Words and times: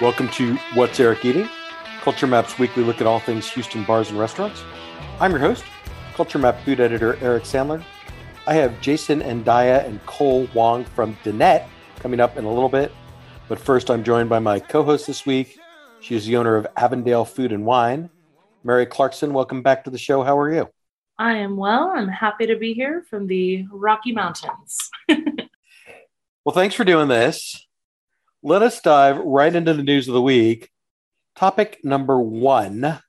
Welcome 0.00 0.30
to 0.30 0.56
What's 0.72 0.98
Eric 0.98 1.26
Eating, 1.26 1.46
Culture 2.00 2.26
Map's 2.26 2.58
weekly 2.58 2.82
look 2.82 3.02
at 3.02 3.06
all 3.06 3.20
things 3.20 3.50
Houston 3.50 3.84
bars 3.84 4.08
and 4.08 4.18
restaurants. 4.18 4.62
I'm 5.20 5.30
your 5.30 5.40
host, 5.40 5.62
Culture 6.14 6.38
Map 6.38 6.58
food 6.64 6.80
editor 6.80 7.18
Eric 7.20 7.42
Sandler. 7.42 7.84
I 8.46 8.54
have 8.54 8.80
Jason 8.80 9.20
Andaya 9.20 9.84
and 9.84 10.02
Cole 10.06 10.46
Hoang 10.46 10.86
from 10.86 11.18
Dinette 11.22 11.68
coming 11.98 12.18
up 12.18 12.38
in 12.38 12.46
a 12.46 12.48
little 12.48 12.70
bit. 12.70 12.92
But 13.46 13.60
first, 13.60 13.90
I'm 13.90 14.02
joined 14.02 14.30
by 14.30 14.38
my 14.38 14.58
co 14.58 14.82
host 14.82 15.06
this 15.06 15.26
week. 15.26 15.58
She 16.00 16.16
is 16.16 16.24
the 16.24 16.38
owner 16.38 16.56
of 16.56 16.66
Avondale 16.78 17.26
Food 17.26 17.52
and 17.52 17.66
Wine. 17.66 18.08
Mary 18.64 18.86
Clarkson, 18.86 19.34
welcome 19.34 19.60
back 19.60 19.84
to 19.84 19.90
the 19.90 19.98
show. 19.98 20.22
How 20.22 20.38
are 20.38 20.50
you? 20.50 20.70
I 21.18 21.34
am 21.34 21.58
well. 21.58 21.90
I'm 21.94 22.08
happy 22.08 22.46
to 22.46 22.56
be 22.56 22.72
here 22.72 23.04
from 23.10 23.26
the 23.26 23.66
Rocky 23.70 24.12
Mountains. 24.12 24.78
well, 25.10 26.54
thanks 26.54 26.74
for 26.74 26.84
doing 26.84 27.08
this 27.08 27.66
let 28.42 28.62
us 28.62 28.80
dive 28.80 29.18
right 29.18 29.54
into 29.54 29.74
the 29.74 29.82
news 29.82 30.08
of 30.08 30.14
the 30.14 30.22
week. 30.22 30.70
Topic 31.36 31.78
number 31.84 32.18
one 32.18 33.00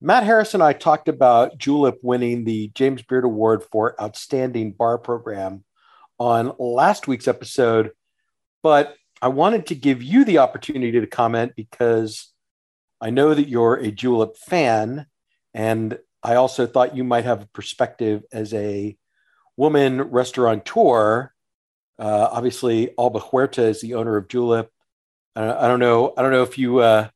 Matt 0.00 0.24
Harris 0.24 0.52
and 0.52 0.62
I 0.62 0.74
talked 0.74 1.08
about 1.08 1.56
Julep 1.56 1.96
winning 2.02 2.44
the 2.44 2.70
James 2.74 3.02
Beard 3.02 3.24
Award 3.24 3.62
for 3.72 3.98
Outstanding 4.00 4.72
Bar 4.72 4.98
Program 4.98 5.64
on 6.18 6.52
last 6.58 7.08
week's 7.08 7.26
episode, 7.26 7.92
but 8.62 8.96
I 9.22 9.28
wanted 9.28 9.66
to 9.68 9.74
give 9.74 10.02
you 10.02 10.26
the 10.26 10.38
opportunity 10.38 11.00
to 11.00 11.06
comment 11.06 11.52
because 11.56 12.30
I 13.00 13.08
know 13.08 13.32
that 13.32 13.48
you're 13.48 13.76
a 13.76 13.90
Julep 13.90 14.36
fan, 14.36 15.06
and 15.54 15.98
I 16.22 16.34
also 16.34 16.66
thought 16.66 16.96
you 16.96 17.04
might 17.04 17.24
have 17.24 17.42
a 17.42 17.48
perspective 17.48 18.24
as 18.30 18.52
a 18.52 18.96
woman 19.56 20.02
restaurateur 20.02 21.33
uh, 21.98 22.28
obviously, 22.32 22.90
Alba 22.98 23.20
Huerta 23.20 23.62
is 23.62 23.80
the 23.80 23.94
owner 23.94 24.16
of 24.16 24.28
Julep. 24.28 24.70
Uh, 25.36 25.56
I 25.58 25.68
don't 25.68 25.80
know. 25.80 26.12
I 26.16 26.22
don't 26.22 26.32
know 26.32 26.42
if 26.42 26.58
you. 26.58 26.78
Uh, 26.78 27.08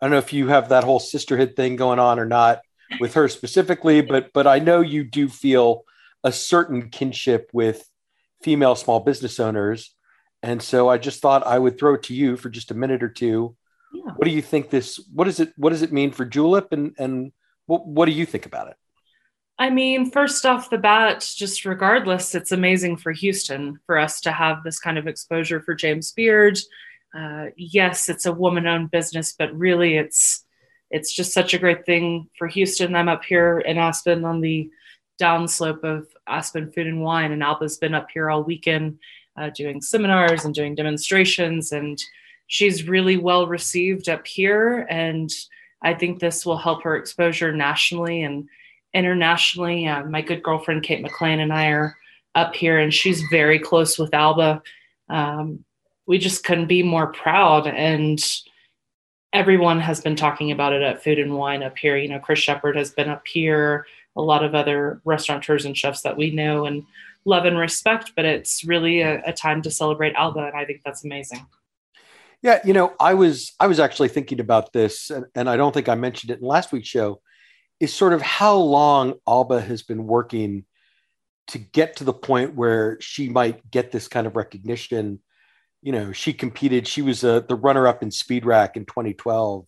I 0.00 0.06
don't 0.06 0.12
know 0.12 0.18
if 0.18 0.32
you 0.32 0.48
have 0.48 0.70
that 0.70 0.84
whole 0.84 0.98
sisterhood 0.98 1.54
thing 1.56 1.76
going 1.76 1.98
on 1.98 2.18
or 2.18 2.24
not 2.24 2.60
with 2.98 3.14
her 3.14 3.28
specifically, 3.28 4.00
but 4.00 4.32
but 4.32 4.46
I 4.46 4.58
know 4.58 4.80
you 4.80 5.04
do 5.04 5.28
feel 5.28 5.84
a 6.24 6.32
certain 6.32 6.90
kinship 6.90 7.50
with 7.52 7.88
female 8.42 8.74
small 8.74 9.00
business 9.00 9.38
owners, 9.38 9.94
and 10.42 10.62
so 10.62 10.88
I 10.88 10.98
just 10.98 11.20
thought 11.20 11.46
I 11.46 11.58
would 11.58 11.78
throw 11.78 11.94
it 11.94 12.04
to 12.04 12.14
you 12.14 12.36
for 12.36 12.48
just 12.48 12.70
a 12.70 12.74
minute 12.74 13.02
or 13.02 13.08
two. 13.08 13.56
Yeah. 13.92 14.12
What 14.16 14.24
do 14.24 14.30
you 14.30 14.42
think 14.42 14.70
this? 14.70 14.98
What 15.12 15.24
does 15.24 15.40
it? 15.40 15.52
What 15.56 15.70
does 15.70 15.82
it 15.82 15.92
mean 15.92 16.12
for 16.12 16.24
Julep, 16.24 16.72
and 16.72 16.94
and 16.98 17.32
what 17.66 17.86
what 17.86 18.06
do 18.06 18.12
you 18.12 18.26
think 18.26 18.46
about 18.46 18.68
it? 18.68 18.76
I 19.60 19.68
mean, 19.68 20.10
first 20.10 20.46
off 20.46 20.70
the 20.70 20.78
bat, 20.78 21.30
just 21.36 21.66
regardless, 21.66 22.34
it's 22.34 22.50
amazing 22.50 22.96
for 22.96 23.12
Houston 23.12 23.78
for 23.84 23.98
us 23.98 24.18
to 24.22 24.32
have 24.32 24.62
this 24.64 24.80
kind 24.80 24.96
of 24.96 25.06
exposure 25.06 25.60
for 25.60 25.74
James 25.74 26.12
Beard. 26.12 26.58
Uh, 27.14 27.48
yes, 27.58 28.08
it's 28.08 28.24
a 28.24 28.32
woman-owned 28.32 28.90
business, 28.90 29.34
but 29.38 29.54
really, 29.54 29.98
it's 29.98 30.46
it's 30.90 31.14
just 31.14 31.34
such 31.34 31.52
a 31.52 31.58
great 31.58 31.84
thing 31.84 32.30
for 32.38 32.48
Houston. 32.48 32.96
I'm 32.96 33.10
up 33.10 33.22
here 33.22 33.58
in 33.58 33.76
Aspen 33.76 34.24
on 34.24 34.40
the 34.40 34.70
downslope 35.20 35.84
of 35.84 36.08
Aspen 36.26 36.72
Food 36.72 36.86
and 36.86 37.02
Wine, 37.02 37.30
and 37.30 37.42
Alba's 37.42 37.76
been 37.76 37.94
up 37.94 38.08
here 38.10 38.30
all 38.30 38.42
weekend 38.42 38.98
uh, 39.36 39.50
doing 39.50 39.82
seminars 39.82 40.46
and 40.46 40.54
doing 40.54 40.74
demonstrations, 40.74 41.72
and 41.72 42.02
she's 42.46 42.88
really 42.88 43.18
well 43.18 43.46
received 43.46 44.08
up 44.08 44.26
here. 44.26 44.86
And 44.88 45.30
I 45.82 45.92
think 45.92 46.18
this 46.18 46.46
will 46.46 46.56
help 46.56 46.82
her 46.84 46.96
exposure 46.96 47.52
nationally 47.52 48.22
and 48.22 48.48
internationally. 48.94 49.86
Uh, 49.86 50.04
my 50.04 50.22
good 50.22 50.42
girlfriend 50.42 50.82
Kate 50.82 51.02
McLean 51.02 51.40
and 51.40 51.52
I 51.52 51.68
are 51.68 51.96
up 52.34 52.54
here, 52.54 52.78
and 52.78 52.92
she's 52.92 53.22
very 53.30 53.58
close 53.58 53.98
with 53.98 54.14
Alba. 54.14 54.62
Um, 55.08 55.64
we 56.06 56.18
just 56.18 56.44
couldn't 56.44 56.66
be 56.66 56.82
more 56.82 57.08
proud, 57.08 57.66
and 57.66 58.20
everyone 59.32 59.80
has 59.80 60.00
been 60.00 60.16
talking 60.16 60.50
about 60.50 60.72
it 60.72 60.82
at 60.82 61.02
Food 61.02 61.18
and 61.18 61.36
Wine 61.36 61.62
up 61.62 61.78
here. 61.78 61.96
You 61.96 62.08
know, 62.08 62.18
Chris 62.18 62.38
Shepard 62.38 62.76
has 62.76 62.90
been 62.90 63.08
up 63.08 63.26
here. 63.26 63.86
A 64.16 64.22
lot 64.22 64.44
of 64.44 64.54
other 64.54 65.00
restaurateurs 65.04 65.64
and 65.64 65.76
chefs 65.76 66.02
that 66.02 66.16
we 66.16 66.32
know 66.32 66.66
and 66.66 66.82
love 67.24 67.44
and 67.44 67.58
respect, 67.58 68.12
but 68.16 68.24
it's 68.24 68.64
really 68.64 69.02
a, 69.02 69.22
a 69.24 69.32
time 69.32 69.62
to 69.62 69.70
celebrate 69.70 70.14
Alba, 70.14 70.46
and 70.46 70.56
I 70.56 70.64
think 70.64 70.82
that's 70.84 71.04
amazing. 71.04 71.46
Yeah, 72.42 72.60
you 72.64 72.72
know, 72.72 72.94
I 72.98 73.14
was 73.14 73.52
I 73.60 73.66
was 73.66 73.78
actually 73.78 74.08
thinking 74.08 74.40
about 74.40 74.72
this, 74.72 75.10
and, 75.10 75.26
and 75.34 75.48
I 75.48 75.56
don't 75.56 75.72
think 75.72 75.88
I 75.88 75.94
mentioned 75.94 76.30
it 76.30 76.40
in 76.40 76.46
last 76.46 76.72
week's 76.72 76.88
show 76.88 77.20
is 77.80 77.94
sort 77.94 78.12
of 78.12 78.20
how 78.20 78.56
long 78.56 79.14
Alba 79.26 79.60
has 79.60 79.82
been 79.82 80.06
working 80.06 80.64
to 81.48 81.58
get 81.58 81.96
to 81.96 82.04
the 82.04 82.12
point 82.12 82.54
where 82.54 82.98
she 83.00 83.28
might 83.28 83.68
get 83.70 83.90
this 83.90 84.06
kind 84.06 84.26
of 84.26 84.36
recognition. 84.36 85.18
You 85.82 85.92
know, 85.92 86.12
she 86.12 86.34
competed, 86.34 86.86
she 86.86 87.02
was 87.02 87.24
a, 87.24 87.36
uh, 87.36 87.40
the 87.40 87.56
runner 87.56 87.88
up 87.88 88.02
in 88.02 88.10
Speed 88.10 88.44
Rack 88.44 88.76
in 88.76 88.84
2012. 88.84 89.66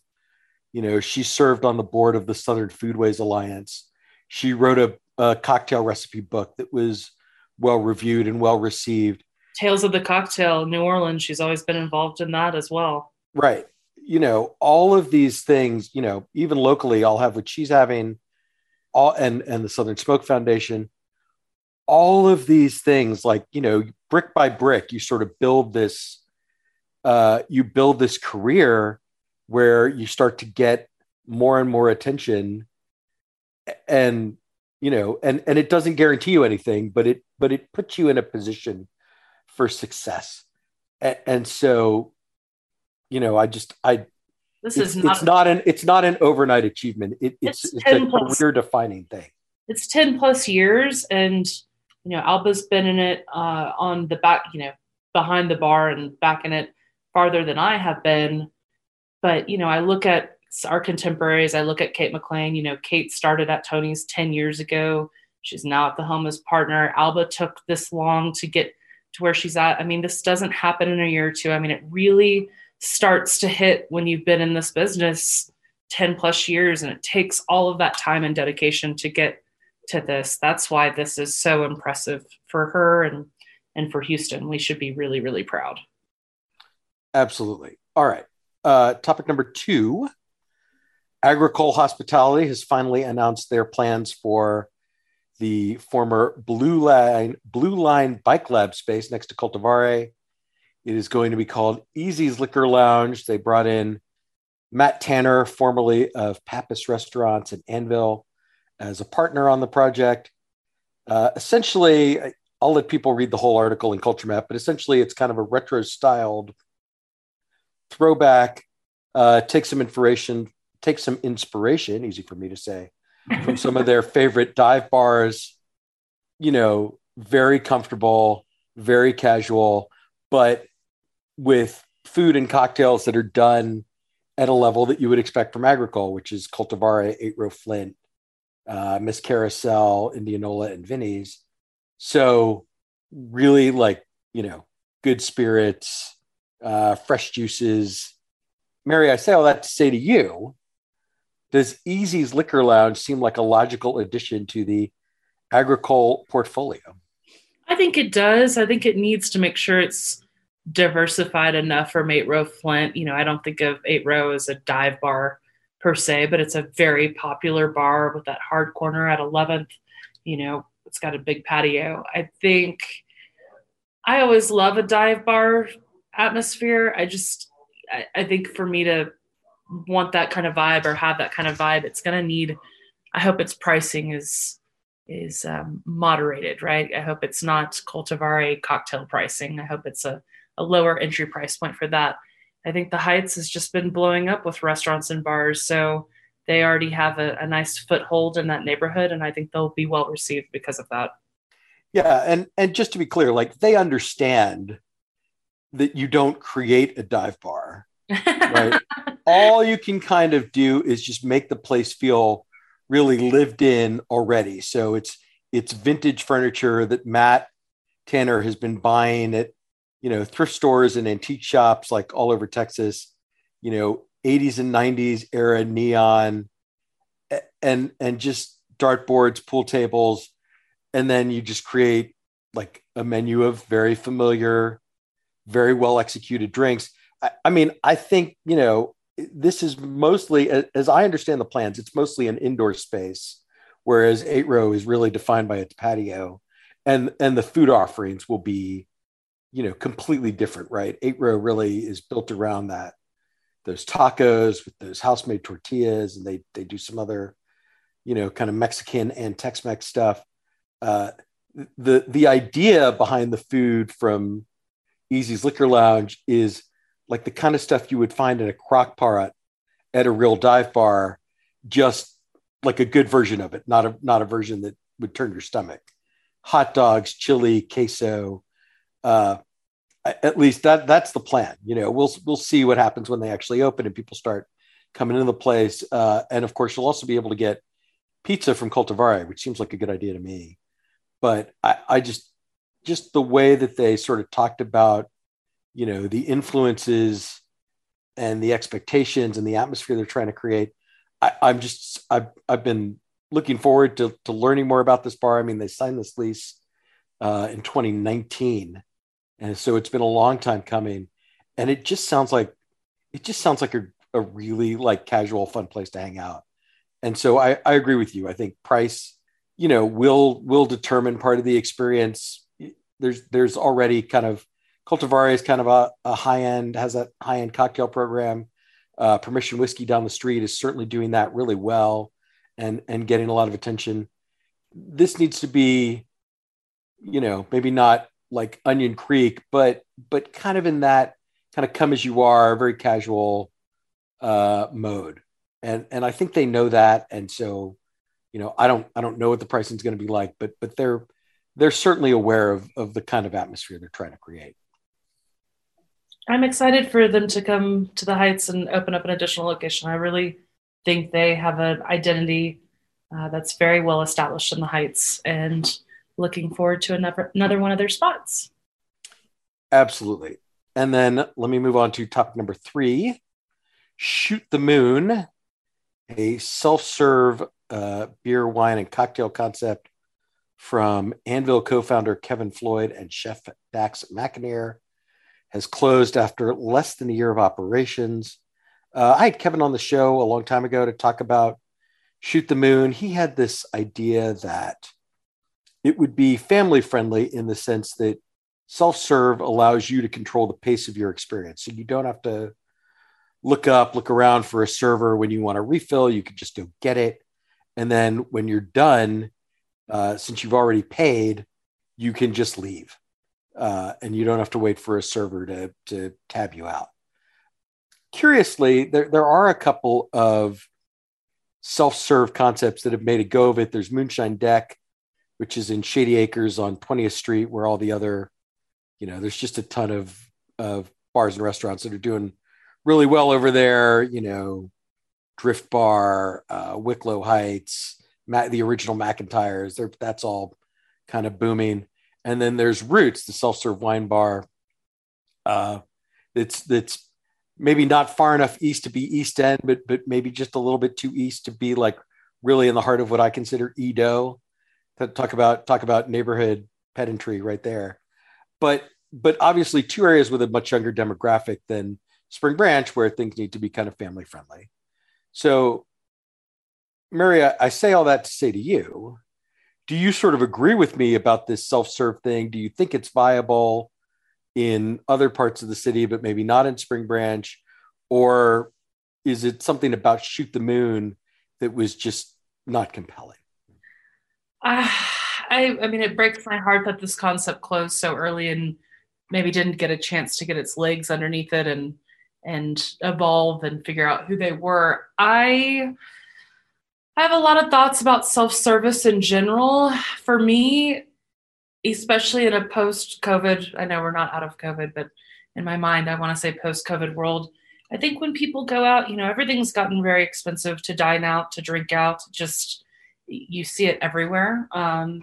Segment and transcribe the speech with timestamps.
[0.74, 3.88] You know, she served on the board of the Southern Foodways Alliance.
[4.28, 7.10] She wrote a, a cocktail recipe book that was
[7.58, 9.24] well reviewed and well received.
[9.58, 11.22] Tales of the Cocktail, New Orleans.
[11.22, 13.12] She's always been involved in that as well.
[13.34, 13.66] Right
[14.04, 18.18] you know, all of these things, you know, even locally, I'll have what she's having,
[18.92, 20.90] all and and the Southern Smoke Foundation,
[21.86, 26.22] all of these things, like you know, brick by brick, you sort of build this,
[27.04, 29.00] uh, you build this career
[29.46, 30.88] where you start to get
[31.26, 32.66] more and more attention,
[33.86, 34.36] and
[34.80, 38.08] you know, and and it doesn't guarantee you anything, but it but it puts you
[38.08, 38.88] in a position
[39.46, 40.44] for success,
[41.00, 42.12] and, and so
[43.12, 44.06] you know, I just I
[44.62, 47.18] this it's, is not, it's not an it's not an overnight achievement.
[47.20, 49.28] It, it's it's, it's a career defining thing.
[49.68, 51.46] It's ten plus years, and
[52.04, 54.72] you know, Alba's been in it uh, on the back, you know,
[55.12, 56.74] behind the bar and back in it
[57.12, 58.50] farther than I have been.
[59.20, 60.36] But you know, I look at
[60.66, 61.54] our contemporaries.
[61.54, 62.54] I look at Kate McLean.
[62.54, 65.10] You know, Kate started at Tony's ten years ago.
[65.42, 66.94] She's now at the home as partner.
[66.96, 68.72] Alba took this long to get
[69.14, 69.80] to where she's at.
[69.80, 71.50] I mean, this doesn't happen in a year or two.
[71.50, 72.48] I mean, it really
[72.82, 75.50] starts to hit when you've been in this business
[75.90, 79.40] 10 plus years and it takes all of that time and dedication to get
[79.88, 80.36] to this.
[80.42, 83.26] That's why this is so impressive for her and
[83.76, 84.48] and for houston.
[84.48, 85.78] We should be really really proud.
[87.14, 87.78] Absolutely.
[87.94, 88.24] All right.
[88.64, 90.08] Uh, topic number two.
[91.22, 94.68] Agricole hospitality has finally announced their plans for
[95.38, 100.10] the former blue line blue line bike lab space next to Coltivare
[100.84, 103.24] it is going to be called Easy's Liquor Lounge.
[103.24, 104.00] They brought in
[104.72, 108.26] Matt Tanner, formerly of Pappas Restaurants in Anvil,
[108.80, 110.30] as a partner on the project.
[111.06, 112.18] Uh, essentially,
[112.60, 115.38] I'll let people read the whole article in Culture Map, but essentially, it's kind of
[115.38, 116.52] a retro styled
[117.90, 118.64] throwback.
[119.14, 120.48] Uh, take some inspiration,
[120.80, 122.90] take some inspiration, easy for me to say,
[123.44, 125.56] from some of their favorite dive bars.
[126.38, 128.46] You know, very comfortable,
[128.76, 129.88] very casual,
[130.30, 130.64] but
[131.42, 133.84] with food and cocktails that are done
[134.38, 137.96] at a level that you would expect from Agricole, which is Coltivare, Eight Row Flint,
[138.68, 141.40] uh, Miss Carousel, Indianola, and Vinny's.
[141.98, 142.66] So
[143.10, 144.02] really like,
[144.32, 144.66] you know,
[145.02, 146.16] good spirits,
[146.62, 148.14] uh, fresh juices,
[148.84, 150.54] Mary, I say all that to say to you,
[151.50, 154.90] does Easy's Liquor Lounge seem like a logical addition to the
[155.52, 156.80] agricole portfolio?
[157.68, 158.58] I think it does.
[158.58, 160.21] I think it needs to make sure it's
[160.70, 162.96] diversified enough from Eight Row Flint.
[162.96, 165.40] You know, I don't think of Eight Row as a dive bar
[165.80, 169.68] per se, but it's a very popular bar with that hard corner at 11th.
[170.24, 172.04] You know, it's got a big patio.
[172.14, 172.80] I think
[174.04, 175.68] I always love a dive bar
[176.14, 176.94] atmosphere.
[176.96, 177.48] I just,
[177.90, 179.12] I, I think for me to
[179.88, 182.56] want that kind of vibe or have that kind of vibe, it's going to need,
[183.12, 184.58] I hope its pricing is
[185.08, 186.90] is um, moderated, right?
[186.96, 189.60] I hope it's not Coltivare cocktail pricing.
[189.60, 190.22] I hope it's a,
[190.58, 192.16] a lower entry price point for that.
[192.64, 195.62] I think the Heights has just been blowing up with restaurants and bars.
[195.62, 196.08] So
[196.46, 199.12] they already have a, a nice foothold in that neighborhood.
[199.12, 201.10] And I think they'll be well received because of that.
[201.92, 202.22] Yeah.
[202.26, 204.78] And, and just to be clear, like they understand
[205.72, 207.86] that you don't create a dive bar,
[208.26, 208.80] right?
[209.26, 212.46] All you can kind of do is just make the place feel
[212.88, 214.60] really lived in already.
[214.60, 215.18] So it's,
[215.50, 217.48] it's vintage furniture that Matt
[218.06, 219.50] Tanner has been buying at
[220.02, 223.14] you know, thrift stores and antique shops like all over Texas,
[223.62, 226.48] you know, 80s and 90s era neon
[227.62, 230.28] and and just dartboards, pool tables,
[230.92, 232.14] and then you just create
[232.54, 234.80] like a menu of very familiar,
[235.46, 236.90] very well executed drinks.
[237.22, 241.78] I, I mean, I think, you know, this is mostly as I understand the plans,
[241.78, 243.40] it's mostly an indoor space,
[243.84, 246.40] whereas eight row is really defined by its patio.
[246.84, 248.86] And and the food offerings will be
[249.52, 250.98] you know completely different right?
[251.02, 252.94] Eight row really is built around that
[253.64, 257.34] those tacos with those house made tortillas and they they do some other
[258.04, 260.22] you know kind of mexican and tex-mex stuff.
[260.80, 261.12] Uh,
[261.78, 264.44] the the idea behind the food from
[265.10, 266.64] easy's liquor lounge is
[267.08, 269.32] like the kind of stuff you would find in a crock pot
[269.94, 271.18] at a real dive bar
[271.68, 272.18] just
[272.64, 275.40] like a good version of it not a not a version that would turn your
[275.42, 275.80] stomach.
[276.42, 278.42] Hot dogs chili queso
[279.04, 279.36] uh,
[280.04, 281.56] at least that that's the plan.
[281.64, 284.48] You know, we'll we'll see what happens when they actually open and people start
[284.94, 285.84] coming into the place.
[285.90, 287.60] Uh, and of course, you'll also be able to get
[288.24, 290.58] pizza from Coltivare, which seems like a good idea to me.
[291.20, 292.30] But I, I just
[292.84, 295.08] just the way that they sort of talked about,
[295.74, 297.40] you know, the influences
[298.16, 300.70] and the expectations and the atmosphere they're trying to create.
[301.20, 302.98] I, I'm just I've I've been
[303.30, 305.38] looking forward to to learning more about this bar.
[305.38, 306.58] I mean, they signed this lease
[307.20, 308.82] uh, in 2019
[309.42, 311.08] and so it's been a long time coming.
[311.58, 312.54] And it just sounds like
[313.12, 316.44] it just sounds like a, a really like casual fun place to hang out.
[317.02, 318.28] And so I, I agree with you.
[318.28, 319.18] I think price
[319.58, 322.46] you know will will determine part of the experience.
[323.00, 324.46] There's there's already kind of
[324.86, 328.46] Coltivare is kind of a, a high end has that high end cocktail program.
[328.96, 332.12] Uh, permission whiskey down the street is certainly doing that really well
[332.56, 334.08] and and getting a lot of attention.
[334.72, 336.06] This needs to be
[337.00, 341.14] you know maybe not like Onion Creek, but but kind of in that
[341.54, 343.52] kind of come as you are, very casual
[344.20, 345.20] uh, mode.
[345.62, 347.76] And and I think they know that, and so
[348.32, 350.34] you know I don't I don't know what the pricing is going to be like,
[350.40, 351.06] but but they're
[351.54, 354.56] they're certainly aware of of the kind of atmosphere they're trying to create.
[356.28, 359.88] I'm excited for them to come to the Heights and open up an additional location.
[359.88, 360.38] I really
[360.84, 362.60] think they have an identity
[363.14, 365.78] uh, that's very well established in the Heights, and
[366.16, 368.50] looking forward to another another one of their spots.
[369.70, 370.36] Absolutely.
[370.74, 373.20] And then let me move on to topic number three
[373.96, 375.26] Shoot the Moon,
[376.16, 379.88] a self serve uh, beer, wine, and cocktail concept
[380.56, 383.40] from Anvil co founder Kevin Floyd and chef
[383.72, 384.76] Dax McAnear,
[385.50, 388.38] has closed after less than a year of operations.
[388.94, 391.58] Uh, I had Kevin on the show a long time ago to talk about
[392.20, 392.92] Shoot the Moon.
[392.92, 394.88] He had this idea that
[395.84, 398.20] it would be family friendly in the sense that
[398.66, 401.64] self serve allows you to control the pace of your experience.
[401.64, 402.52] So you don't have to
[403.42, 406.08] look up, look around for a server when you want to refill.
[406.08, 407.22] You can just go get it.
[407.76, 409.30] And then when you're done,
[409.90, 411.46] uh, since you've already paid,
[411.96, 412.96] you can just leave.
[413.56, 416.88] Uh, and you don't have to wait for a server to, to tab you out.
[418.12, 420.66] Curiously, there, there are a couple of
[421.60, 423.72] self serve concepts that have made a go of it.
[423.72, 424.78] There's Moonshine Deck,
[425.42, 428.30] which is in Shady Acres on 20th Street, where all the other,
[429.00, 430.16] you know, there's just a ton of
[430.56, 432.32] of bars and restaurants that are doing
[432.84, 434.04] really well over there.
[434.04, 434.70] You know,
[435.36, 439.80] Drift Bar, uh, Wicklow Heights, the original McIntyres.
[439.98, 440.56] That's all
[441.08, 441.86] kind of booming.
[442.24, 444.44] And then there's Roots, the self-serve wine bar.
[445.44, 445.80] Uh,
[446.36, 447.10] it's that's
[447.58, 450.78] maybe not far enough east to be East End, but but maybe just a little
[450.78, 451.98] bit too east to be like
[452.44, 454.38] really in the heart of what I consider EaDo.
[454.98, 458.00] Talk about talk about neighborhood pedantry right there.
[458.60, 463.36] But but obviously two areas with a much younger demographic than Spring Branch, where things
[463.36, 464.70] need to be kind of family friendly.
[465.32, 465.84] So,
[467.10, 469.18] Mary, I, I say all that to say to you,
[469.86, 472.50] do you sort of agree with me about this self-serve thing?
[472.50, 473.90] Do you think it's viable
[474.54, 477.60] in other parts of the city, but maybe not in Spring Branch?
[478.08, 478.70] Or
[479.24, 481.16] is it something about Shoot the Moon
[481.60, 482.34] that was just
[482.66, 483.38] not compelling?
[484.62, 484.88] Uh,
[485.50, 488.76] I, I mean, it breaks my heart that this concept closed so early and
[489.30, 491.94] maybe didn't get a chance to get its legs underneath it and
[492.44, 495.06] and evolve and figure out who they were.
[495.18, 495.94] I
[497.16, 499.92] I have a lot of thoughts about self-service in general.
[500.24, 501.04] For me,
[501.84, 505.08] especially in a post-COVID, I know we're not out of COVID, but
[505.54, 507.50] in my mind, I want to say post-COVID world.
[507.92, 511.52] I think when people go out, you know, everything's gotten very expensive to dine out,
[511.52, 512.81] to drink out, just
[513.26, 514.68] you see it everywhere.
[514.72, 515.22] Um,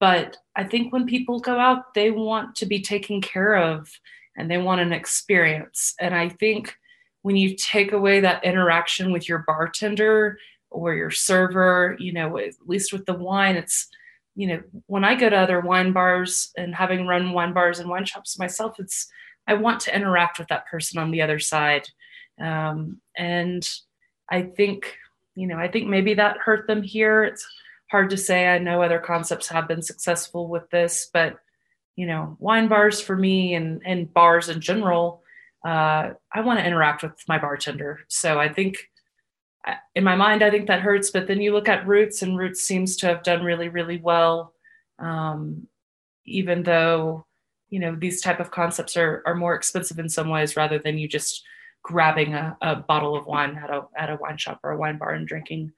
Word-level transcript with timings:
but 0.00 0.36
I 0.54 0.64
think 0.64 0.92
when 0.92 1.06
people 1.06 1.40
go 1.40 1.58
out, 1.58 1.94
they 1.94 2.10
want 2.10 2.54
to 2.56 2.66
be 2.66 2.80
taken 2.80 3.20
care 3.20 3.56
of 3.56 3.90
and 4.36 4.50
they 4.50 4.58
want 4.58 4.80
an 4.80 4.92
experience. 4.92 5.94
And 6.00 6.14
I 6.14 6.28
think 6.28 6.74
when 7.22 7.36
you 7.36 7.56
take 7.56 7.92
away 7.92 8.20
that 8.20 8.44
interaction 8.44 9.12
with 9.12 9.28
your 9.28 9.44
bartender 9.46 10.38
or 10.70 10.94
your 10.94 11.10
server, 11.10 11.96
you 11.98 12.12
know, 12.12 12.38
at 12.38 12.54
least 12.66 12.92
with 12.92 13.04
the 13.06 13.14
wine, 13.14 13.56
it's, 13.56 13.88
you 14.36 14.46
know, 14.46 14.62
when 14.86 15.04
I 15.04 15.16
go 15.16 15.28
to 15.28 15.36
other 15.36 15.60
wine 15.60 15.92
bars 15.92 16.52
and 16.56 16.74
having 16.74 17.08
run 17.08 17.32
wine 17.32 17.52
bars 17.52 17.80
and 17.80 17.88
wine 17.88 18.04
shops 18.04 18.38
myself, 18.38 18.78
it's, 18.78 19.10
I 19.48 19.54
want 19.54 19.80
to 19.80 19.96
interact 19.96 20.38
with 20.38 20.46
that 20.48 20.66
person 20.66 21.00
on 21.00 21.10
the 21.10 21.22
other 21.22 21.40
side. 21.40 21.88
Um, 22.40 23.00
and 23.16 23.68
I 24.30 24.42
think, 24.42 24.96
you 25.38 25.46
know, 25.46 25.56
I 25.56 25.68
think 25.68 25.86
maybe 25.86 26.14
that 26.14 26.38
hurt 26.38 26.66
them 26.66 26.82
here. 26.82 27.22
It's 27.22 27.46
hard 27.92 28.10
to 28.10 28.16
say. 28.16 28.48
I 28.48 28.58
know 28.58 28.82
other 28.82 28.98
concepts 28.98 29.46
have 29.48 29.68
been 29.68 29.82
successful 29.82 30.48
with 30.48 30.68
this, 30.70 31.10
but 31.12 31.38
you 31.94 32.06
know, 32.06 32.36
wine 32.40 32.66
bars 32.66 33.00
for 33.00 33.16
me 33.16 33.54
and 33.54 33.80
and 33.84 34.12
bars 34.12 34.48
in 34.48 34.60
general, 34.60 35.22
uh, 35.64 36.10
I 36.32 36.40
want 36.40 36.58
to 36.58 36.66
interact 36.66 37.04
with 37.04 37.12
my 37.28 37.38
bartender. 37.38 38.00
So 38.08 38.40
I 38.40 38.52
think 38.52 38.78
in 39.94 40.02
my 40.02 40.16
mind, 40.16 40.42
I 40.42 40.50
think 40.50 40.66
that 40.66 40.80
hurts. 40.80 41.10
But 41.10 41.28
then 41.28 41.40
you 41.40 41.52
look 41.52 41.68
at 41.68 41.86
Roots, 41.86 42.22
and 42.22 42.36
Roots 42.36 42.62
seems 42.62 42.96
to 42.96 43.06
have 43.06 43.22
done 43.22 43.44
really, 43.44 43.68
really 43.68 43.98
well. 43.98 44.54
Um, 44.98 45.68
even 46.24 46.64
though 46.64 47.26
you 47.70 47.78
know 47.78 47.94
these 47.94 48.20
type 48.20 48.40
of 48.40 48.50
concepts 48.50 48.96
are 48.96 49.22
are 49.24 49.36
more 49.36 49.54
expensive 49.54 50.00
in 50.00 50.08
some 50.08 50.30
ways, 50.30 50.56
rather 50.56 50.80
than 50.80 50.98
you 50.98 51.06
just 51.06 51.44
grabbing 51.82 52.34
a, 52.34 52.56
a 52.60 52.76
bottle 52.76 53.16
of 53.16 53.26
wine 53.26 53.56
at 53.56 53.70
a 53.70 53.82
at 53.96 54.10
a 54.10 54.16
wine 54.16 54.36
shop 54.36 54.60
or 54.62 54.72
a 54.72 54.78
wine 54.78 54.98
bar 54.98 55.14
and 55.14 55.26
drinking 55.26 55.72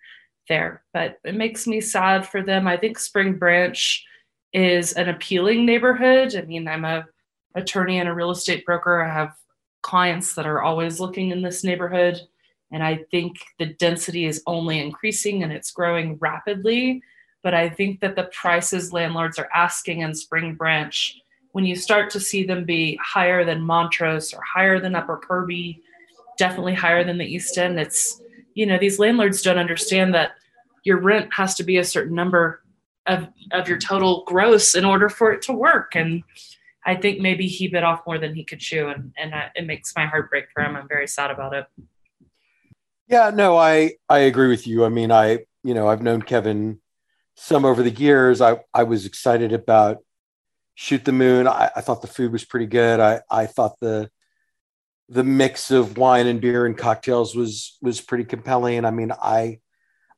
there. 0.48 0.82
But 0.92 1.18
it 1.24 1.34
makes 1.34 1.66
me 1.66 1.80
sad 1.80 2.26
for 2.26 2.42
them. 2.42 2.66
I 2.66 2.76
think 2.76 2.98
Spring 2.98 3.38
Branch 3.38 4.04
is 4.52 4.92
an 4.94 5.08
appealing 5.08 5.64
neighborhood. 5.64 6.34
I 6.34 6.42
mean, 6.42 6.66
I'm 6.66 6.84
a 6.84 7.06
attorney 7.54 7.98
and 7.98 8.08
a 8.08 8.14
real 8.14 8.30
estate 8.30 8.64
broker. 8.64 9.02
I 9.02 9.12
have 9.12 9.36
clients 9.82 10.34
that 10.34 10.46
are 10.46 10.62
always 10.62 11.00
looking 11.00 11.30
in 11.30 11.42
this 11.42 11.64
neighborhood. 11.64 12.20
And 12.72 12.82
I 12.82 13.04
think 13.10 13.38
the 13.58 13.66
density 13.66 14.26
is 14.26 14.42
only 14.46 14.80
increasing 14.80 15.42
and 15.42 15.52
it's 15.52 15.72
growing 15.72 16.16
rapidly. 16.20 17.02
But 17.42 17.54
I 17.54 17.68
think 17.68 18.00
that 18.00 18.16
the 18.16 18.30
prices 18.32 18.92
landlords 18.92 19.38
are 19.38 19.48
asking 19.54 20.00
in 20.00 20.14
Spring 20.14 20.54
Branch, 20.54 21.16
when 21.52 21.64
you 21.64 21.74
start 21.74 22.10
to 22.10 22.20
see 22.20 22.44
them 22.44 22.64
be 22.64 22.98
higher 23.02 23.44
than 23.44 23.62
Montrose 23.62 24.32
or 24.32 24.40
higher 24.42 24.78
than 24.78 24.94
Upper 24.94 25.16
Kirby, 25.16 25.82
definitely 26.40 26.74
higher 26.74 27.04
than 27.04 27.18
the 27.18 27.26
East 27.36 27.56
End, 27.58 27.78
it's, 27.78 28.20
you 28.54 28.66
know, 28.66 28.78
these 28.78 28.98
landlords 28.98 29.42
don't 29.42 29.58
understand 29.58 30.14
that 30.14 30.32
your 30.82 30.98
rent 30.98 31.32
has 31.34 31.54
to 31.56 31.62
be 31.62 31.76
a 31.76 31.84
certain 31.84 32.16
number 32.16 32.62
of, 33.06 33.28
of 33.52 33.68
your 33.68 33.78
total 33.78 34.24
gross 34.26 34.74
in 34.74 34.84
order 34.84 35.08
for 35.08 35.32
it 35.32 35.42
to 35.42 35.52
work. 35.52 35.94
And 35.94 36.24
I 36.84 36.96
think 36.96 37.20
maybe 37.20 37.46
he 37.46 37.68
bit 37.68 37.84
off 37.84 38.06
more 38.06 38.18
than 38.18 38.34
he 38.34 38.42
could 38.42 38.58
chew, 38.58 38.88
and, 38.88 39.12
and 39.18 39.34
it 39.54 39.66
makes 39.66 39.92
my 39.94 40.06
heart 40.06 40.30
break 40.30 40.46
for 40.52 40.62
him. 40.62 40.76
I'm 40.76 40.88
very 40.88 41.06
sad 41.06 41.30
about 41.30 41.52
it. 41.54 41.66
Yeah, 43.06 43.30
no, 43.34 43.58
I 43.58 43.96
I 44.08 44.20
agree 44.20 44.48
with 44.48 44.66
you. 44.66 44.84
I 44.84 44.88
mean, 44.88 45.12
I 45.12 45.40
you 45.62 45.74
know 45.74 45.88
I've 45.88 46.02
known 46.02 46.22
Kevin 46.22 46.80
some 47.36 47.66
over 47.66 47.82
the 47.82 47.90
years. 47.90 48.40
I 48.40 48.60
I 48.72 48.84
was 48.84 49.04
excited 49.04 49.52
about 49.52 49.98
Shoot 50.74 51.04
the 51.04 51.12
Moon. 51.12 51.46
I, 51.46 51.70
I 51.76 51.80
thought 51.82 52.00
the 52.00 52.14
food 52.16 52.32
was 52.32 52.44
pretty 52.44 52.66
good. 52.66 52.98
I 52.98 53.20
I 53.30 53.46
thought 53.46 53.78
the 53.80 54.10
the 55.10 55.24
mix 55.24 55.72
of 55.72 55.98
wine 55.98 56.28
and 56.28 56.40
beer 56.40 56.64
and 56.64 56.78
cocktails 56.78 57.34
was 57.34 57.76
was 57.82 58.00
pretty 58.00 58.24
compelling. 58.24 58.84
I 58.84 58.92
mean, 58.92 59.12
I 59.12 59.58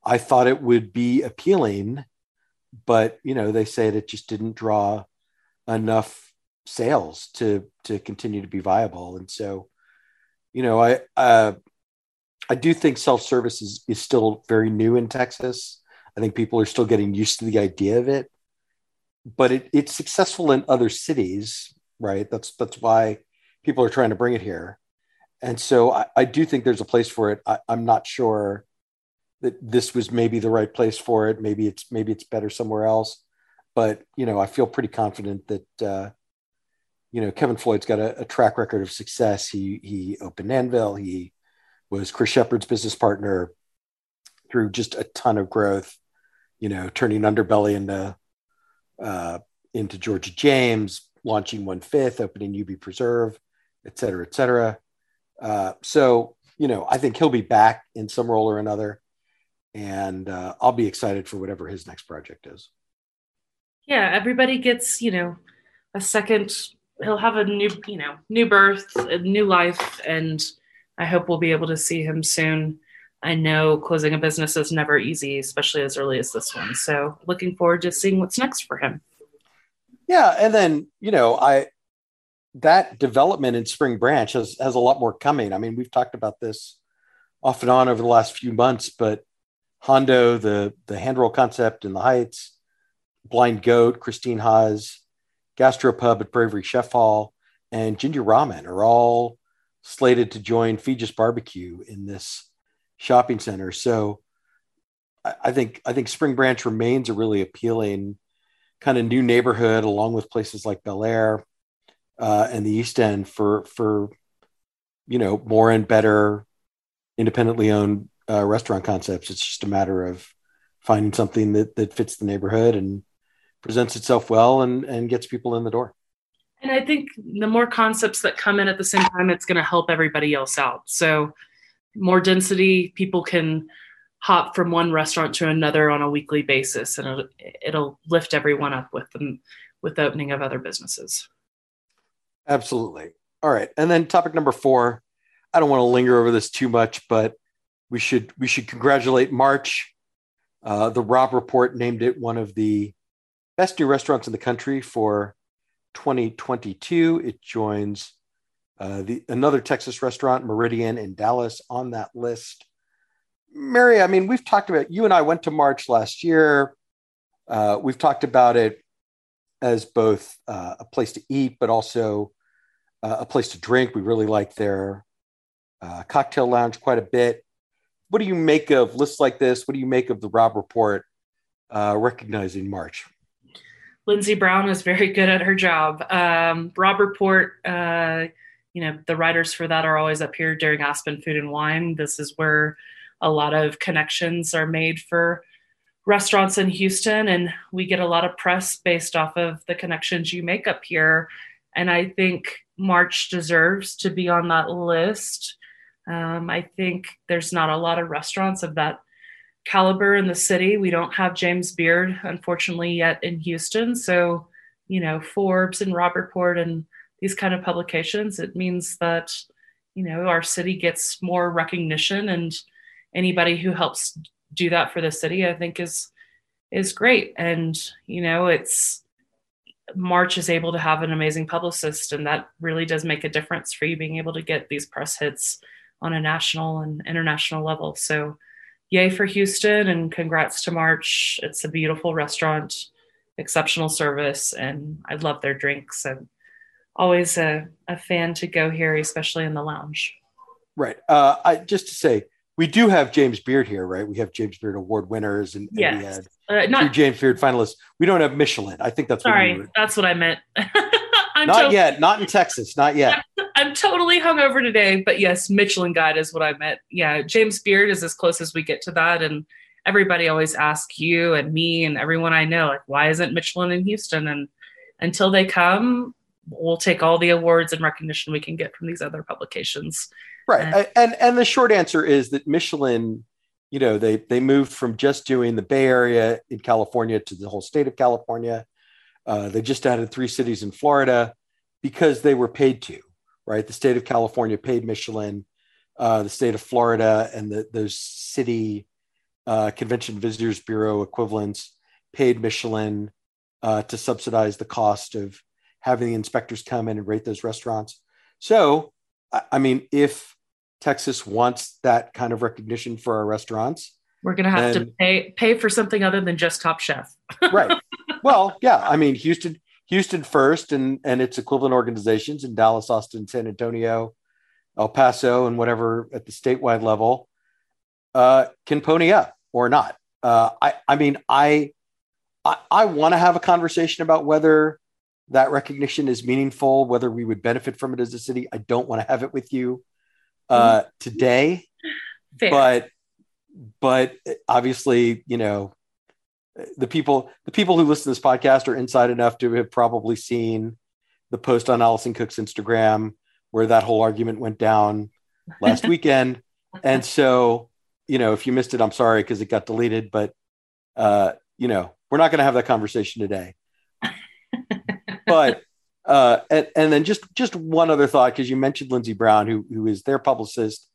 I 0.04 0.18
thought 0.18 0.46
it 0.46 0.62
would 0.62 0.92
be 0.92 1.22
appealing, 1.22 2.04
but 2.87 3.18
you 3.25 3.34
know, 3.34 3.52
they 3.52 3.64
said 3.64 3.96
it 3.96 4.06
just 4.06 4.28
didn't 4.28 4.54
draw 4.54 5.04
enough 5.66 6.34
sales 6.66 7.28
to 7.34 7.66
to 7.84 7.99
continue 7.99 8.42
to 8.42 8.49
be 8.49 8.61
viable. 8.61 9.16
And 9.16 9.30
so, 9.30 9.68
you 10.52 10.62
know, 10.62 10.80
I 10.80 11.00
uh, 11.16 11.54
I 12.50 12.54
do 12.54 12.75
think 12.75 12.99
self 12.99 13.22
service 13.22 13.62
is 13.62 13.84
is 13.88 14.00
still 14.00 14.44
very 14.46 14.68
new 14.68 14.96
in 14.96 15.08
Texas. 15.08 15.80
I 16.16 16.20
think 16.20 16.34
people 16.34 16.61
are 16.61 16.66
still 16.66 16.84
getting 16.84 17.14
used 17.14 17.38
to 17.38 17.46
the 17.46 17.58
idea 17.58 17.99
of 17.99 18.08
it, 18.08 18.30
but 19.25 19.52
it, 19.52 19.70
it's 19.72 19.94
successful 19.94 20.52
in 20.52 20.66
other 20.68 20.90
cities, 20.90 21.72
right? 21.99 22.30
That's 22.30 22.54
that's 22.56 22.78
why 22.78 23.20
people 23.64 23.84
are 23.84 23.88
trying 23.88 24.11
to 24.11 24.16
bring 24.16 24.34
it 24.34 24.42
here. 24.42 24.78
And 25.42 25.58
so 25.58 25.92
I, 25.92 26.06
I 26.16 26.25
do 26.25 26.44
think 26.44 26.64
there's 26.64 26.80
a 26.80 26.87
place 26.87 27.08
for 27.08 27.30
it. 27.32 27.40
I, 27.44 27.58
I'm 27.68 27.84
not 27.84 28.06
sure 28.06 28.64
that 29.42 29.56
this 29.61 29.92
was 29.94 30.11
maybe 30.11 30.38
the 30.38 30.50
right 30.50 30.72
place 30.72 30.96
for 30.96 31.28
it. 31.28 31.40
Maybe 31.40 31.66
it's 31.66 31.90
maybe 31.90 32.12
it's 32.12 32.25
better 32.25 32.49
somewhere 32.49 32.87
else. 32.87 33.22
But 33.75 34.02
you 34.16 34.25
know, 34.25 34.38
I 34.38 34.46
feel 34.46 34.66
pretty 34.66 34.88
confident 34.88 35.49
that 35.49 35.82
uh, 35.82 36.11
you 37.11 37.20
know 37.20 37.32
Kevin 37.32 37.56
Floyd's 37.56 37.87
got 37.87 37.99
a, 37.99 38.20
a, 38.20 38.25
track 38.25 38.56
record 38.56 38.82
of 38.82 38.92
success. 38.92 39.49
He 39.49 39.80
he 39.82 40.16
opened 40.20 40.52
Anvil. 40.52 40.94
He 40.94 41.32
was 41.90 42.12
Chris 42.12 42.30
Shepard's 42.30 42.66
business 42.66 42.94
partner 42.94 43.52
through 44.50 44.70
just 44.70 44.94
a 44.94 45.04
ton 45.04 45.38
of 45.38 45.50
growth. 45.50 45.96
You 46.61 46.68
know, 46.68 46.88
turning 46.88 47.22
Underbelly 47.22 47.75
into 47.75 48.16
uh, 49.02 49.40
into 49.75 49.99
Georgia 49.99 50.32
James, 50.34 51.08
launching 51.25 51.64
One 51.64 51.80
Fifth, 51.80 52.20
opening 52.20 52.58
UB 52.58 52.80
Preserve, 52.80 53.38
et 53.84 53.99
cetera, 53.99 54.25
et 54.25 54.34
cetera. 54.34 54.78
Uh, 55.42 55.75
so 55.82 56.37
you 56.56 56.68
know, 56.68 56.87
I 56.88 56.96
think 56.99 57.16
he'll 57.16 57.28
be 57.28 57.42
back 57.42 57.84
in 57.94 58.08
some 58.08 58.30
role 58.30 58.49
or 58.49 58.58
another 58.58 59.02
and 59.75 60.28
uh, 60.28 60.54
I'll 60.61 60.72
be 60.72 60.87
excited 60.87 61.28
for 61.28 61.38
whatever 61.38 61.66
his 61.68 61.87
next 61.87 62.02
project 62.02 62.46
is. 62.46 62.68
Yeah, 63.87 64.11
everybody 64.12 64.58
gets 64.58 65.02
you 65.02 65.11
know 65.11 65.37
a 65.94 66.00
second. 66.00 66.52
He'll 67.02 67.18
have 67.18 67.37
a 67.37 67.44
new 67.44 67.70
you 67.87 67.96
know 67.96 68.16
new 68.28 68.49
birth, 68.49 68.94
a 68.96 69.18
new 69.18 69.44
life, 69.44 70.00
and 70.06 70.42
I 70.99 71.06
hope 71.06 71.28
we'll 71.28 71.38
be 71.38 71.52
able 71.52 71.68
to 71.68 71.76
see 71.76 72.02
him 72.02 72.22
soon. 72.22 72.78
I 73.22 73.34
know 73.34 73.78
closing 73.78 74.14
a 74.14 74.18
business 74.18 74.56
is 74.56 74.72
never 74.72 74.99
easy, 74.99 75.38
especially 75.38 75.82
as 75.82 75.96
early 75.96 76.18
as 76.18 76.32
this 76.32 76.54
one. 76.54 76.75
So 76.75 77.18
looking 77.26 77.56
forward 77.56 77.82
to 77.82 77.92
seeing 77.92 78.18
what's 78.18 78.38
next 78.38 78.62
for 78.62 78.78
him. 78.78 79.00
Yeah, 80.08 80.34
and 80.38 80.54
then 80.54 80.88
you 81.00 81.11
know 81.11 81.37
I 81.37 81.68
that 82.56 82.99
development 82.99 83.56
in 83.56 83.66
Spring 83.66 83.99
Branch 83.99 84.32
has 84.32 84.56
has 84.61 84.75
a 84.75 84.80
lot 84.80 85.00
more 85.00 85.12
coming. 85.12 85.52
I 85.52 85.59
mean, 85.59 85.76
we've 85.76 85.90
talked 85.90 86.14
about 86.14 86.40
this 86.40 86.78
off 87.42 87.62
and 87.62 87.71
on 87.71 87.88
over 87.88 88.02
the 88.02 88.09
last 88.09 88.37
few 88.37 88.52
months, 88.52 88.90
but 88.90 89.25
Hando, 89.85 90.40
the 90.40 90.75
the 90.87 90.99
hand 90.99 91.18
roll 91.18 91.30
concept 91.30 91.85
in 91.85 91.92
the 91.92 92.00
Heights, 92.00 92.56
Blind 93.25 93.62
Goat, 93.62 94.00
Christine 94.00 94.38
Hà's, 94.38 95.00
Gastropub 95.59 96.21
at 96.21 96.32
Bravery 96.32 96.62
Chef 96.62 96.92
Hall, 96.92 97.32
and 97.71 97.99
Ginger 97.99 98.23
Ramen 98.23 98.66
are 98.66 98.85
all 98.85 99.38
slated 99.82 100.32
to 100.32 100.38
join 100.38 100.76
Feges 100.76 101.14
Barbecue 101.14 101.80
in 101.88 102.06
this 102.06 102.49
shopping 102.97 103.40
center. 103.40 103.73
So 103.73 104.21
I, 105.25 105.35
I 105.44 105.52
think 105.52 105.80
I 105.87 105.94
think 105.94 106.09
Spring 106.09 106.35
Branch 106.35 106.64
remains 106.66 107.09
a 107.09 107.14
really 107.14 107.40
appealing 107.40 108.18
kind 108.80 108.99
of 108.99 109.06
new 109.06 109.23
neighborhood, 109.23 109.85
along 109.85 110.12
with 110.12 110.30
places 110.30 110.66
like 110.66 110.85
Bellaire 110.85 111.44
uh, 112.23 112.49
and 112.50 112.64
the 112.64 112.71
East 112.71 112.99
End 112.99 113.29
for 113.29 113.64
for 113.64 114.09
you 115.07 115.19
know, 115.19 115.41
more 115.45 115.71
and 115.71 115.87
better 115.87 116.47
independently 117.19 117.71
owned 117.71 118.09
uh, 118.31 118.45
restaurant 118.45 118.85
concepts. 118.85 119.31
It's 119.31 119.45
just 119.45 119.64
a 119.64 119.69
matter 119.69 120.07
of 120.07 120.26
finding 120.81 121.12
something 121.12 121.52
that, 121.52 121.76
that 121.76 121.93
fits 121.93 122.17
the 122.17 122.25
neighborhood 122.25 122.75
and 122.75 123.02
presents 123.61 123.97
itself 123.97 124.31
well 124.31 124.62
and, 124.62 124.85
and 124.85 125.09
gets 125.09 125.26
people 125.26 125.55
in 125.57 125.64
the 125.64 125.71
door. 125.71 125.95
And 126.62 126.73
I 126.73 126.85
think 126.85 127.11
the 127.17 127.47
more 127.47 127.67
concepts 127.67 128.23
that 128.23 128.37
come 128.37 128.61
in 128.61 128.69
at 128.69 128.79
the 128.79 128.85
same 128.85 129.02
time, 129.02 129.31
it's 129.31 129.45
going 129.45 129.57
to 129.57 129.62
help 129.62 129.91
everybody 129.91 130.33
else 130.33 130.59
out. 130.59 130.83
So, 130.87 131.35
more 131.95 132.21
density, 132.21 132.93
people 132.95 133.23
can 133.23 133.69
hop 134.21 134.55
from 134.55 134.71
one 134.71 134.93
restaurant 134.93 135.35
to 135.35 135.49
another 135.49 135.91
on 135.91 136.00
a 136.00 136.09
weekly 136.09 136.41
basis, 136.41 136.97
and 136.97 137.07
it'll, 137.07 137.29
it'll 137.61 138.00
lift 138.09 138.33
everyone 138.33 138.73
up 138.73 138.88
with 138.95 139.11
them 139.11 139.41
with 139.83 139.97
the 139.97 140.05
opening 140.05 140.31
of 140.31 140.41
other 140.41 140.59
businesses. 140.59 141.29
Absolutely. 142.49 143.11
All 143.42 143.50
right, 143.50 143.70
and 143.76 143.90
then 143.90 144.06
topic 144.06 144.34
number 144.34 144.52
four. 144.52 145.02
I 145.52 145.61
don't 145.61 145.68
want 145.68 145.80
to 145.80 145.84
linger 145.84 146.18
over 146.18 146.30
this 146.30 146.50
too 146.50 146.68
much, 146.68 147.06
but 147.08 147.34
we 147.90 147.99
should 147.99 148.32
we 148.38 148.46
should 148.46 148.68
congratulate 148.68 149.32
March. 149.32 149.92
Uh, 150.62 150.90
the 150.90 151.02
Robb 151.02 151.34
Report 151.34 151.76
named 151.76 152.02
it 152.02 152.20
one 152.20 152.38
of 152.38 152.54
the 152.54 152.92
best 153.56 153.78
new 153.78 153.87
restaurants 153.87 154.26
in 154.26 154.32
the 154.32 154.38
country 154.38 154.80
for 154.80 155.34
2022. 155.94 157.20
It 157.25 157.42
joins 157.42 158.12
uh, 158.78 159.02
the 159.02 159.22
another 159.28 159.61
Texas 159.61 160.02
restaurant, 160.02 160.46
Meridian 160.46 160.99
in 160.99 161.14
Dallas, 161.14 161.61
on 161.68 161.90
that 161.90 162.11
list. 162.14 162.64
Mary, 163.52 164.00
I 164.00 164.06
mean, 164.06 164.26
we've 164.26 164.44
talked 164.44 164.70
about 164.70 164.90
you 164.90 165.04
and 165.04 165.12
I 165.12 165.22
went 165.22 165.42
to 165.44 165.50
March 165.50 165.88
last 165.88 166.25
year. 166.25 166.75
Uh, 167.46 167.78
we've 167.82 167.99
talked 167.99 168.25
about 168.25 168.56
it 168.56 168.82
as 169.62 169.85
both 169.85 170.37
uh, 170.49 170.75
a 170.81 170.85
place 170.85 171.12
to 171.12 171.23
eat, 171.28 171.57
but 171.59 171.71
also 171.71 172.33
uh, 173.02 173.16
a 173.21 173.26
place 173.26 173.49
to 173.49 173.61
drink. 173.61 173.95
We 173.95 174.02
really 174.02 174.26
like 174.26 174.54
their 174.54 175.04
uh, 175.81 176.02
cocktail 176.04 176.47
lounge 176.47 176.81
quite 176.81 176.99
a 176.99 177.02
bit. 177.02 177.45
What 178.11 178.21
do 178.21 178.26
you 178.26 178.35
make 178.35 178.71
of 178.71 178.95
lists 178.95 179.21
like 179.21 179.38
this? 179.38 179.66
What 179.66 179.75
do 179.75 179.81
you 179.81 179.87
make 179.87 180.11
of 180.11 180.21
the 180.21 180.28
Robb 180.28 180.57
Report 180.57 181.04
uh, 181.71 181.97
recognizing 181.99 182.69
March? 182.69 183.07
Lindsay 184.07 184.35
Brown 184.35 184.69
is 184.69 184.83
very 184.83 185.12
good 185.12 185.28
at 185.28 185.40
her 185.40 185.54
job. 185.54 186.04
Um, 186.11 186.73
Robb 186.76 187.00
Report, 187.00 187.54
uh, 187.64 188.26
you 188.75 188.83
know, 188.83 188.99
the 189.07 189.16
writers 189.16 189.54
for 189.54 189.69
that 189.69 189.85
are 189.85 189.97
always 189.97 190.21
up 190.21 190.35
here 190.35 190.57
during 190.57 190.81
Aspen 190.81 191.23
Food 191.23 191.37
and 191.37 191.50
Wine. 191.50 191.95
This 191.95 192.19
is 192.19 192.35
where 192.37 192.76
a 193.21 193.31
lot 193.31 193.54
of 193.54 193.78
connections 193.78 194.54
are 194.54 194.66
made 194.66 194.99
for 194.99 195.45
restaurants 196.06 196.59
in 196.59 196.68
Houston, 196.68 197.28
and 197.28 197.52
we 197.73 197.87
get 197.87 198.00
a 198.00 198.06
lot 198.06 198.25
of 198.25 198.37
press 198.37 198.76
based 198.76 199.14
off 199.14 199.37
of 199.37 199.64
the 199.66 199.75
connections 199.75 200.32
you 200.32 200.42
make 200.42 200.66
up 200.66 200.82
here. 200.85 201.28
And 201.76 201.90
I 201.90 202.09
think 202.11 202.59
March 202.76 203.30
deserves 203.30 203.97
to 203.97 204.11
be 204.11 204.28
on 204.28 204.49
that 204.49 204.71
list. 204.71 205.56
Um, 206.11 206.50
I 206.50 206.62
think 206.76 207.06
there's 207.28 207.52
not 207.52 207.71
a 207.71 207.76
lot 207.76 207.99
of 207.99 208.11
restaurants 208.11 208.62
of 208.62 208.75
that 208.75 209.00
caliber 209.64 210.16
in 210.16 210.26
the 210.26 210.35
city. 210.35 210.76
We 210.76 210.90
don't 210.90 211.14
have 211.14 211.35
James 211.35 211.73
Beard, 211.73 212.18
unfortunately, 212.25 212.92
yet 212.92 213.23
in 213.23 213.38
Houston. 213.40 213.94
So, 213.94 214.49
you 214.88 215.00
know, 215.00 215.21
Forbes 215.21 215.80
and 215.80 215.94
Robb 215.94 216.16
Report 216.16 216.59
and 216.59 216.85
these 217.21 217.35
kind 217.37 217.54
of 217.54 217.62
publications, 217.62 218.40
it 218.40 218.56
means 218.56 218.97
that, 218.99 219.32
you 219.94 220.02
know, 220.02 220.26
our 220.26 220.42
city 220.42 220.75
gets 220.75 221.23
more 221.23 221.52
recognition 221.52 222.29
and 222.29 222.53
anybody 223.14 223.57
who 223.57 223.72
helps 223.72 224.18
do 224.55 224.71
that 224.71 224.93
for 224.93 225.01
the 225.01 225.11
city, 225.11 225.47
I 225.47 225.55
think 225.55 225.81
is 225.81 226.09
is 226.71 226.93
great. 226.93 227.35
And, 227.37 227.79
you 228.07 228.23
know, 228.23 228.47
it's 228.47 229.03
March 229.95 230.38
is 230.38 230.49
able 230.49 230.73
to 230.73 230.79
have 230.79 231.03
an 231.03 231.12
amazing 231.12 231.47
publicist, 231.47 232.12
and 232.12 232.27
that 232.27 232.49
really 232.61 232.87
does 232.87 233.05
make 233.05 233.25
a 233.25 233.29
difference 233.29 233.75
for 233.75 233.85
you 233.85 233.97
being 233.97 234.17
able 234.17 234.33
to 234.33 234.43
get 234.43 234.69
these 234.69 234.87
press 234.87 235.19
hits 235.19 235.59
on 236.01 236.15
a 236.15 236.21
national 236.21 236.81
and 236.81 237.03
international 237.07 237.65
level. 237.65 237.95
So 237.95 238.38
yay 238.91 239.11
for 239.11 239.27
Houston 239.27 239.88
and 239.88 240.11
congrats 240.11 240.62
to 240.65 240.71
March. 240.71 241.38
It's 241.43 241.65
a 241.65 241.69
beautiful 241.69 242.15
restaurant, 242.15 242.87
exceptional 243.38 243.88
service, 243.88 244.53
and 244.53 244.99
I 245.09 245.17
love 245.17 245.41
their 245.41 245.55
drinks. 245.55 246.05
And 246.05 246.29
always 246.97 247.38
a, 247.38 247.69
a 247.88 247.97
fan 247.97 248.35
to 248.35 248.47
go 248.47 248.71
here, 248.71 248.97
especially 248.97 249.45
in 249.45 249.55
the 249.55 249.62
lounge. 249.62 250.15
Right. 250.77 250.97
Uh, 251.09 251.37
I 251.45 251.57
just 251.57 251.88
to 251.88 251.95
say, 251.95 252.25
we 252.57 252.67
do 252.67 252.88
have 252.88 253.12
James 253.12 253.41
Beard 253.41 253.67
here, 253.67 253.87
right? 253.87 254.07
We 254.07 254.19
have 254.19 254.33
James 254.33 254.59
Beard 254.59 254.77
Award 254.77 255.09
winners 255.09 255.55
and, 255.55 255.69
yes. 255.73 255.95
and 255.95 255.99
we 255.99 256.05
had 256.05 256.67
uh, 256.67 256.71
not, 256.71 256.83
two 256.83 256.88
James 256.91 257.21
Beard 257.21 257.41
finalists. 257.41 257.75
We 257.99 258.07
don't 258.07 258.21
have 258.21 258.37
Michelin. 258.37 258.77
I 258.81 258.91
think 258.91 259.09
that's 259.09 259.23
sorry. 259.23 259.59
What 259.59 259.69
that's 259.75 259.97
what 259.97 260.07
I 260.07 260.15
meant. 260.15 260.38
Not 261.47 261.69
to- 261.69 261.73
yet. 261.73 261.99
Not 261.99 262.21
in 262.21 262.27
Texas. 262.27 262.77
Not 262.77 262.95
yet. 262.95 263.25
I'm 263.57 263.75
totally 263.75 264.21
hungover 264.21 264.62
today, 264.62 265.03
but 265.05 265.19
yes, 265.19 265.51
Michelin 265.51 265.93
guide 265.93 266.17
is 266.17 266.33
what 266.33 266.43
I 266.43 266.57
meant. 266.57 266.79
Yeah, 266.91 267.23
James 267.23 267.61
Beard 267.61 267.91
is 267.91 268.03
as 268.05 268.15
close 268.15 268.41
as 268.41 268.55
we 268.55 268.62
get 268.62 268.81
to 268.83 268.93
that, 268.93 269.23
and 269.23 269.45
everybody 269.87 270.29
always 270.29 270.55
asks 270.55 270.99
you 270.99 271.35
and 271.35 271.53
me 271.53 271.85
and 271.85 271.99
everyone 271.99 272.33
I 272.33 272.45
know, 272.45 272.69
like, 272.69 272.83
why 272.87 273.11
isn't 273.11 273.35
Michelin 273.35 273.73
in 273.73 273.85
Houston? 273.85 274.29
And 274.29 274.49
until 275.01 275.31
they 275.31 275.45
come, 275.45 276.15
we'll 276.48 276.76
take 276.76 277.02
all 277.02 277.18
the 277.18 277.31
awards 277.31 277.72
and 277.72 277.83
recognition 277.83 278.33
we 278.33 278.40
can 278.40 278.57
get 278.57 278.74
from 278.76 278.87
these 278.88 279.02
other 279.02 279.22
publications. 279.22 280.09
Right, 280.48 280.62
and 280.62 280.88
and, 280.96 281.16
and 281.20 281.38
the 281.38 281.44
short 281.44 281.72
answer 281.72 282.05
is 282.05 282.31
that 282.31 282.46
Michelin 282.46 283.24
you 283.70 283.78
know 283.78 283.98
they 283.98 284.16
they 284.16 284.40
moved 284.40 284.72
from 284.72 284.96
just 284.96 285.26
doing 285.26 285.57
the 285.57 285.62
bay 285.62 285.87
area 285.87 286.40
in 286.50 286.59
california 286.59 287.18
to 287.18 287.35
the 287.35 287.48
whole 287.48 287.62
state 287.62 287.87
of 287.88 287.96
california 287.96 288.66
uh, 289.24 289.48
they 289.48 289.62
just 289.62 289.87
added 289.87 290.11
three 290.11 290.28
cities 290.28 290.62
in 290.62 290.70
florida 290.70 291.33
because 291.83 292.20
they 292.20 292.35
were 292.35 292.48
paid 292.48 292.83
to 292.83 293.00
right? 293.46 293.66
The 293.66 293.72
state 293.72 293.96
of 293.96 294.05
California 294.05 294.59
paid 294.59 294.85
Michelin, 294.85 295.44
uh, 295.98 296.22
the 296.22 296.28
state 296.28 296.55
of 296.55 296.61
Florida, 296.61 297.31
and 297.35 297.50
the, 297.50 297.68
those 297.72 297.98
city 297.98 298.87
uh, 299.46 299.70
convention 299.72 300.18
visitors 300.20 300.61
bureau 300.61 301.02
equivalents 301.02 301.74
paid 302.12 302.40
Michelin 302.40 303.11
uh, 303.62 303.83
to 303.83 303.96
subsidize 303.96 304.57
the 304.57 304.64
cost 304.64 305.14
of 305.14 305.40
having 305.83 306.09
the 306.09 306.14
inspectors 306.14 306.62
come 306.62 306.88
in 306.88 306.99
and 306.99 307.07
rate 307.07 307.25
those 307.25 307.45
restaurants. 307.45 308.01
So, 308.38 308.92
I 309.51 309.59
mean, 309.59 309.87
if 309.92 310.35
Texas 310.81 311.27
wants 311.27 311.79
that 311.83 312.14
kind 312.14 312.33
of 312.33 312.42
recognition 312.42 312.97
for 312.97 313.16
our 313.16 313.27
restaurants, 313.27 313.97
we're 314.23 314.35
going 314.35 314.45
to 314.45 314.51
have 314.51 314.75
then, 314.75 314.87
to 314.87 314.92
pay 314.99 315.35
pay 315.37 315.55
for 315.55 315.68
something 315.68 316.03
other 316.03 316.21
than 316.21 316.37
just 316.37 316.62
Top 316.62 316.81
Chef. 316.81 317.12
right. 317.53 317.77
Well, 318.23 318.57
yeah. 318.62 318.79
I 318.88 318.97
mean, 318.97 319.14
Houston 319.16 319.61
Houston 319.88 320.23
first 320.23 320.73
and 320.73 321.01
and 321.05 321.21
its 321.21 321.38
equivalent 321.38 321.75
organizations 321.75 322.45
in 322.45 322.55
Dallas, 322.55 322.90
Austin, 322.90 323.27
San 323.27 323.47
Antonio, 323.47 324.14
El 324.79 324.88
Paso, 324.88 325.47
and 325.47 325.59
whatever 325.59 326.09
at 326.12 326.25
the 326.25 326.33
statewide 326.33 326.83
level 326.83 327.29
uh, 328.14 328.47
can 328.66 328.81
pony 328.81 329.12
up 329.12 329.37
or 329.53 329.68
not. 329.68 329.97
Uh, 330.23 330.51
I 330.61 330.75
I 330.87 330.97
mean 330.97 331.16
I 331.29 331.73
I, 332.45 332.57
I 332.71 332.85
want 332.85 333.12
to 333.12 333.18
have 333.18 333.37
a 333.37 333.40
conversation 333.40 334.03
about 334.03 334.25
whether 334.25 334.79
that 335.33 335.51
recognition 335.51 336.09
is 336.09 336.27
meaningful, 336.27 336.87
whether 336.87 337.11
we 337.11 337.25
would 337.25 337.42
benefit 337.42 337.79
from 337.79 337.92
it 337.95 338.01
as 338.01 338.14
a 338.14 338.18
city. 338.18 338.49
I 338.53 338.59
don't 338.59 338.88
want 338.88 339.03
to 339.03 339.09
have 339.09 339.23
it 339.23 339.33
with 339.33 339.53
you 339.53 339.83
uh, 340.49 340.81
mm-hmm. 340.81 340.88
today, 341.01 341.64
Fair. 342.38 342.51
but 342.51 342.88
but 343.81 344.14
obviously, 344.49 345.25
you 345.27 345.38
know, 345.38 345.75
the 346.77 346.87
people 346.87 347.31
the 347.45 347.51
people 347.51 347.79
who 347.79 347.85
listen 347.85 348.05
to 348.05 348.11
this 348.11 348.21
podcast 348.21 348.68
are 348.68 348.77
inside 348.77 349.11
enough 349.11 349.38
to 349.38 349.53
have 349.55 349.71
probably 349.71 350.16
seen 350.16 350.77
the 351.31 351.38
post 351.38 351.71
on 351.71 351.83
Alison 351.83 352.14
Cook's 352.14 352.37
Instagram 352.37 353.14
where 353.51 353.66
that 353.66 353.83
whole 353.83 354.03
argument 354.03 354.40
went 354.40 354.59
down 354.59 355.11
last 355.61 355.85
weekend. 355.88 356.42
And 356.83 357.05
so, 357.05 357.68
you 358.09 358.18
know, 358.18 358.33
if 358.33 358.47
you 358.47 358.53
missed 358.53 358.75
it, 358.75 358.81
I'm 358.81 358.92
sorry 358.92 359.23
because 359.23 359.40
it 359.40 359.49
got 359.49 359.66
deleted. 359.66 360.11
But 360.11 360.33
uh, 360.97 361.33
you 361.59 361.68
know, 361.68 361.95
we're 362.11 362.18
not 362.18 362.31
going 362.31 362.38
to 362.38 362.45
have 362.45 362.55
that 362.55 362.66
conversation 362.66 363.23
today. 363.23 363.55
But 365.33 365.62
uh, 366.05 366.40
and, 366.51 366.68
and 366.75 366.92
then 366.92 367.05
just 367.05 367.23
just 367.35 367.55
one 367.55 367.90
other 367.90 368.07
thought 368.07 368.33
because 368.33 368.51
you 368.51 368.57
mentioned 368.57 368.90
Lindsey 368.90 369.12
Brown, 369.12 369.47
who 369.47 369.64
who 369.73 369.87
is 369.87 370.03
their 370.03 370.18
publicist 370.18 370.88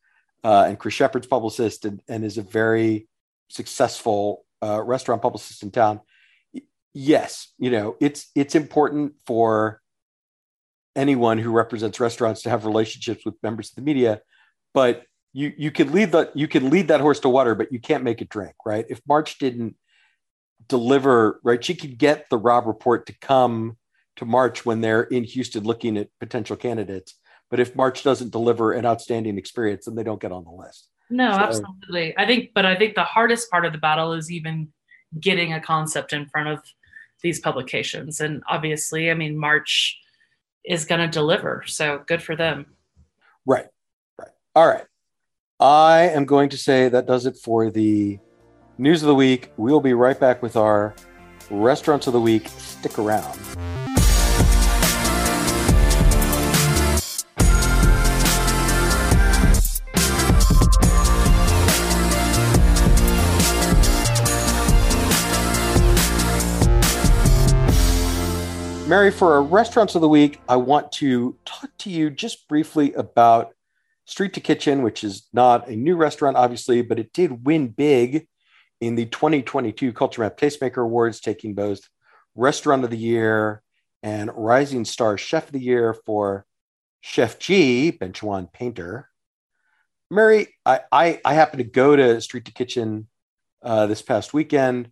uh, 0.43 0.65
and 0.67 0.77
Chris 0.77 0.93
Shepard's 0.93 1.27
publicist, 1.27 1.85
and, 1.85 2.01
and 2.07 2.25
is 2.25 2.37
a 2.37 2.41
very 2.41 3.07
successful 3.49 4.45
uh, 4.61 4.81
restaurant 4.83 5.21
publicist 5.21 5.63
in 5.63 5.71
town, 5.71 6.01
yes, 6.93 7.53
you 7.57 7.71
know 7.71 7.95
it's 7.99 8.29
it's 8.35 8.55
important 8.55 9.13
for 9.25 9.81
anyone 10.95 11.37
who 11.37 11.51
represents 11.51 11.99
restaurants 11.99 12.41
to 12.41 12.49
have 12.49 12.65
relationships 12.65 13.23
with 13.23 13.35
members 13.43 13.69
of 13.69 13.75
the 13.75 13.81
media, 13.81 14.21
but 14.73 15.03
you 15.31 15.53
you 15.57 15.71
can 15.71 15.91
lead 15.91 16.11
that 16.11 16.35
you 16.35 16.47
can 16.47 16.69
lead 16.69 16.89
that 16.89 16.99
horse 16.99 17.19
to 17.21 17.29
water, 17.29 17.55
but 17.55 17.71
you 17.71 17.79
can't 17.79 18.03
make 18.03 18.21
it 18.21 18.29
drink, 18.29 18.55
right? 18.65 18.85
If 18.89 18.99
March 19.07 19.37
didn't 19.37 19.75
deliver, 20.67 21.39
right, 21.43 21.63
she 21.63 21.75
could 21.75 21.97
get 21.97 22.29
the 22.29 22.37
Robb 22.37 22.65
Report 22.65 23.05
to 23.05 23.15
come 23.19 23.77
to 24.17 24.25
March 24.25 24.65
when 24.65 24.81
they're 24.81 25.03
in 25.03 25.23
Houston 25.23 25.63
looking 25.63 25.97
at 25.97 26.09
potential 26.19 26.55
candidates. 26.55 27.15
But 27.49 27.59
if 27.59 27.75
March 27.75 28.03
doesn't 28.03 28.31
deliver 28.31 28.73
an 28.73 28.85
outstanding 28.85 29.37
experience, 29.37 29.85
then 29.85 29.95
they 29.95 30.03
don't 30.03 30.21
get 30.21 30.31
on 30.31 30.43
the 30.43 30.51
list. 30.51 30.89
No, 31.09 31.31
so, 31.31 31.37
absolutely. 31.37 32.17
I 32.17 32.25
think, 32.25 32.51
but 32.53 32.65
I 32.65 32.75
think 32.75 32.95
the 32.95 33.03
hardest 33.03 33.49
part 33.49 33.65
of 33.65 33.71
the 33.71 33.77
battle 33.77 34.13
is 34.13 34.29
even 34.29 34.67
getting 35.19 35.53
a 35.53 35.61
concept 35.61 36.11
in 36.11 36.27
front 36.27 36.49
of 36.49 36.59
these 37.21 37.39
publications. 37.39 38.19
And 38.19 38.43
obviously, 38.49 39.09
I 39.09 39.13
mean, 39.13 39.37
March 39.37 39.97
is 40.65 40.83
going 40.83 40.99
to 40.99 41.07
deliver. 41.07 41.63
So 41.65 42.03
good 42.05 42.21
for 42.21 42.35
them. 42.35 42.65
Right. 43.45 43.67
All 44.53 44.67
right. 44.67 44.85
I 45.59 46.09
am 46.09 46.25
going 46.25 46.49
to 46.49 46.57
say 46.57 46.89
that 46.89 47.07
does 47.07 47.25
it 47.25 47.37
for 47.37 47.71
the 47.71 48.19
news 48.77 49.01
of 49.01 49.07
the 49.07 49.15
week. 49.15 49.51
We'll 49.57 49.79
be 49.79 49.93
right 49.93 50.19
back 50.19 50.43
with 50.43 50.55
our 50.55 50.93
restaurants 51.49 52.07
of 52.07 52.13
the 52.13 52.21
week. 52.21 52.47
Stick 52.49 52.99
around. 52.99 53.39
Mary, 68.87 69.11
for 69.11 69.33
our 69.33 69.43
restaurants 69.43 69.95
of 69.95 70.01
the 70.01 70.07
week, 70.07 70.39
I 70.47 70.55
want 70.55 70.93
to 70.93 71.35
talk 71.43 71.69
to 71.79 71.89
you 71.89 72.09
just 72.09 72.47
briefly 72.47 72.93
about 72.93 73.53
Street 74.05 74.33
to 74.35 74.39
Kitchen, 74.39 74.81
which 74.81 75.03
is 75.03 75.27
not 75.33 75.67
a 75.67 75.75
new 75.75 75.97
restaurant, 75.97 76.37
obviously, 76.37 76.81
but 76.81 76.97
it 76.97 77.11
did 77.11 77.45
win 77.45 77.67
big 77.67 78.29
in 78.79 78.95
the 78.95 79.05
2022 79.05 79.91
Culture 79.91 80.21
Map 80.21 80.37
Tastemaker 80.37 80.81
Awards, 80.81 81.19
taking 81.19 81.53
both 81.53 81.81
Restaurant 82.33 82.85
of 82.85 82.89
the 82.89 82.97
Year 82.97 83.61
and 84.03 84.31
Rising 84.33 84.85
Star 84.85 85.17
Chef 85.17 85.47
of 85.47 85.51
the 85.51 85.59
Year 85.59 85.93
for 85.93 86.45
Chef 87.01 87.39
G, 87.39 87.91
Benchawan 87.91 88.53
Painter. 88.53 89.09
Mary, 90.09 90.55
I, 90.65 90.79
I, 90.93 91.19
I 91.25 91.33
happened 91.33 91.59
to 91.59 91.69
go 91.69 91.97
to 91.97 92.21
Street 92.21 92.45
to 92.45 92.53
Kitchen 92.53 93.09
uh, 93.61 93.85
this 93.87 94.01
past 94.01 94.33
weekend, 94.33 94.91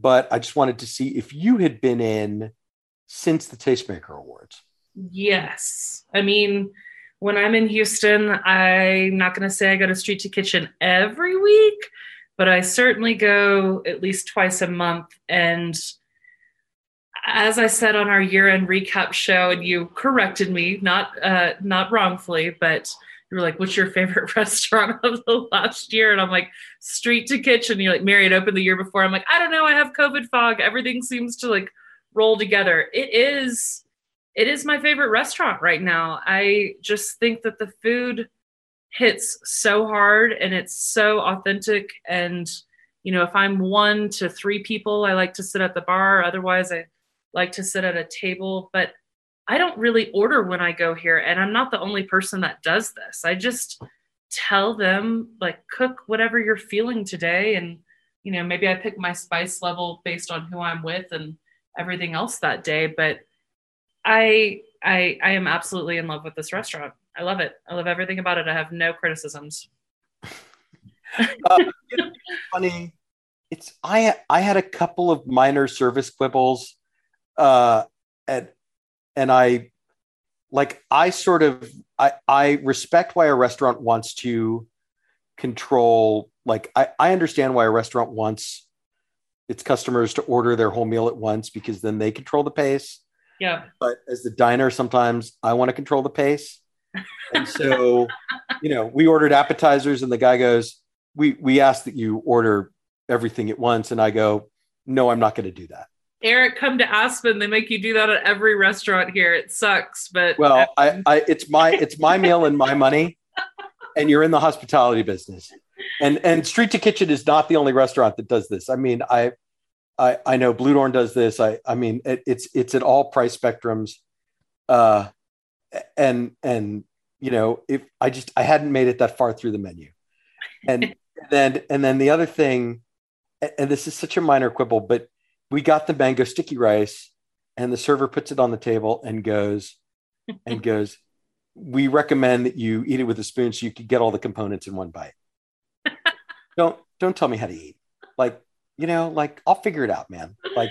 but 0.00 0.32
I 0.32 0.38
just 0.38 0.54
wanted 0.54 0.78
to 0.78 0.86
see 0.86 1.08
if 1.08 1.34
you 1.34 1.56
had 1.56 1.80
been 1.80 2.00
in 2.00 2.52
since 3.14 3.46
the 3.46 3.58
Tastemaker 3.58 4.18
Awards. 4.18 4.62
Yes. 4.94 6.04
I 6.14 6.22
mean, 6.22 6.72
when 7.18 7.36
I'm 7.36 7.54
in 7.54 7.68
Houston, 7.68 8.30
I'm 8.30 9.18
not 9.18 9.34
going 9.34 9.46
to 9.46 9.54
say 9.54 9.70
I 9.70 9.76
go 9.76 9.86
to 9.86 9.94
Street 9.94 10.20
to 10.20 10.30
Kitchen 10.30 10.70
every 10.80 11.36
week, 11.36 11.78
but 12.38 12.48
I 12.48 12.62
certainly 12.62 13.12
go 13.12 13.82
at 13.86 14.02
least 14.02 14.28
twice 14.28 14.62
a 14.62 14.66
month. 14.66 15.08
And 15.28 15.78
as 17.26 17.58
I 17.58 17.66
said 17.66 17.96
on 17.96 18.08
our 18.08 18.22
year-end 18.22 18.66
recap 18.66 19.12
show, 19.12 19.50
and 19.50 19.62
you 19.62 19.90
corrected 19.94 20.50
me, 20.50 20.78
not 20.80 21.22
uh, 21.22 21.52
not 21.60 21.92
wrongfully, 21.92 22.56
but 22.58 22.90
you 23.30 23.36
were 23.36 23.42
like, 23.42 23.60
"What's 23.60 23.76
your 23.76 23.90
favorite 23.90 24.34
restaurant 24.36 25.04
of 25.04 25.22
the 25.26 25.46
last 25.52 25.92
year?" 25.92 26.12
And 26.12 26.20
I'm 26.20 26.30
like, 26.30 26.48
"Street 26.80 27.26
to 27.26 27.38
Kitchen." 27.40 27.78
You're 27.78 27.92
like, 27.92 28.02
"Mary, 28.02 28.24
it 28.24 28.32
opened 28.32 28.56
the 28.56 28.62
year 28.62 28.82
before." 28.82 29.04
I'm 29.04 29.12
like, 29.12 29.26
"I 29.30 29.38
don't 29.38 29.52
know. 29.52 29.66
I 29.66 29.74
have 29.74 29.92
COVID 29.92 30.28
fog. 30.30 30.60
Everything 30.60 31.02
seems 31.02 31.36
to 31.36 31.48
like 31.48 31.70
roll 32.14 32.36
together. 32.36 32.88
It 32.92 33.14
is 33.14 33.84
it 34.34 34.48
is 34.48 34.64
my 34.64 34.80
favorite 34.80 35.10
restaurant 35.10 35.60
right 35.60 35.82
now. 35.82 36.20
I 36.24 36.74
just 36.80 37.18
think 37.18 37.42
that 37.42 37.58
the 37.58 37.70
food 37.82 38.28
hits 38.94 39.38
so 39.44 39.86
hard 39.86 40.32
and 40.32 40.54
it's 40.54 40.74
so 40.76 41.20
authentic. 41.20 41.90
And 42.08 42.48
you 43.02 43.12
know 43.12 43.22
if 43.22 43.34
i'm 43.34 43.58
one 43.58 44.08
to 44.08 44.28
three 44.28 44.62
people 44.62 45.04
i 45.04 45.12
like 45.12 45.34
to 45.34 45.42
sit 45.42 45.60
at 45.60 45.74
the 45.74 45.80
bar. 45.82 46.24
Otherwise 46.24 46.72
i 46.72 46.86
like 47.34 47.52
to 47.52 47.64
sit 47.64 47.84
at 47.84 47.96
a 47.96 48.08
table. 48.20 48.70
But 48.72 48.92
i 49.48 49.58
don't 49.58 49.78
really 49.78 50.10
order 50.12 50.42
when 50.44 50.60
i 50.60 50.72
go 50.72 50.94
here. 50.94 51.18
And 51.18 51.40
i'm 51.40 51.52
not 51.52 51.70
the 51.70 51.80
only 51.80 52.04
person 52.04 52.40
that 52.42 52.62
does 52.62 52.92
this. 52.92 53.24
I 53.24 53.34
just 53.34 53.82
tell 54.30 54.74
them 54.74 55.36
like 55.40 55.58
cook 55.68 56.02
whatever 56.06 56.38
you're 56.38 56.56
feeling 56.56 57.04
today. 57.04 57.56
And 57.56 57.78
you 58.22 58.32
know 58.32 58.42
maybe 58.42 58.68
i 58.68 58.74
pick 58.74 58.98
my 58.98 59.12
spice 59.12 59.62
level 59.62 60.00
based 60.04 60.30
on 60.30 60.46
who 60.46 60.60
i'm 60.60 60.82
with 60.82 61.06
and 61.12 61.36
everything 61.78 62.14
else 62.14 62.38
that 62.38 62.64
day. 62.64 62.86
But 62.86 63.20
I 64.04 64.62
I 64.82 65.18
I 65.22 65.30
am 65.32 65.46
absolutely 65.46 65.98
in 65.98 66.06
love 66.06 66.24
with 66.24 66.34
this 66.34 66.52
restaurant. 66.52 66.92
I 67.16 67.22
love 67.22 67.40
it. 67.40 67.52
I 67.68 67.74
love 67.74 67.86
everything 67.86 68.18
about 68.18 68.38
it. 68.38 68.48
I 68.48 68.54
have 68.54 68.72
no 68.72 68.92
criticisms. 68.92 69.68
uh, 71.18 71.58
funny. 72.52 72.94
It's 73.50 73.74
I 73.82 74.14
I 74.28 74.40
had 74.40 74.56
a 74.56 74.62
couple 74.62 75.10
of 75.10 75.26
minor 75.26 75.68
service 75.68 76.10
quibbles, 76.10 76.76
uh, 77.36 77.84
and 78.26 78.48
and 79.14 79.30
I 79.30 79.70
like 80.50 80.82
I 80.90 81.10
sort 81.10 81.42
of 81.42 81.70
I 81.98 82.12
I 82.26 82.52
respect 82.62 83.14
why 83.14 83.26
a 83.26 83.34
restaurant 83.34 83.80
wants 83.80 84.14
to 84.16 84.66
control. 85.36 86.30
Like 86.46 86.70
I 86.74 86.88
I 86.98 87.12
understand 87.12 87.54
why 87.54 87.66
a 87.66 87.70
restaurant 87.70 88.10
wants 88.10 88.66
its 89.48 89.62
customers 89.62 90.14
to 90.14 90.22
order 90.22 90.56
their 90.56 90.70
whole 90.70 90.84
meal 90.84 91.08
at 91.08 91.16
once 91.16 91.50
because 91.50 91.80
then 91.80 91.98
they 91.98 92.10
control 92.10 92.42
the 92.42 92.50
pace. 92.50 93.00
Yeah. 93.40 93.64
But 93.80 93.98
as 94.08 94.22
the 94.22 94.30
diner, 94.30 94.70
sometimes 94.70 95.36
I 95.42 95.54
want 95.54 95.68
to 95.68 95.72
control 95.72 96.02
the 96.02 96.10
pace. 96.10 96.60
And 97.34 97.48
so, 97.48 98.06
you 98.62 98.70
know, 98.70 98.86
we 98.86 99.06
ordered 99.06 99.32
appetizers 99.32 100.02
and 100.02 100.12
the 100.12 100.18
guy 100.18 100.36
goes, 100.36 100.80
we, 101.14 101.36
we 101.40 101.60
ask 101.60 101.84
that 101.84 101.96
you 101.96 102.18
order 102.18 102.70
everything 103.08 103.50
at 103.50 103.58
once. 103.58 103.90
And 103.90 104.00
I 104.00 104.10
go, 104.10 104.48
no, 104.86 105.10
I'm 105.10 105.18
not 105.18 105.34
going 105.34 105.46
to 105.46 105.52
do 105.52 105.66
that. 105.68 105.86
Eric, 106.22 106.56
come 106.56 106.78
to 106.78 106.88
Aspen. 106.88 107.38
They 107.38 107.48
make 107.48 107.68
you 107.68 107.82
do 107.82 107.94
that 107.94 108.08
at 108.08 108.22
every 108.22 108.54
restaurant 108.54 109.10
here. 109.10 109.34
It 109.34 109.50
sucks, 109.50 110.08
but 110.08 110.38
well, 110.38 110.66
I, 110.76 111.02
I 111.04 111.24
it's 111.26 111.50
my 111.50 111.72
it's 111.72 111.98
my 111.98 112.16
meal 112.16 112.44
and 112.44 112.56
my 112.56 112.74
money, 112.74 113.18
and 113.96 114.08
you're 114.08 114.22
in 114.22 114.30
the 114.30 114.38
hospitality 114.38 115.02
business 115.02 115.50
and 116.00 116.18
and 116.18 116.46
Street 116.46 116.70
to 116.72 116.78
Kitchen 116.78 117.10
is 117.10 117.26
not 117.26 117.48
the 117.48 117.56
only 117.56 117.72
restaurant 117.72 118.16
that 118.16 118.28
does 118.28 118.48
this. 118.48 118.68
I 118.68 118.76
mean, 118.76 119.02
I 119.08 119.32
I, 119.98 120.18
I 120.26 120.36
know 120.36 120.54
Bludorn 120.54 120.92
does 120.92 121.14
this. 121.14 121.40
I 121.40 121.58
I 121.66 121.74
mean, 121.74 122.00
it, 122.04 122.22
it's 122.26 122.48
it's 122.54 122.74
at 122.74 122.82
all 122.82 123.10
price 123.10 123.36
spectrums, 123.36 123.92
uh, 124.68 125.08
and 125.96 126.32
and 126.42 126.84
you 127.20 127.30
know, 127.30 127.62
if 127.68 127.82
I 128.00 128.10
just 128.10 128.30
I 128.36 128.42
hadn't 128.42 128.72
made 128.72 128.88
it 128.88 128.98
that 128.98 129.16
far 129.16 129.32
through 129.32 129.52
the 129.52 129.58
menu, 129.58 129.90
and 130.66 130.94
then 131.30 131.62
and 131.70 131.84
then 131.84 131.98
the 131.98 132.10
other 132.10 132.26
thing, 132.26 132.82
and 133.58 133.70
this 133.70 133.86
is 133.86 133.94
such 133.94 134.16
a 134.16 134.20
minor 134.20 134.50
quibble, 134.50 134.80
but 134.80 135.08
we 135.50 135.60
got 135.62 135.86
the 135.86 135.94
mango 135.94 136.24
sticky 136.24 136.56
rice, 136.56 137.10
and 137.56 137.72
the 137.72 137.76
server 137.76 138.08
puts 138.08 138.32
it 138.32 138.40
on 138.40 138.50
the 138.50 138.56
table 138.56 139.02
and 139.04 139.22
goes, 139.22 139.76
and 140.46 140.62
goes, 140.64 140.98
we 141.54 141.86
recommend 141.86 142.46
that 142.46 142.56
you 142.56 142.82
eat 142.86 143.00
it 143.00 143.04
with 143.04 143.18
a 143.18 143.24
spoon 143.24 143.52
so 143.52 143.66
you 143.66 143.72
can 143.72 143.86
get 143.86 144.00
all 144.00 144.10
the 144.10 144.18
components 144.18 144.66
in 144.66 144.74
one 144.74 144.90
bite 144.90 145.12
don't 146.56 146.78
don't 147.00 147.16
tell 147.16 147.28
me 147.28 147.36
how 147.36 147.46
to 147.46 147.54
eat. 147.54 147.76
Like, 148.16 148.40
you 148.76 148.86
know, 148.86 149.08
like 149.08 149.42
I'll 149.46 149.54
figure 149.54 149.84
it 149.84 149.90
out, 149.90 150.10
man. 150.10 150.36
Like 150.56 150.70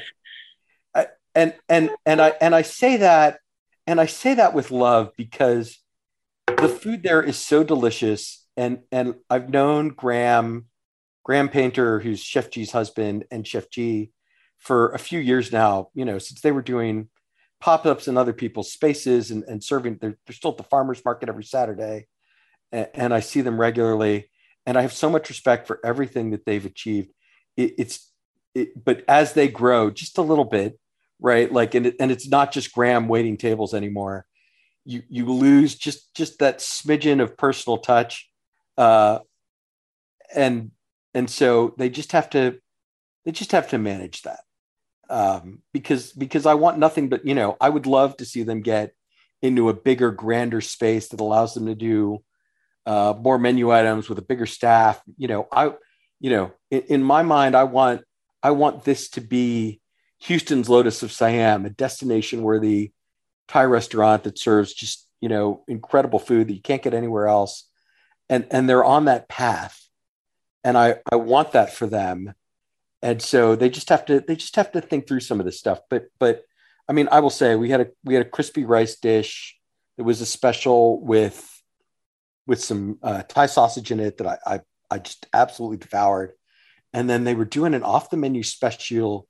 I, 0.96 1.08
and 1.36 1.54
and 1.70 1.92
and 2.06 2.22
I 2.22 2.34
and 2.42 2.56
I 2.56 2.62
say 2.62 2.98
that 2.98 3.40
and 3.88 4.00
I 4.00 4.06
say 4.06 4.36
that 4.36 4.54
with 4.54 4.72
love 4.72 5.12
because 5.18 5.78
the 6.48 6.70
food 6.70 7.04
there 7.04 7.22
is 7.22 7.38
so 7.38 7.64
delicious 7.64 8.46
and 8.58 8.80
and 8.92 9.16
I've 9.30 9.50
known 9.50 9.90
Graham 9.90 10.68
Graham 11.24 11.50
Painter 11.50 12.00
who's 12.00 12.20
Chef 12.20 12.50
G's 12.50 12.72
husband 12.72 13.26
and 13.32 13.48
Chef 13.48 13.70
G 13.70 14.12
for 14.60 14.92
a 14.92 15.00
few 15.00 15.20
years 15.20 15.52
now, 15.52 15.90
you 15.96 16.06
know, 16.06 16.20
since 16.20 16.42
they 16.42 16.52
were 16.52 16.62
doing 16.62 17.10
pop-ups 17.60 18.08
in 18.08 18.18
other 18.18 18.34
people's 18.34 18.72
spaces 18.72 19.32
and, 19.32 19.44
and 19.44 19.64
serving 19.64 19.98
they're, 20.02 20.18
they're 20.26 20.36
still 20.36 20.52
at 20.52 20.58
the 20.58 20.64
farmers 20.64 21.04
market 21.06 21.30
every 21.30 21.44
Saturday 21.44 22.08
and, 22.72 22.88
and 22.94 23.14
I 23.14 23.20
see 23.20 23.42
them 23.42 23.60
regularly 23.60 24.31
and 24.66 24.78
I 24.78 24.82
have 24.82 24.94
so 24.94 25.10
much 25.10 25.30
respect 25.30 25.68
for 25.68 25.80
everything 25.84 26.32
that 26.32 26.46
they've 26.46 26.66
achieved. 26.66 27.12
It, 27.58 27.76
it's, 27.78 28.12
it, 28.54 28.84
but 28.84 29.04
as 29.08 29.34
they 29.34 29.48
grow 29.48 29.90
just 29.90 30.18
a 30.18 30.22
little 30.22 30.46
bit, 30.46 30.80
right? 31.20 31.52
Like, 31.52 31.76
and 31.76 31.94
and 32.00 32.12
it's 32.12 32.28
not 32.28 32.52
just 32.52 32.74
Graham 32.74 33.08
waiting 33.08 33.38
tables 33.38 33.74
anymore. 33.74 34.26
You 34.84 35.04
you 35.10 35.26
lose 35.26 35.76
just 35.76 36.14
just 36.16 36.40
that 36.40 36.60
smidgen 36.60 37.22
of 37.22 37.38
personal 37.38 37.78
touch, 37.78 38.30
uh, 38.78 39.20
and 40.34 40.72
and 41.14 41.30
so 41.30 41.76
they 41.78 41.90
just 41.90 42.14
have 42.14 42.30
to 42.32 42.60
they 43.26 43.32
just 43.32 43.52
have 43.52 43.70
to 43.70 43.78
manage 43.78 44.24
that 44.24 44.40
um, 45.10 45.60
because 45.74 46.12
because 46.14 46.46
I 46.46 46.56
want 46.56 46.80
nothing 46.80 47.10
but 47.10 47.26
you 47.26 47.36
know 47.36 47.58
I 47.62 47.70
would 47.70 47.86
love 47.86 48.18
to 48.18 48.26
see 48.26 48.44
them 48.44 48.62
get 48.62 48.94
into 49.42 49.70
a 49.70 49.74
bigger, 49.74 50.12
grander 50.12 50.62
space 50.62 51.10
that 51.10 51.20
allows 51.20 51.54
them 51.54 51.66
to 51.66 51.76
do 51.76 52.24
uh, 52.86 53.14
more 53.20 53.38
menu 53.38 53.72
items 53.72 54.10
with 54.10 54.18
a 54.18 54.24
bigger 54.24 54.46
staff. 54.46 55.02
You 55.18 55.28
know, 55.28 55.48
I, 55.52 55.74
you 56.20 56.30
know, 56.30 56.52
in, 56.70 56.82
in, 56.82 57.04
my 57.04 57.24
mind, 57.24 57.56
I 57.56 57.64
want, 57.66 58.02
I 58.42 58.52
want 58.52 58.84
this 58.84 59.10
to 59.12 59.22
be 59.22 59.82
Houston's 60.20 60.70
Lotus 60.70 61.04
of 61.04 61.12
Siam, 61.12 61.66
a 61.66 61.70
destination 61.70 62.42
worthy 62.44 62.94
Thai 63.48 63.66
restaurant 63.66 64.24
that 64.24 64.40
serves 64.40 64.74
just, 64.74 65.08
you 65.20 65.30
know, 65.30 65.64
incredible 65.68 66.20
food 66.20 66.48
that 66.48 66.54
you 66.54 66.62
can't 66.62 66.82
get 66.82 66.94
anywhere 66.94 67.28
else. 67.28 67.68
And, 68.30 68.48
and 68.50 68.70
they're 68.70 68.86
on 68.86 69.06
that 69.06 69.28
path. 69.28 69.80
And 70.64 70.78
I, 70.78 70.98
I 71.12 71.18
want 71.18 71.52
that 71.52 71.74
for 71.74 71.86
them. 71.86 72.34
And 73.02 73.22
so 73.22 73.56
they 73.56 73.70
just 73.70 73.90
have 73.90 74.06
to, 74.06 74.20
they 74.20 74.36
just 74.36 74.56
have 74.56 74.72
to 74.74 74.82
think 74.82 75.08
through 75.08 75.22
some 75.22 75.40
of 75.40 75.46
this 75.46 75.60
stuff. 75.60 75.80
But, 75.90 76.06
but 76.20 76.44
I 76.88 76.94
mean, 76.94 77.10
I 77.12 77.20
will 77.20 77.32
say 77.32 77.56
we 77.56 77.70
had 77.70 77.82
a, 77.82 77.88
we 78.04 78.14
had 78.14 78.26
a 78.26 78.30
crispy 78.30 78.64
rice 78.64 78.96
dish. 78.96 79.58
It 79.98 80.04
was 80.04 80.22
a 80.22 80.26
special 80.26 81.04
with 81.04 81.61
with 82.52 82.62
some 82.64 83.00
uh, 83.02 83.24
Thai 83.24 83.46
sausage 83.46 83.92
in 83.92 84.00
it 84.00 84.18
that 84.18 84.28
I, 84.28 84.38
I, 84.56 84.60
I 84.92 84.98
just 85.00 85.26
absolutely 85.34 85.78
devoured. 85.78 86.34
And 86.94 87.10
then 87.10 87.24
they 87.24 87.34
were 87.34 87.46
doing 87.46 87.74
an 87.74 87.84
off 87.84 88.10
the 88.10 88.18
menu 88.18 88.44
special 88.44 89.28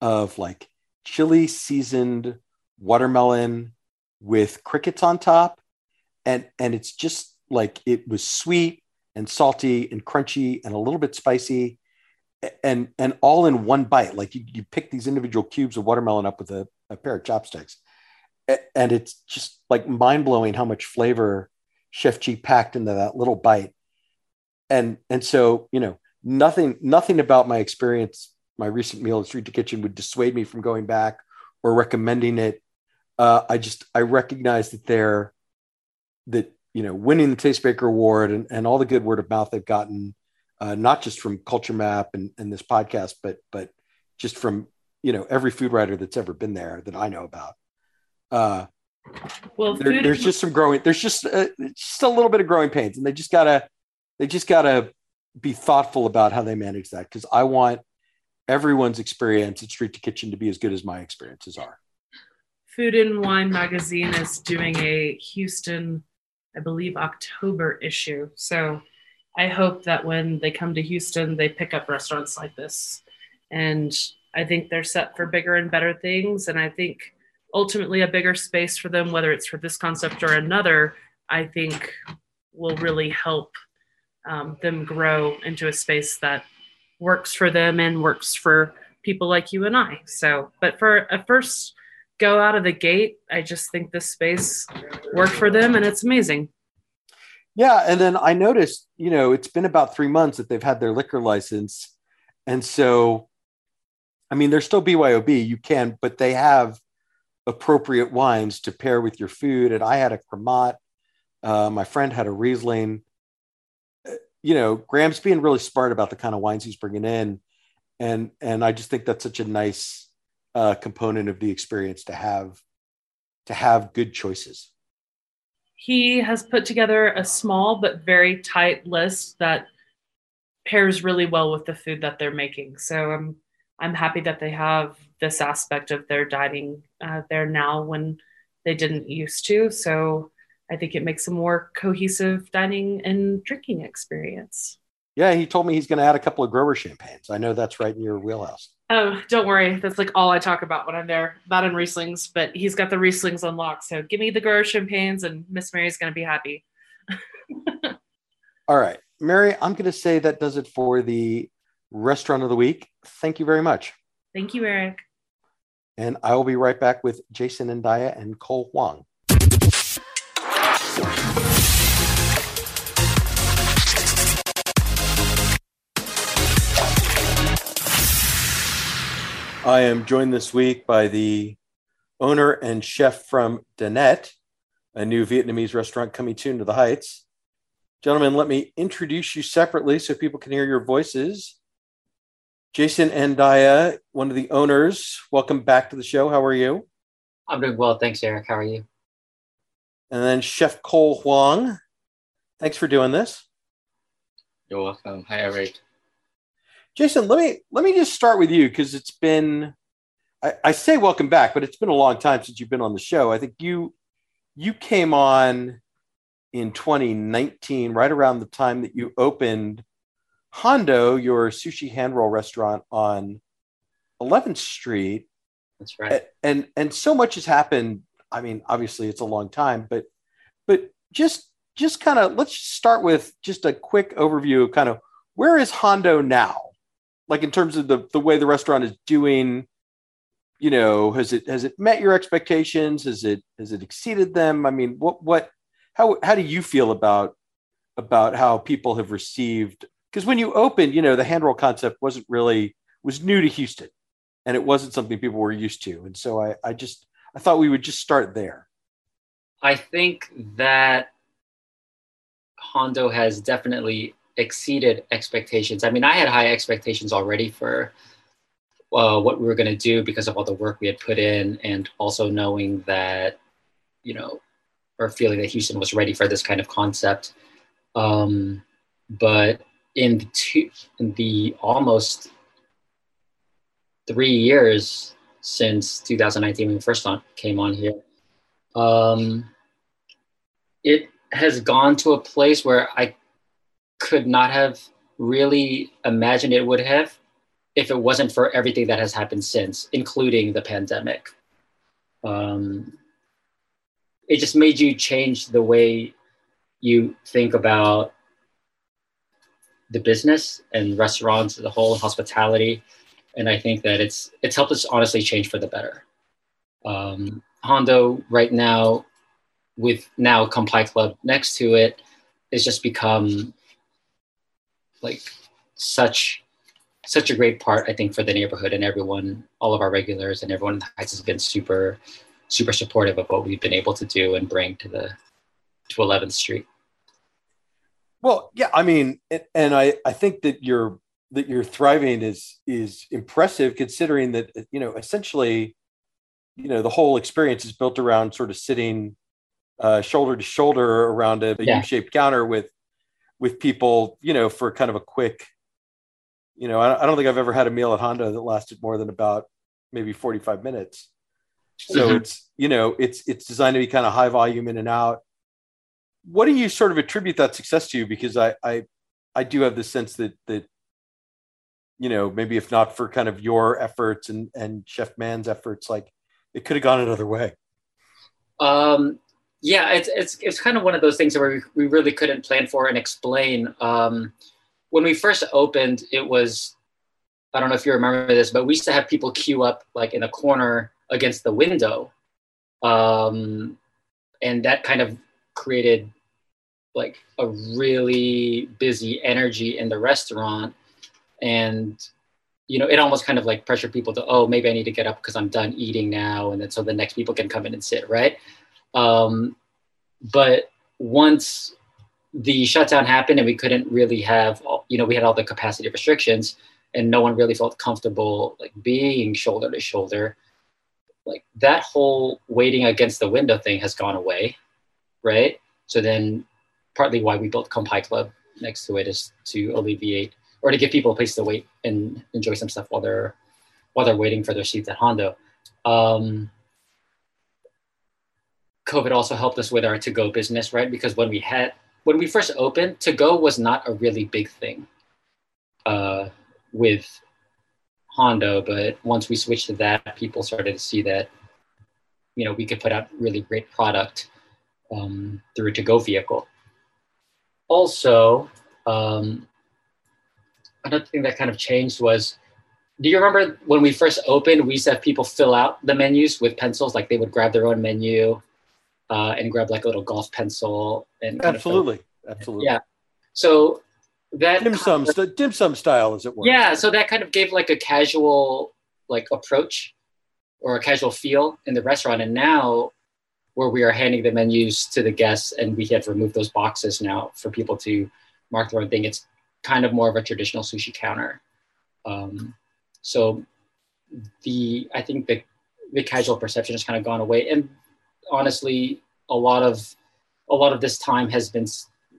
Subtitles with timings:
[0.00, 0.68] of like
[1.04, 2.36] chili seasoned
[2.80, 3.72] watermelon
[4.20, 5.60] with crickets on top.
[6.26, 8.82] And, and it's just, like it was sweet
[9.14, 11.78] and salty and crunchy and a little bit spicy
[12.62, 16.26] and and all in one bite like you, you pick these individual cubes of watermelon
[16.26, 17.76] up with a, a pair of chopsticks
[18.74, 21.48] and it's just like mind-blowing how much flavor
[21.94, 23.72] chef g packed into that little bite.
[24.68, 29.44] And and so you know nothing nothing about my experience my recent meal at street
[29.44, 31.20] to kitchen would dissuade me from going back
[31.62, 32.60] or recommending it.
[33.16, 35.32] Uh, i just i recognize that they're
[36.26, 39.30] that you know winning the Taste Tastemaker award and, and all the good word of
[39.30, 40.16] mouth they've gotten
[40.60, 43.70] uh, not just from culture map and, and this podcast but but
[44.18, 44.66] just from
[45.04, 47.54] you know every food writer that's ever been there that i know about.
[48.32, 48.66] Uh,
[49.56, 52.70] well there, there's just some growing there's just uh, just a little bit of growing
[52.70, 53.66] pains and they just gotta
[54.18, 54.90] they just gotta
[55.40, 57.80] be thoughtful about how they manage that because i want
[58.48, 61.78] everyone's experience at street to kitchen to be as good as my experiences are.
[62.66, 66.02] Food and wine magazine is doing a houston
[66.56, 68.28] i believe october issue.
[68.34, 68.80] So
[69.36, 73.02] i hope that when they come to houston they pick up restaurants like this.
[73.50, 73.96] And
[74.34, 77.13] i think they're set for bigger and better things and i think
[77.54, 80.96] ultimately a bigger space for them, whether it's for this concept or another,
[81.28, 81.92] I think
[82.52, 83.52] will really help
[84.28, 86.44] um, them grow into a space that
[86.98, 90.00] works for them and works for people like you and I.
[90.06, 91.74] So, but for a first
[92.18, 94.66] go out of the gate, I just think this space
[95.12, 96.48] worked for them and it's amazing.
[97.54, 97.84] Yeah.
[97.86, 100.92] And then I noticed, you know, it's been about three months that they've had their
[100.92, 101.94] liquor license.
[102.46, 103.28] And so,
[104.30, 106.80] I mean, they're still BYOB, you can, but they have
[107.46, 109.72] appropriate wines to pair with your food.
[109.72, 110.76] And I had a Cremant.
[111.42, 113.02] Uh, my friend had a Riesling.
[114.08, 117.40] Uh, you know, Graham's being really smart about the kind of wines he's bringing in,
[118.00, 120.08] and and I just think that's such a nice
[120.54, 122.60] uh, component of the experience to have
[123.46, 124.70] to have good choices.
[125.76, 129.66] He has put together a small but very tight list that
[130.66, 132.78] pairs really well with the food that they're making.
[132.78, 133.36] So I'm
[133.78, 138.18] I'm happy that they have this aspect of their dining uh, there now when
[138.64, 139.70] they didn't used to.
[139.70, 140.30] So
[140.70, 144.78] I think it makes a more cohesive dining and drinking experience.
[145.16, 147.30] Yeah, he told me he's going to add a couple of grower champagnes.
[147.30, 148.70] I know that's right in your wheelhouse.
[148.90, 149.76] Oh, don't worry.
[149.76, 151.36] That's like all I talk about when I'm there.
[151.48, 153.84] Not in Rieslings, but he's got the Rieslings unlocked.
[153.84, 156.64] So give me the grower champagnes and Miss Mary's going to be happy.
[158.68, 158.98] all right.
[159.20, 161.48] Mary, I'm going to say that does it for the
[161.94, 162.88] restaurant of the week.
[163.06, 163.92] Thank you very much.
[164.34, 164.98] Thank you, Eric.
[165.96, 169.04] And I will be right back with Jason Andaya and Cole Hoang.
[179.64, 181.56] I am joined this week by the
[182.20, 184.32] owner and chef from Dinette,
[184.94, 187.24] a new Vietnamese restaurant coming soon to the Heights.
[188.02, 191.56] Gentlemen, let me introduce you separately so people can hear your voices.
[192.74, 196.28] Jason Andaya, one of the owners, welcome back to the show.
[196.28, 196.88] How are you?
[197.48, 197.98] I'm doing well.
[197.98, 198.46] Thanks, Eric.
[198.48, 198.84] How are you?
[200.10, 201.78] And then Chef Cole Hoang.
[202.58, 203.46] Thanks for doing this.
[204.68, 205.24] You're welcome.
[205.28, 205.78] Hi, Eric.
[206.96, 209.74] Jason, let me let me just start with you because it's been
[210.42, 212.92] I, I say welcome back, but it's been a long time since you've been on
[212.92, 213.30] the show.
[213.30, 213.94] I think you
[214.56, 215.80] you came on
[216.52, 219.84] in 2019, right around the time that you opened
[220.54, 223.40] Hando, your sushi hand roll restaurant on
[224.22, 225.28] 11th Street.
[225.80, 226.22] That's right.
[226.42, 228.02] And and so much has happened.
[228.30, 230.04] I mean, obviously it's a long time, but
[230.66, 235.00] but just just kind of let's start with just a quick overview of kind of
[235.34, 236.60] where is Hando now?
[237.28, 239.66] Like in terms of the the way the restaurant is doing,
[240.60, 243.04] you know, has it has it met your expectations?
[243.04, 244.66] Has it has it exceeded them?
[244.66, 245.50] I mean, what what
[245.94, 247.36] how how do you feel about
[247.96, 252.00] about how people have received because when you opened, you know, the hand roll concept
[252.00, 253.88] wasn't really was new to Houston,
[254.46, 256.04] and it wasn't something people were used to.
[256.06, 258.68] And so I, I just I thought we would just start there.
[259.60, 261.08] I think that
[262.74, 265.82] Hando has definitely exceeded expectations.
[265.82, 267.92] I mean, I had high expectations already for
[268.92, 271.18] uh, what we were going to do because of all the work we had put
[271.18, 273.40] in, and also knowing that,
[274.04, 274.40] you know,
[275.00, 277.34] or feeling that Houston was ready for this kind of concept.
[277.96, 278.62] Um,
[279.10, 279.60] but
[279.94, 282.28] in the, two, in the almost
[284.06, 287.94] three years since 2019 when we first on, came on here,
[288.74, 289.48] um,
[290.82, 293.14] it has gone to a place where I
[294.00, 294.80] could not have
[295.18, 297.18] really imagined it would have
[297.76, 301.28] if it wasn't for everything that has happened since, including the pandemic.
[302.22, 302.98] Um,
[304.28, 306.14] it just made you change the way
[306.80, 308.13] you think about
[309.90, 312.82] the business and restaurants a whole, hospitality,
[313.36, 316.04] and I think that it's it's helped us honestly change for the better.
[316.84, 319.06] Um, Hando right now,
[319.76, 322.02] with now Kampai Club next to it,
[322.52, 323.52] has just become
[325.02, 325.22] like
[325.74, 326.44] such
[327.06, 330.42] such a great part, I think, for the neighborhood and everyone, all of our regulars
[330.42, 331.98] and everyone in the Heights has been super,
[332.48, 335.10] super supportive of what we've been able to do and bring to the
[335.90, 336.66] to 11th Street.
[338.24, 339.20] Well, yeah, I mean,
[339.54, 340.98] and I I think that you're
[341.32, 345.76] that you're thriving is is impressive considering that you know essentially,
[346.56, 349.14] you know, the whole experience is built around sort of sitting
[349.78, 351.76] uh, shoulder to shoulder around a, a yeah.
[351.78, 352.70] U-shaped counter with
[353.38, 355.46] with people, you know, for kind of a quick
[356.56, 358.78] you know, I, I don't think I've ever had a meal at Hando that lasted
[358.82, 359.44] more than about
[359.92, 361.10] maybe 45 minutes.
[361.76, 362.16] So mm-hmm.
[362.16, 365.20] it's, you know, it's it's designed to be kind of high volume in and out.
[366.30, 368.06] What do you sort of attribute that success to?
[368.06, 368.84] Because I I
[369.34, 370.66] I do have the sense that that
[371.98, 375.88] you know, maybe if not for kind of your efforts and and Chef Man's efforts,
[375.88, 376.12] like
[376.52, 377.52] it could have gone another way.
[378.60, 379.18] Um,
[379.62, 382.66] yeah, it's it's it's kind of one of those things where we, really couldn't plan
[382.66, 383.74] for and explain.
[383.80, 384.32] Um,
[384.90, 386.76] when we first opened, it was
[387.52, 389.84] I don't know if you remember this, but we used to have people queue up
[389.94, 392.12] like in a corner against the window,
[392.82, 393.78] um,
[394.42, 395.16] and that kind of
[395.54, 396.10] created
[396.94, 400.74] like a really busy energy in the restaurant,
[401.42, 402.08] and
[402.68, 404.92] you know it almost kind of like pressured people to oh maybe I need to
[404.92, 407.66] get up because I'm done eating now, and then so the next people can come
[407.66, 408.36] in and sit right.
[408.94, 409.56] Um,
[410.32, 411.74] but once
[412.32, 415.88] the shutdown happened and we couldn't really have you know we had all the capacity
[415.88, 416.56] restrictions
[416.94, 420.36] and no one really felt comfortable like being shoulder to shoulder
[421.26, 424.56] like that whole waiting against the window thing has gone away
[425.24, 426.44] right so then
[426.94, 430.90] partly why we built Kampai Club next to it is to alleviate or to give
[430.90, 433.34] people a place to wait and enjoy some stuff while they're
[433.92, 435.36] while they're waiting for their seats at Hando.
[435.84, 436.50] Um,
[438.88, 440.90] COVID also helped us with our to-go business, right?
[440.90, 444.48] Because when we had when we first opened, to go was not a really big
[444.48, 444.86] thing
[445.86, 446.28] uh,
[446.72, 447.06] with
[448.16, 451.28] Hando, but once we switched to that, people started to see that
[452.36, 454.28] you know we could put out really great product
[454.94, 456.46] um, through a to-go vehicle.
[457.68, 458.50] Also,
[458.86, 459.46] um,
[460.84, 462.38] another thing that kind of changed was
[463.00, 465.94] do you remember when we first opened we used to have people fill out the
[465.94, 468.40] menus with pencils like they would grab their own menu
[469.10, 472.78] uh, and grab like a little golf pencil and absolutely, absolutely, yeah.
[473.32, 473.82] So
[474.32, 476.46] that dim sum, of, dim sum style, as it were.
[476.46, 478.74] Yeah, so that kind of gave like a casual
[479.08, 479.94] like approach
[480.60, 482.90] or a casual feel in the restaurant, and now
[483.54, 487.00] where we are handing the menus to the guests and we have removed those boxes
[487.00, 488.10] now for people to
[488.50, 489.04] mark their own thing.
[489.04, 489.26] It's
[489.62, 491.40] kind of more of a traditional sushi counter.
[492.04, 492.54] Um,
[493.02, 493.44] so
[494.42, 495.42] the I think the
[495.92, 497.68] the casual perception has kind of gone away, and
[498.30, 499.94] honestly, a lot of
[500.50, 501.66] a lot of this time has been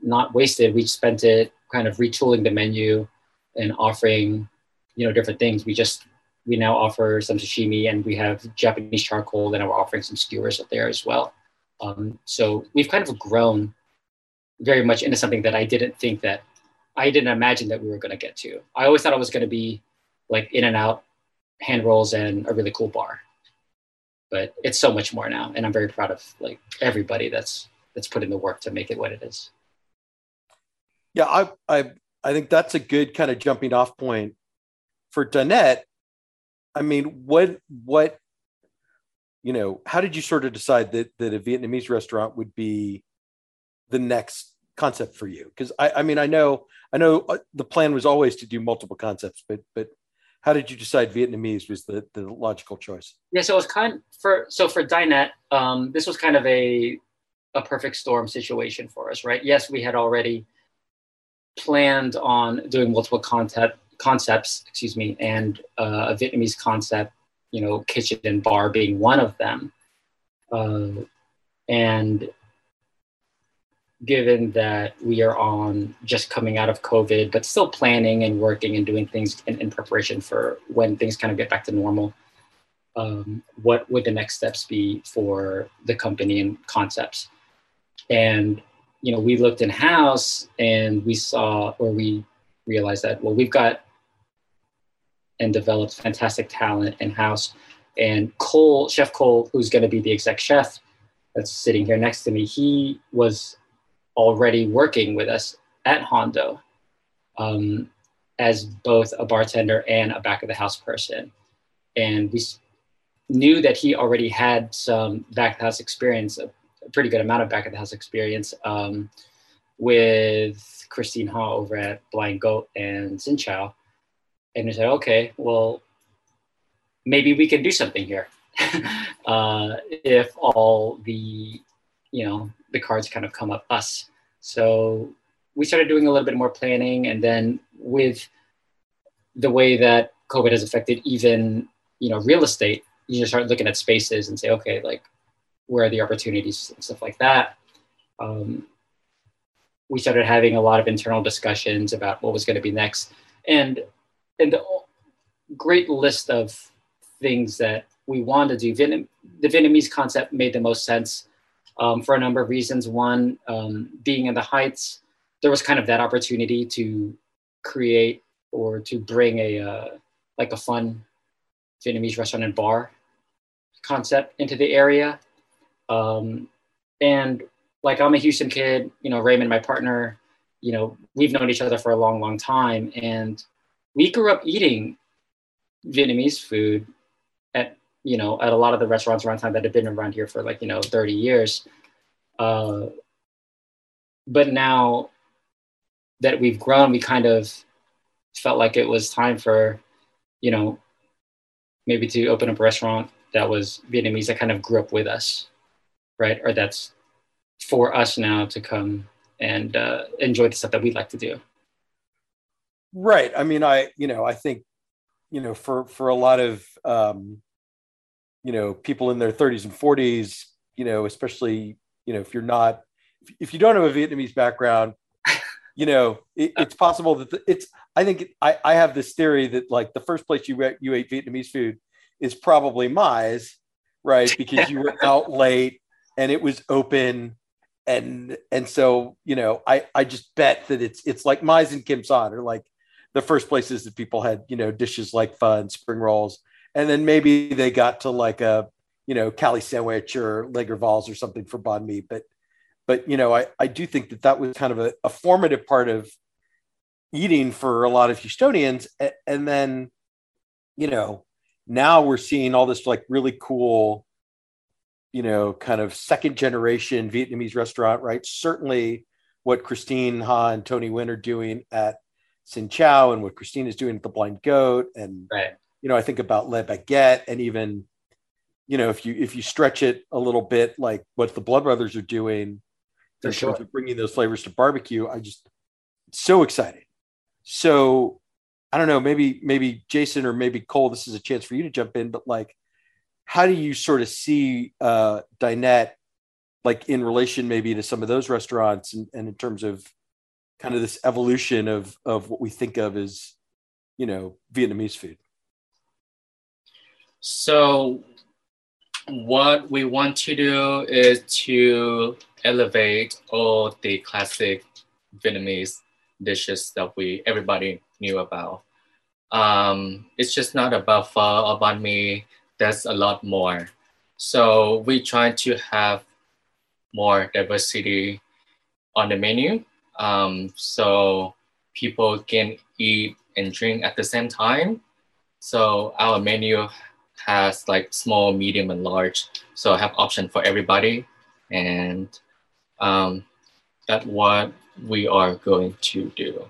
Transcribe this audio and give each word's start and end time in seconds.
not 0.02 0.34
wasted. 0.34 0.74
We 0.74 0.86
spent 0.86 1.24
it 1.24 1.54
kind 1.72 1.88
of 1.88 1.98
retooling 1.98 2.44
the 2.44 2.52
menu 2.52 3.08
and 3.56 3.74
offering, 3.78 4.48
you 4.96 5.08
know, 5.08 5.14
different 5.14 5.40
things. 5.40 5.66
We 5.66 5.74
just 5.74 6.06
we 6.46 6.58
now 6.58 6.78
offer 6.78 7.22
some 7.22 7.38
sashimi 7.38 7.90
and 7.90 8.06
we 8.06 8.16
have 8.16 8.54
Japanese 8.56 9.04
charcoal, 9.04 9.54
and 9.54 9.68
we're 9.68 9.80
offering 9.80 10.04
some 10.04 10.16
skewers 10.16 10.60
up 10.60 10.70
there 10.70 10.88
as 10.88 11.06
well. 11.06 11.34
Um, 11.82 12.20
so 12.26 12.66
we've 12.74 12.90
kind 12.90 13.08
of 13.08 13.18
grown 13.20 13.74
very 14.62 14.84
much 14.84 15.04
into 15.04 15.18
something 15.18 15.42
that 15.42 15.56
I 15.56 15.66
didn't 15.66 15.98
think 15.98 16.22
that 16.22 16.44
I 16.96 17.10
didn't 17.10 17.30
imagine 17.30 17.68
that 17.70 17.82
we 17.82 17.90
were 17.90 17.98
going 17.98 18.12
to 18.12 18.18
get 18.18 18.38
to. 18.38 18.62
I 18.76 18.86
always 18.86 19.02
thought 19.02 19.12
it 19.12 19.20
was 19.20 19.30
going 19.30 19.42
to 19.42 19.48
be 19.48 19.82
like 20.30 20.54
in 20.54 20.64
and 20.64 20.76
out 20.76 21.04
hand 21.62 21.84
rolls 21.84 22.14
and 22.14 22.48
a 22.48 22.54
really 22.54 22.72
cool 22.72 22.88
bar 22.88 23.22
but 24.32 24.54
it's 24.64 24.80
so 24.80 24.92
much 24.92 25.14
more 25.14 25.30
now 25.30 25.52
and 25.56 25.66
i'm 25.66 25.72
very 25.72 25.88
proud 25.88 26.12
of 26.12 26.22
like 26.40 26.60
everybody 26.82 27.30
that's 27.30 27.70
that's 27.94 28.08
put 28.08 28.24
in 28.24 28.30
the 28.30 28.38
work 28.38 28.60
to 28.60 28.72
make 28.72 28.92
it 28.92 28.98
what 28.98 29.12
it 29.12 29.24
is 29.24 29.52
yeah 31.14 31.26
i 31.26 31.50
i 31.70 31.92
i 32.24 32.34
think 32.34 32.50
that's 32.50 32.76
a 32.76 32.80
good 32.80 33.14
kind 33.14 33.32
of 33.32 33.40
jumping 33.40 33.74
off 33.74 33.96
point 33.98 34.36
for 35.12 35.26
Dinette. 35.26 35.84
I 36.76 36.82
mean 36.82 37.06
what 37.26 37.60
what 37.86 38.20
you 39.44 39.54
know 39.54 39.82
how 39.86 40.02
did 40.02 40.16
you 40.16 40.22
sort 40.22 40.46
of 40.46 40.54
decide 40.54 40.92
that 40.92 41.12
that 41.20 41.34
a 41.34 41.40
vietnamese 41.40 41.90
restaurant 41.90 42.38
would 42.38 42.54
be 42.56 43.04
the 43.90 44.00
next 44.00 44.54
concept 44.76 45.16
for 45.16 45.28
you 45.28 45.46
because 45.56 45.72
I, 45.80 45.92
I 45.98 46.04
mean 46.04 46.18
i 46.18 46.28
know 46.28 46.66
i 46.92 46.98
know 46.98 47.20
uh, 47.30 47.38
the 47.54 47.64
plan 47.64 47.94
was 47.94 48.06
always 48.06 48.36
to 48.38 48.48
do 48.48 48.60
multiple 48.60 48.96
concepts 48.96 49.44
but 49.48 49.62
but 49.74 49.88
how 50.46 50.54
did 50.54 50.70
you 50.70 50.78
decide 50.78 51.12
Vietnamese 51.12 51.68
was 51.68 51.86
the, 51.86 52.06
the 52.14 52.22
logical 52.22 52.78
choice? 52.78 53.16
Yeah, 53.32 53.42
so 53.42 53.56
it 53.56 53.56
was 53.56 53.66
kind 53.66 53.94
of 53.94 54.02
for 54.22 54.46
so 54.48 54.68
for 54.68 54.86
Dinette, 54.86 55.32
um, 55.50 55.92
this 55.92 56.06
was 56.06 56.18
kind 56.18 56.36
of 56.36 56.46
a 56.46 57.00
a 57.56 57.64
perfect 57.64 57.96
storm 57.96 58.28
situation 58.28 58.88
for 58.88 59.10
us, 59.10 59.24
right? 59.24 59.44
Yes, 59.44 59.72
we 59.72 59.82
had 59.82 59.96
already 59.96 60.46
planned 61.58 62.16
on 62.16 62.70
doing 62.70 62.92
multiple 62.92 63.20
concept 63.20 63.80
concepts, 63.98 64.64
excuse 64.68 64.96
me, 64.96 65.16
and 65.20 65.62
uh, 65.78 66.08
a 66.10 66.16
Vietnamese 66.16 66.58
concept, 66.58 67.14
you 67.52 67.62
know, 67.62 67.80
kitchen 67.88 68.20
and 68.24 68.44
bar 68.44 68.70
being 68.70 69.00
one 69.00 69.20
of 69.20 69.38
them. 69.38 69.72
Uh, 70.52 70.90
and 71.68 72.30
given 74.04 74.52
that 74.52 74.94
we 75.02 75.22
are 75.22 75.38
on 75.38 75.96
just 76.04 76.30
coming 76.30 76.58
out 76.58 76.70
of 76.70 76.82
COVID, 76.82 77.32
but 77.32 77.46
still 77.46 77.68
planning 77.68 78.24
and 78.24 78.40
working 78.40 78.76
and 78.76 78.86
doing 78.86 79.08
things 79.08 79.42
in, 79.48 79.60
in 79.62 79.72
preparation 79.72 80.20
for 80.22 80.60
when 80.68 80.98
things 80.98 81.18
kind 81.18 81.32
of 81.32 81.38
get 81.38 81.50
back 81.50 81.64
to 81.64 81.72
normal. 81.72 82.14
Um, 82.98 83.44
what 83.62 83.90
would 83.92 84.06
the 84.06 84.12
next 84.12 84.36
steps 84.36 84.66
be 84.66 85.02
for 85.06 85.68
the 85.86 85.96
company 85.96 86.40
and 86.40 86.66
concepts? 86.68 87.30
And 88.10 88.62
you 89.02 89.12
know, 89.12 89.20
we 89.20 89.38
looked 89.38 89.62
in 89.62 89.70
house 89.70 90.50
and 90.58 91.06
we 91.06 91.14
saw, 91.14 91.76
or 91.78 91.92
we 91.92 92.24
realized 92.66 93.04
that 93.04 93.24
well, 93.24 93.36
we've 93.36 93.52
got 93.52 93.85
and 95.40 95.54
developed 95.54 95.96
fantastic 95.96 96.48
talent 96.50 96.96
in 97.00 97.12
house. 97.12 97.54
And 97.98 98.36
Cole, 98.38 98.90
Chef 98.90 99.14
Cole, 99.14 99.50
who's 99.52 99.70
going 99.70 99.84
to 99.84 99.88
be 99.88 100.00
the 100.00 100.12
exec 100.12 100.40
chef, 100.40 100.80
that's 101.36 101.52
sitting 101.52 101.86
here 101.86 101.98
next 101.98 102.24
to 102.24 102.32
me, 102.32 102.46
he 102.46 103.00
was 103.12 103.58
already 104.16 104.68
working 104.68 105.16
with 105.16 105.28
us 105.28 105.58
at 105.86 106.02
Hando 106.02 106.60
um, 107.38 107.90
as 108.40 108.66
both 108.66 109.14
a 109.20 109.26
bartender 109.26 109.84
and 109.88 110.12
a 110.12 110.22
back 110.22 110.44
of 110.44 110.48
the 110.48 110.56
house 110.56 110.78
person. 110.78 111.32
And 111.96 112.32
we 112.32 112.42
knew 113.30 113.62
that 113.62 113.78
he 113.78 113.96
already 113.96 114.30
had 114.30 114.74
some 114.74 115.26
back 115.34 115.54
of 115.54 115.60
the 115.60 115.66
house 115.66 115.80
experience, 115.80 116.38
a, 116.38 116.50
pretty 116.94 117.10
good 117.10 117.22
amount 117.22 117.42
of 117.42 117.50
back 117.50 117.66
of 117.66 117.72
the 117.72 117.78
house 117.80 117.94
experience 117.94 118.54
um, 118.64 119.10
with 119.80 120.86
Christine 120.90 121.26
Hà 121.26 121.52
over 121.54 121.76
at 121.76 122.02
Blind 122.12 122.42
Goat 122.42 122.70
and 122.76 123.18
Xin 123.18 123.40
Chao. 123.40 123.74
And 124.56 124.66
we 124.66 124.74
said, 124.74 124.88
okay, 124.88 125.34
well, 125.38 125.82
maybe 127.06 127.34
we 127.34 127.48
can 127.48 127.62
do 127.62 127.72
something 127.72 128.06
here. 128.06 128.28
uh, 129.26 129.76
if 129.90 130.32
all 130.38 131.00
the, 131.04 131.62
you 132.12 132.26
know, 132.26 132.50
the 132.72 132.80
cards 132.80 133.10
kind 133.10 133.26
of 133.26 133.34
come 133.34 133.52
up 133.52 133.66
us. 133.70 134.10
So 134.40 135.10
we 135.56 135.66
started 135.66 135.88
doing 135.88 136.08
a 136.08 136.12
little 136.12 136.26
bit 136.26 136.36
more 136.36 136.50
planning, 136.50 137.08
and 137.08 137.24
then 137.24 137.60
with 137.78 138.28
the 139.36 139.50
way 139.50 139.78
that 139.78 140.14
COVID 140.30 140.52
has 140.52 140.64
affected 140.64 141.02
even, 141.04 141.68
you 142.00 142.10
know, 142.10 142.20
real 142.20 142.44
estate, 142.44 142.84
you 143.08 143.20
just 143.20 143.32
start 143.32 143.48
looking 143.48 143.68
at 143.68 143.78
spaces 143.78 144.30
and 144.30 144.40
say, 144.40 144.50
okay, 144.50 144.82
like, 144.82 145.04
where 145.68 145.86
are 145.86 145.90
the 145.90 146.02
opportunities 146.02 146.72
and 146.74 146.84
stuff 146.84 147.02
like 147.02 147.18
that. 147.18 147.58
Um, 148.20 148.68
we 149.90 150.00
started 150.00 150.26
having 150.26 150.56
a 150.56 150.62
lot 150.62 150.80
of 150.80 150.88
internal 150.88 151.22
discussions 151.22 151.94
about 151.94 152.22
what 152.22 152.34
was 152.34 152.46
going 152.46 152.56
to 152.56 152.62
be 152.62 152.72
next, 152.72 153.14
and 153.48 153.82
and 154.40 154.54
the 154.54 154.62
great 155.58 155.90
list 155.90 156.30
of 156.30 156.72
things 157.22 157.58
that 157.58 157.86
we 158.08 158.22
wanted 158.22 158.60
to 158.60 158.66
do. 158.68 158.76
Vietnam, 158.76 159.08
the 159.42 159.48
Vietnamese 159.48 159.90
concept 159.90 160.34
made 160.34 160.54
the 160.54 160.60
most 160.60 160.86
sense 160.86 161.28
um, 161.80 162.02
for 162.02 162.16
a 162.16 162.20
number 162.20 162.42
of 162.42 162.50
reasons. 162.50 162.88
One, 162.88 163.40
um, 163.48 163.90
being 164.04 164.28
in 164.28 164.34
the 164.34 164.42
Heights, 164.42 165.02
there 165.42 165.52
was 165.52 165.62
kind 165.62 165.80
of 165.80 165.88
that 165.88 166.00
opportunity 166.00 166.66
to 166.66 167.16
create 167.64 168.24
or 168.52 168.80
to 168.80 169.00
bring 169.00 169.40
a 169.40 169.60
uh, 169.60 169.88
like 170.38 170.52
a 170.52 170.58
fun 170.58 171.04
Vietnamese 171.86 172.18
restaurant 172.18 172.44
and 172.44 172.56
bar 172.56 172.92
concept 173.82 174.34
into 174.40 174.56
the 174.56 174.74
area. 174.74 175.20
Um, 175.90 176.50
and 177.02 177.44
like 177.84 178.02
I'm 178.02 178.16
a 178.16 178.18
Houston 178.18 178.50
kid, 178.50 178.92
you 179.02 179.10
know, 179.10 179.20
Raymond, 179.20 179.50
my 179.50 179.60
partner, 179.60 180.18
you 180.62 180.72
know, 180.72 180.98
we've 181.14 181.32
known 181.32 181.50
each 181.50 181.62
other 181.62 181.78
for 181.78 181.92
a 181.92 181.96
long, 181.96 182.20
long 182.20 182.38
time, 182.38 182.92
and 182.96 183.44
we 183.96 184.12
grew 184.12 184.32
up 184.32 184.42
eating 184.46 184.98
Vietnamese 185.86 186.40
food 186.40 186.88
at 187.54 187.78
you 188.04 188.18
know 188.18 188.42
at 188.42 188.54
a 188.54 188.56
lot 188.56 188.74
of 188.74 188.80
the 188.80 188.88
restaurants 188.88 189.26
around 189.26 189.40
town 189.40 189.54
that 189.54 189.64
have 189.64 189.74
been 189.74 189.88
around 189.88 190.14
here 190.14 190.28
for 190.28 190.44
like 190.44 190.62
you 190.62 190.68
know 190.68 190.82
30 190.82 191.14
years. 191.14 191.68
Uh, 192.38 192.88
but 194.28 194.52
now 194.52 195.10
that 196.22 196.40
we've 196.40 196.60
grown 196.60 196.92
we 196.92 197.00
kind 197.00 197.26
of 197.26 197.54
felt 198.36 198.58
like 198.58 198.78
it 198.78 198.88
was 198.88 199.10
time 199.10 199.38
for 199.38 199.80
you 200.42 200.52
know 200.52 200.78
maybe 201.88 202.08
to 202.08 202.28
open 202.28 202.50
up 202.50 202.60
a 202.60 202.64
restaurant 202.64 203.10
that 203.34 203.48
was 203.48 203.82
vietnamese 203.92 204.28
that 204.28 204.40
kind 204.40 204.52
of 204.52 204.62
grew 204.62 204.80
up 204.80 204.92
with 204.92 205.08
us 205.08 205.48
right? 206.18 206.40
Or 206.44 206.54
that's 206.54 206.92
for 207.62 207.96
us 207.96 208.18
now 208.18 208.46
to 208.46 208.62
come 208.62 209.08
and 209.40 209.76
uh, 209.76 210.04
enjoy 210.20 210.50
the 210.50 210.56
stuff 210.56 210.72
that 210.72 210.82
we'd 210.82 210.96
like 210.96 211.10
to 211.10 211.18
do 211.18 211.40
right. 212.96 213.32
I 213.36 213.44
mean 213.44 213.64
i 213.64 213.90
you 213.98 214.08
know 214.08 214.26
i 214.26 214.34
think 214.34 214.64
you 215.32 215.42
know 215.42 215.54
for 215.54 215.86
for 215.86 216.08
a 216.08 216.16
lot 216.16 216.40
of 216.40 216.66
um 216.84 217.42
you 218.44 218.52
know 218.52 218.74
people 218.74 219.12
in 219.12 219.20
their 219.20 219.32
30s 219.32 219.66
and 219.66 219.74
40s 219.74 220.46
you 220.78 220.86
know 220.86 221.06
especially 221.06 221.78
you 222.06 222.14
know 222.14 222.22
if 222.22 222.34
you're 222.34 222.44
not 222.44 222.82
if 223.40 223.54
you 223.54 223.60
don't 223.60 223.76
have 223.76 223.84
a 223.84 223.92
vietnamese 223.94 224.34
background 224.34 224.94
you 225.76 225.86
know 225.86 226.20
it, 226.36 226.54
it's 226.58 226.76
possible 226.76 227.16
that 227.16 227.30
the, 227.30 227.42
it's 227.48 227.68
i 227.96 228.04
think 228.04 228.30
I, 228.42 228.58
I 228.64 228.74
have 228.76 228.96
this 228.96 229.14
theory 229.14 229.48
that 229.48 229.70
like 229.70 229.94
the 229.94 230.00
first 230.00 230.26
place 230.26 230.48
you 230.48 230.58
you 230.80 230.94
ate 230.94 231.10
vietnamese 231.10 231.48
food 231.48 231.80
is 232.20 232.36
probably 232.36 232.88
Mai's, 232.88 233.58
right? 234.04 234.34
Because 234.38 234.70
you 234.70 234.80
were 234.80 234.96
out 235.04 235.32
late 235.32 235.82
and 236.18 236.32
it 236.32 236.42
was 236.42 236.64
open 236.70 237.36
and 237.88 238.38
and 238.52 238.68
so 238.68 239.16
you 239.26 239.36
know 239.36 239.62
i 239.68 239.86
i 239.94 240.04
just 240.04 240.34
bet 240.34 240.68
that 240.70 240.82
it's 240.82 241.06
it's 241.06 241.24
like 241.24 241.44
Mai's 241.44 241.72
and 241.72 241.86
kim 241.86 242.04
son 242.04 242.34
are 242.34 242.42
like 242.42 242.64
the 243.16 243.22
first 243.24 243.50
places 243.50 243.86
that 243.86 243.96
people 243.96 244.22
had 244.22 244.44
you 244.48 244.56
know 244.56 244.72
dishes 244.72 245.16
like 245.16 245.40
pho 245.40 245.54
and 245.54 245.72
spring 245.72 245.98
rolls 245.98 246.40
and 246.76 246.90
then 246.90 247.06
maybe 247.06 247.54
they 247.54 247.72
got 247.72 248.02
to 248.02 248.10
like 248.12 248.42
a 248.42 248.68
you 249.08 249.16
know 249.16 249.32
Cali 249.32 249.62
sandwich 249.62 250.16
or 250.16 250.48
Les 250.52 250.66
Givral's 250.66 251.10
or 251.10 251.16
something 251.16 251.46
for 251.46 251.58
banh 251.58 251.86
mi. 251.86 252.02
But 252.02 252.24
but 252.86 253.10
you 253.10 253.18
know 253.18 253.34
I 253.34 253.48
I 253.58 253.68
do 253.68 253.88
think 253.88 254.10
that 254.10 254.24
that 254.24 254.40
was 254.40 254.56
kind 254.56 254.72
of 254.72 254.80
a, 254.80 254.94
a 255.04 255.10
formative 255.10 255.66
part 255.66 255.90
of 255.90 256.12
eating 257.14 257.52
for 257.52 257.84
a 257.84 257.90
lot 257.90 258.12
of 258.12 258.20
Houstonians. 258.20 258.88
And 259.26 259.48
then 259.48 259.90
you 260.76 260.88
know 260.88 261.24
now 261.66 262.02
we're 262.04 262.18
seeing 262.18 262.54
all 262.54 262.66
this 262.66 262.86
like 262.86 263.06
really 263.10 263.36
cool 263.40 264.06
you 265.14 265.24
know 265.24 265.54
kind 265.54 265.80
of 265.80 265.96
second 265.96 266.36
generation 266.36 267.10
Vietnamese 267.10 267.56
restaurant 267.56 268.02
right 268.02 268.26
certainly 268.26 269.06
what 269.44 269.64
Christine 269.64 270.20
Hà 270.20 270.50
and 270.50 270.66
Tony 270.66 270.90
Nguyen 270.90 271.08
are 271.08 271.16
doing 271.16 271.64
at 271.72 271.98
Xin 272.48 272.70
Chao 272.70 273.12
and 273.12 273.24
what 273.24 273.36
Christine 273.36 273.68
is 273.68 273.76
doing 273.76 273.96
at 273.96 274.04
the 274.04 274.10
Blind 274.10 274.42
Goat 274.44 274.88
and 274.96 275.28
right 275.32 275.56
you 275.86 275.90
know, 275.90 275.96
I 275.96 276.02
think 276.02 276.18
about 276.18 276.50
Le 276.50 276.64
Baguette 276.64 277.22
and 277.28 277.40
even, 277.40 277.84
you 278.66 278.80
know, 278.80 278.90
if 278.90 279.06
you 279.06 279.14
if 279.14 279.36
you 279.36 279.44
stretch 279.44 279.84
it 279.84 280.02
a 280.12 280.18
little 280.18 280.42
bit, 280.42 280.80
like 280.80 281.04
what 281.14 281.36
the 281.36 281.42
Blood 281.42 281.62
Brothers 281.62 281.96
are 281.96 282.02
doing 282.02 282.60
For 283.22 283.28
in 283.28 283.34
sure. 283.36 283.50
terms 283.52 283.62
of 283.62 283.72
bringing 283.72 283.96
those 283.96 284.12
flavors 284.12 284.42
to 284.44 284.50
barbecue, 284.50 285.08
I 285.08 285.20
just 285.20 285.48
so 286.12 286.42
excited. 286.42 286.86
So 287.44 288.20
I 288.72 288.80
don't 288.80 288.88
know, 288.88 289.00
maybe 289.00 289.40
maybe 289.44 289.86
Jason 289.88 290.26
or 290.26 290.34
maybe 290.34 290.60
Cole, 290.60 290.90
this 290.90 291.08
is 291.08 291.14
a 291.14 291.20
chance 291.20 291.46
for 291.46 291.54
you 291.54 291.62
to 291.62 291.70
jump 291.70 291.96
in, 291.96 292.10
but 292.10 292.28
like, 292.28 292.56
how 293.26 293.46
do 293.46 293.54
you 293.54 293.76
sort 293.76 294.02
of 294.02 294.08
see 294.08 294.74
uh, 294.82 295.22
Dinette 295.40 295.92
like 296.64 296.90
in 296.90 297.04
relation 297.04 297.48
maybe 297.48 297.76
to 297.76 297.84
some 297.84 298.02
of 298.02 298.08
those 298.08 298.28
restaurants 298.28 298.96
and, 298.96 299.08
and 299.14 299.28
in 299.28 299.36
terms 299.36 299.62
of 299.62 299.86
kind 300.60 300.76
of 300.76 300.82
this 300.82 301.00
evolution 301.04 301.68
of 301.68 301.98
of 302.06 302.30
what 302.30 302.42
we 302.42 302.50
think 302.50 302.78
of 302.78 302.98
as 302.98 303.34
you 303.98 304.06
know 304.06 304.38
Vietnamese 304.54 304.98
food? 304.98 305.18
So, 307.20 308.04
what 309.08 309.72
we 309.72 309.84
want 309.84 310.16
to 310.18 310.36
do 310.36 310.82
is 310.82 311.24
to 311.46 312.18
elevate 312.44 313.20
all 313.30 313.76
the 313.82 313.98
classic 314.00 314.64
Vietnamese 315.24 315.82
dishes 316.22 316.72
that 316.76 316.96
we 316.96 317.24
everybody 317.26 317.82
knew 318.00 318.20
about. 318.20 318.64
Um, 319.32 320.06
it's 320.18 320.34
just 320.34 320.56
not 320.56 320.74
about 320.74 321.12
pho 321.12 321.46
or 321.46 321.60
banh 321.60 321.82
mi. 321.82 322.26
There's 322.58 322.86
a 322.86 322.94
lot 322.94 323.24
more. 323.24 323.70
So 324.18 324.78
we 324.88 325.02
try 325.02 325.32
to 325.32 325.58
have 325.58 326.04
more 326.94 327.30
diversity 327.34 328.22
on 328.96 329.10
the 329.10 329.18
menu, 329.18 329.66
um, 330.00 330.52
so 330.56 331.34
people 331.74 332.20
can 332.20 332.58
eat 332.78 333.16
and 333.38 333.54
drink 333.54 333.84
at 333.84 333.96
the 333.96 334.04
same 334.04 334.28
time. 334.28 334.82
So 335.40 335.94
our 336.00 336.20
menu 336.20 336.68
has 337.26 337.68
like 337.68 337.94
small, 337.94 338.34
medium, 338.34 338.72
and 338.72 338.84
large. 338.84 339.26
So 339.54 339.74
I 339.74 339.78
have 339.78 339.94
option 339.98 340.30
for 340.30 340.44
everybody, 340.44 341.06
and 341.52 342.08
um, 342.80 343.24
that's 343.88 344.06
what 344.06 344.52
we 344.88 345.08
are 345.08 345.36
going 345.36 345.76
to 345.82 346.12
do. 346.16 346.46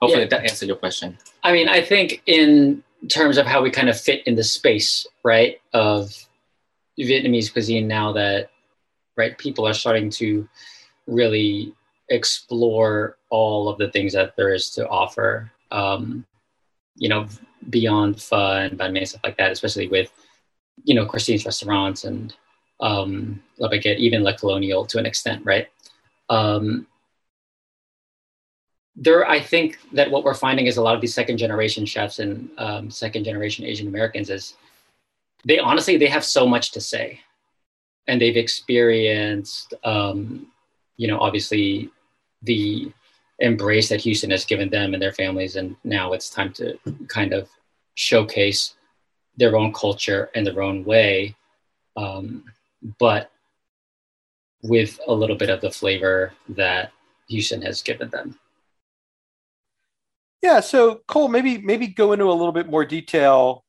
Hopefully 0.00 0.22
Yeah. 0.22 0.28
that 0.28 0.44
answered 0.44 0.68
your 0.68 0.76
question. 0.76 1.18
I 1.42 1.52
mean, 1.52 1.68
I 1.68 1.82
think 1.82 2.22
in 2.26 2.82
terms 3.08 3.38
of 3.38 3.46
how 3.46 3.62
we 3.62 3.70
kind 3.70 3.88
of 3.88 3.98
fit 4.00 4.26
in 4.26 4.34
the 4.36 4.44
space, 4.44 5.06
right, 5.24 5.60
of 5.72 6.14
Vietnamese 6.98 7.52
cuisine 7.52 7.88
now 7.88 8.12
that, 8.12 8.50
right, 9.16 9.36
people 9.38 9.66
are 9.66 9.74
starting 9.74 10.10
to 10.10 10.48
really 11.06 11.74
explore 12.10 13.16
all 13.30 13.68
of 13.68 13.78
the 13.78 13.90
things 13.90 14.12
that 14.12 14.36
there 14.36 14.52
is 14.52 14.70
to 14.70 14.88
offer, 14.88 15.50
um, 15.70 16.24
you 16.96 17.08
know, 17.08 17.26
beyond 17.70 18.20
pho 18.20 18.56
and 18.56 18.78
banh 18.78 18.92
mi 18.92 19.04
stuff 19.04 19.22
like 19.24 19.36
that, 19.38 19.52
especially 19.52 19.88
with, 19.88 20.10
you 20.84 20.94
know, 20.94 21.06
Christine's 21.06 21.44
restaurants 21.44 22.04
and 22.04 22.34
um, 22.80 23.42
La 23.58 23.68
Baguette, 23.68 23.98
even 23.98 24.22
La 24.22 24.36
Colonial 24.36 24.84
to 24.86 24.98
an 24.98 25.06
extent, 25.06 25.44
right? 25.44 25.68
Um, 26.28 26.86
there 28.96 29.26
i 29.28 29.40
think 29.40 29.78
that 29.92 30.10
what 30.10 30.24
we're 30.24 30.34
finding 30.34 30.66
is 30.66 30.76
a 30.76 30.82
lot 30.82 30.94
of 30.94 31.00
these 31.00 31.14
second 31.14 31.38
generation 31.38 31.86
chefs 31.86 32.18
and 32.18 32.50
um, 32.58 32.90
second 32.90 33.24
generation 33.24 33.64
asian 33.64 33.88
americans 33.88 34.30
is 34.30 34.54
they 35.44 35.58
honestly 35.58 35.96
they 35.96 36.06
have 36.06 36.24
so 36.24 36.46
much 36.46 36.70
to 36.72 36.80
say 36.80 37.18
and 38.06 38.20
they've 38.20 38.36
experienced 38.36 39.74
um, 39.84 40.46
you 40.96 41.08
know 41.08 41.18
obviously 41.18 41.90
the 42.42 42.92
embrace 43.38 43.88
that 43.88 44.00
houston 44.00 44.30
has 44.30 44.44
given 44.44 44.68
them 44.68 44.92
and 44.92 45.02
their 45.02 45.12
families 45.12 45.56
and 45.56 45.76
now 45.84 46.12
it's 46.12 46.30
time 46.30 46.52
to 46.52 46.78
kind 47.08 47.32
of 47.32 47.48
showcase 47.94 48.74
their 49.36 49.56
own 49.56 49.72
culture 49.72 50.30
in 50.34 50.44
their 50.44 50.62
own 50.62 50.84
way 50.84 51.34
um, 51.96 52.44
but 52.98 53.30
with 54.62 55.00
a 55.06 55.12
little 55.12 55.36
bit 55.36 55.50
of 55.50 55.60
the 55.60 55.70
flavor 55.70 56.32
that 56.50 56.92
Houston 57.28 57.62
has 57.62 57.82
given 57.82 58.10
them. 58.10 58.38
Yeah, 60.42 60.60
so 60.60 61.02
Cole, 61.06 61.28
maybe 61.28 61.58
maybe 61.58 61.86
go 61.86 62.12
into 62.12 62.24
a 62.24 62.32
little 62.32 62.52
bit 62.52 62.68
more 62.68 62.84
detail. 62.84 63.64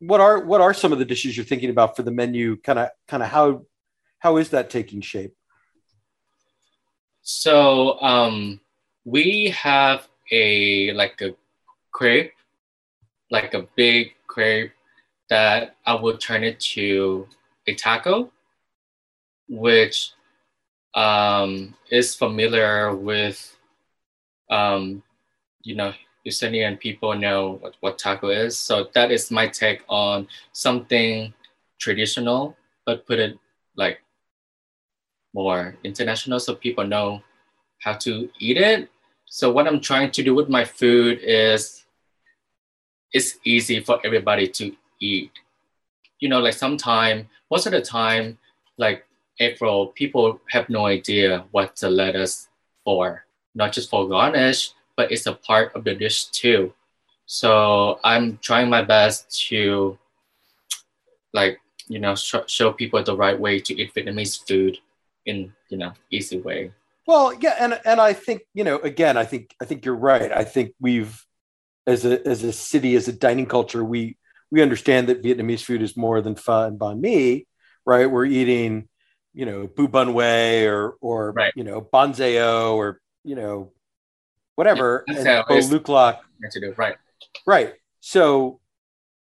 What 0.00 0.20
are 0.20 0.40
what 0.40 0.60
are 0.60 0.74
some 0.74 0.92
of 0.92 0.98
the 0.98 1.04
dishes 1.04 1.36
you're 1.36 1.46
thinking 1.46 1.70
about 1.70 1.96
for 1.96 2.02
the 2.02 2.10
menu? 2.10 2.56
Kind 2.56 2.78
of 2.78 2.88
kind 3.06 3.22
of 3.22 3.28
how 3.28 3.64
how 4.18 4.36
is 4.36 4.50
that 4.50 4.68
taking 4.68 5.00
shape? 5.00 5.34
So 7.22 8.00
um, 8.00 8.60
we 9.04 9.50
have 9.50 10.08
a 10.30 10.92
like 10.92 11.20
a 11.22 11.34
crepe, 11.92 12.32
like 13.30 13.54
a 13.54 13.66
big 13.76 14.14
crepe 14.26 14.72
that 15.30 15.76
I 15.86 15.94
will 15.94 16.18
turn 16.18 16.42
it 16.42 16.58
to 16.74 17.28
a 17.66 17.74
taco, 17.74 18.32
which 19.48 20.12
um, 20.94 21.74
is 21.90 22.14
familiar 22.14 22.94
with, 22.94 23.56
um, 24.50 25.02
you 25.62 25.76
know, 25.76 25.92
Houstonian 26.26 26.78
people 26.78 27.14
know 27.14 27.58
what, 27.60 27.76
what 27.80 27.98
taco 27.98 28.28
is. 28.30 28.58
So 28.58 28.88
that 28.94 29.10
is 29.10 29.30
my 29.30 29.46
take 29.48 29.82
on 29.88 30.28
something 30.52 31.32
traditional, 31.78 32.56
but 32.84 33.06
put 33.06 33.18
it 33.20 33.38
like 33.76 34.01
more 35.32 35.76
international 35.84 36.38
so 36.40 36.54
people 36.54 36.86
know 36.86 37.22
how 37.80 37.94
to 37.94 38.28
eat 38.38 38.56
it. 38.56 38.88
So 39.26 39.50
what 39.50 39.66
I'm 39.66 39.80
trying 39.80 40.10
to 40.12 40.22
do 40.22 40.34
with 40.34 40.48
my 40.48 40.64
food 40.64 41.20
is 41.22 41.84
it's 43.12 43.38
easy 43.44 43.80
for 43.80 43.98
everybody 44.04 44.48
to 44.48 44.74
eat. 45.00 45.30
You 46.20 46.28
know, 46.28 46.40
like 46.40 46.54
sometime, 46.54 47.28
most 47.50 47.66
of 47.66 47.72
the 47.72 47.82
time, 47.82 48.38
like 48.78 49.06
April, 49.40 49.88
people 49.88 50.40
have 50.50 50.68
no 50.68 50.86
idea 50.86 51.44
what 51.50 51.76
the 51.76 51.90
lettuce 51.90 52.48
for, 52.84 53.24
not 53.54 53.72
just 53.72 53.90
for 53.90 54.08
garnish, 54.08 54.72
but 54.96 55.10
it's 55.10 55.26
a 55.26 55.34
part 55.34 55.74
of 55.74 55.84
the 55.84 55.94
dish 55.94 56.26
too. 56.26 56.72
So 57.26 57.98
I'm 58.04 58.38
trying 58.38 58.68
my 58.68 58.82
best 58.82 59.46
to 59.48 59.98
like, 61.32 61.60
you 61.88 61.98
know, 61.98 62.14
sh- 62.14 62.46
show 62.46 62.72
people 62.72 63.02
the 63.02 63.16
right 63.16 63.38
way 63.38 63.58
to 63.60 63.80
eat 63.80 63.94
Vietnamese 63.94 64.46
food 64.46 64.78
in, 65.26 65.52
you 65.68 65.78
know, 65.78 65.92
easy 66.10 66.40
way. 66.40 66.72
Well, 67.06 67.34
yeah, 67.40 67.56
and 67.58 67.80
and 67.84 68.00
I 68.00 68.12
think 68.12 68.42
you 68.54 68.62
know, 68.64 68.78
again, 68.78 69.16
I 69.16 69.24
think 69.24 69.54
I 69.60 69.64
think 69.64 69.84
you're 69.84 69.96
right. 69.96 70.30
I 70.30 70.44
think 70.44 70.74
we've, 70.80 71.24
as 71.86 72.04
a 72.04 72.24
as 72.26 72.44
a 72.44 72.52
city, 72.52 72.94
as 72.94 73.08
a 73.08 73.12
dining 73.12 73.46
culture, 73.46 73.82
we 73.84 74.16
we 74.50 74.62
understand 74.62 75.08
that 75.08 75.22
Vietnamese 75.22 75.62
food 75.64 75.82
is 75.82 75.96
more 75.96 76.20
than 76.20 76.36
pho 76.36 76.62
and 76.66 76.78
banh 76.78 77.00
mi, 77.00 77.46
right? 77.84 78.06
We're 78.06 78.26
eating, 78.26 78.88
you 79.34 79.46
know, 79.46 79.66
bu 79.66 79.88
bun 79.88 80.14
way 80.14 80.66
or 80.68 80.94
or 81.00 81.32
Right. 81.32 81.52
you 81.56 81.64
know 81.64 81.80
banh 81.82 82.14
xeo 82.14 82.74
or 82.76 83.00
you 83.24 83.34
know 83.34 83.72
whatever 84.54 85.02
Yeah, 85.08 85.16
and 85.18 85.26
banh 85.26 85.44
xeo 85.44 85.48
bo 85.48 85.56
is- 85.56 85.72
luc 85.72 85.88
lac. 85.88 86.20
To 86.52 86.60
do 86.60 86.74
right. 86.76 86.96
Right. 87.46 87.74
So, 88.00 88.60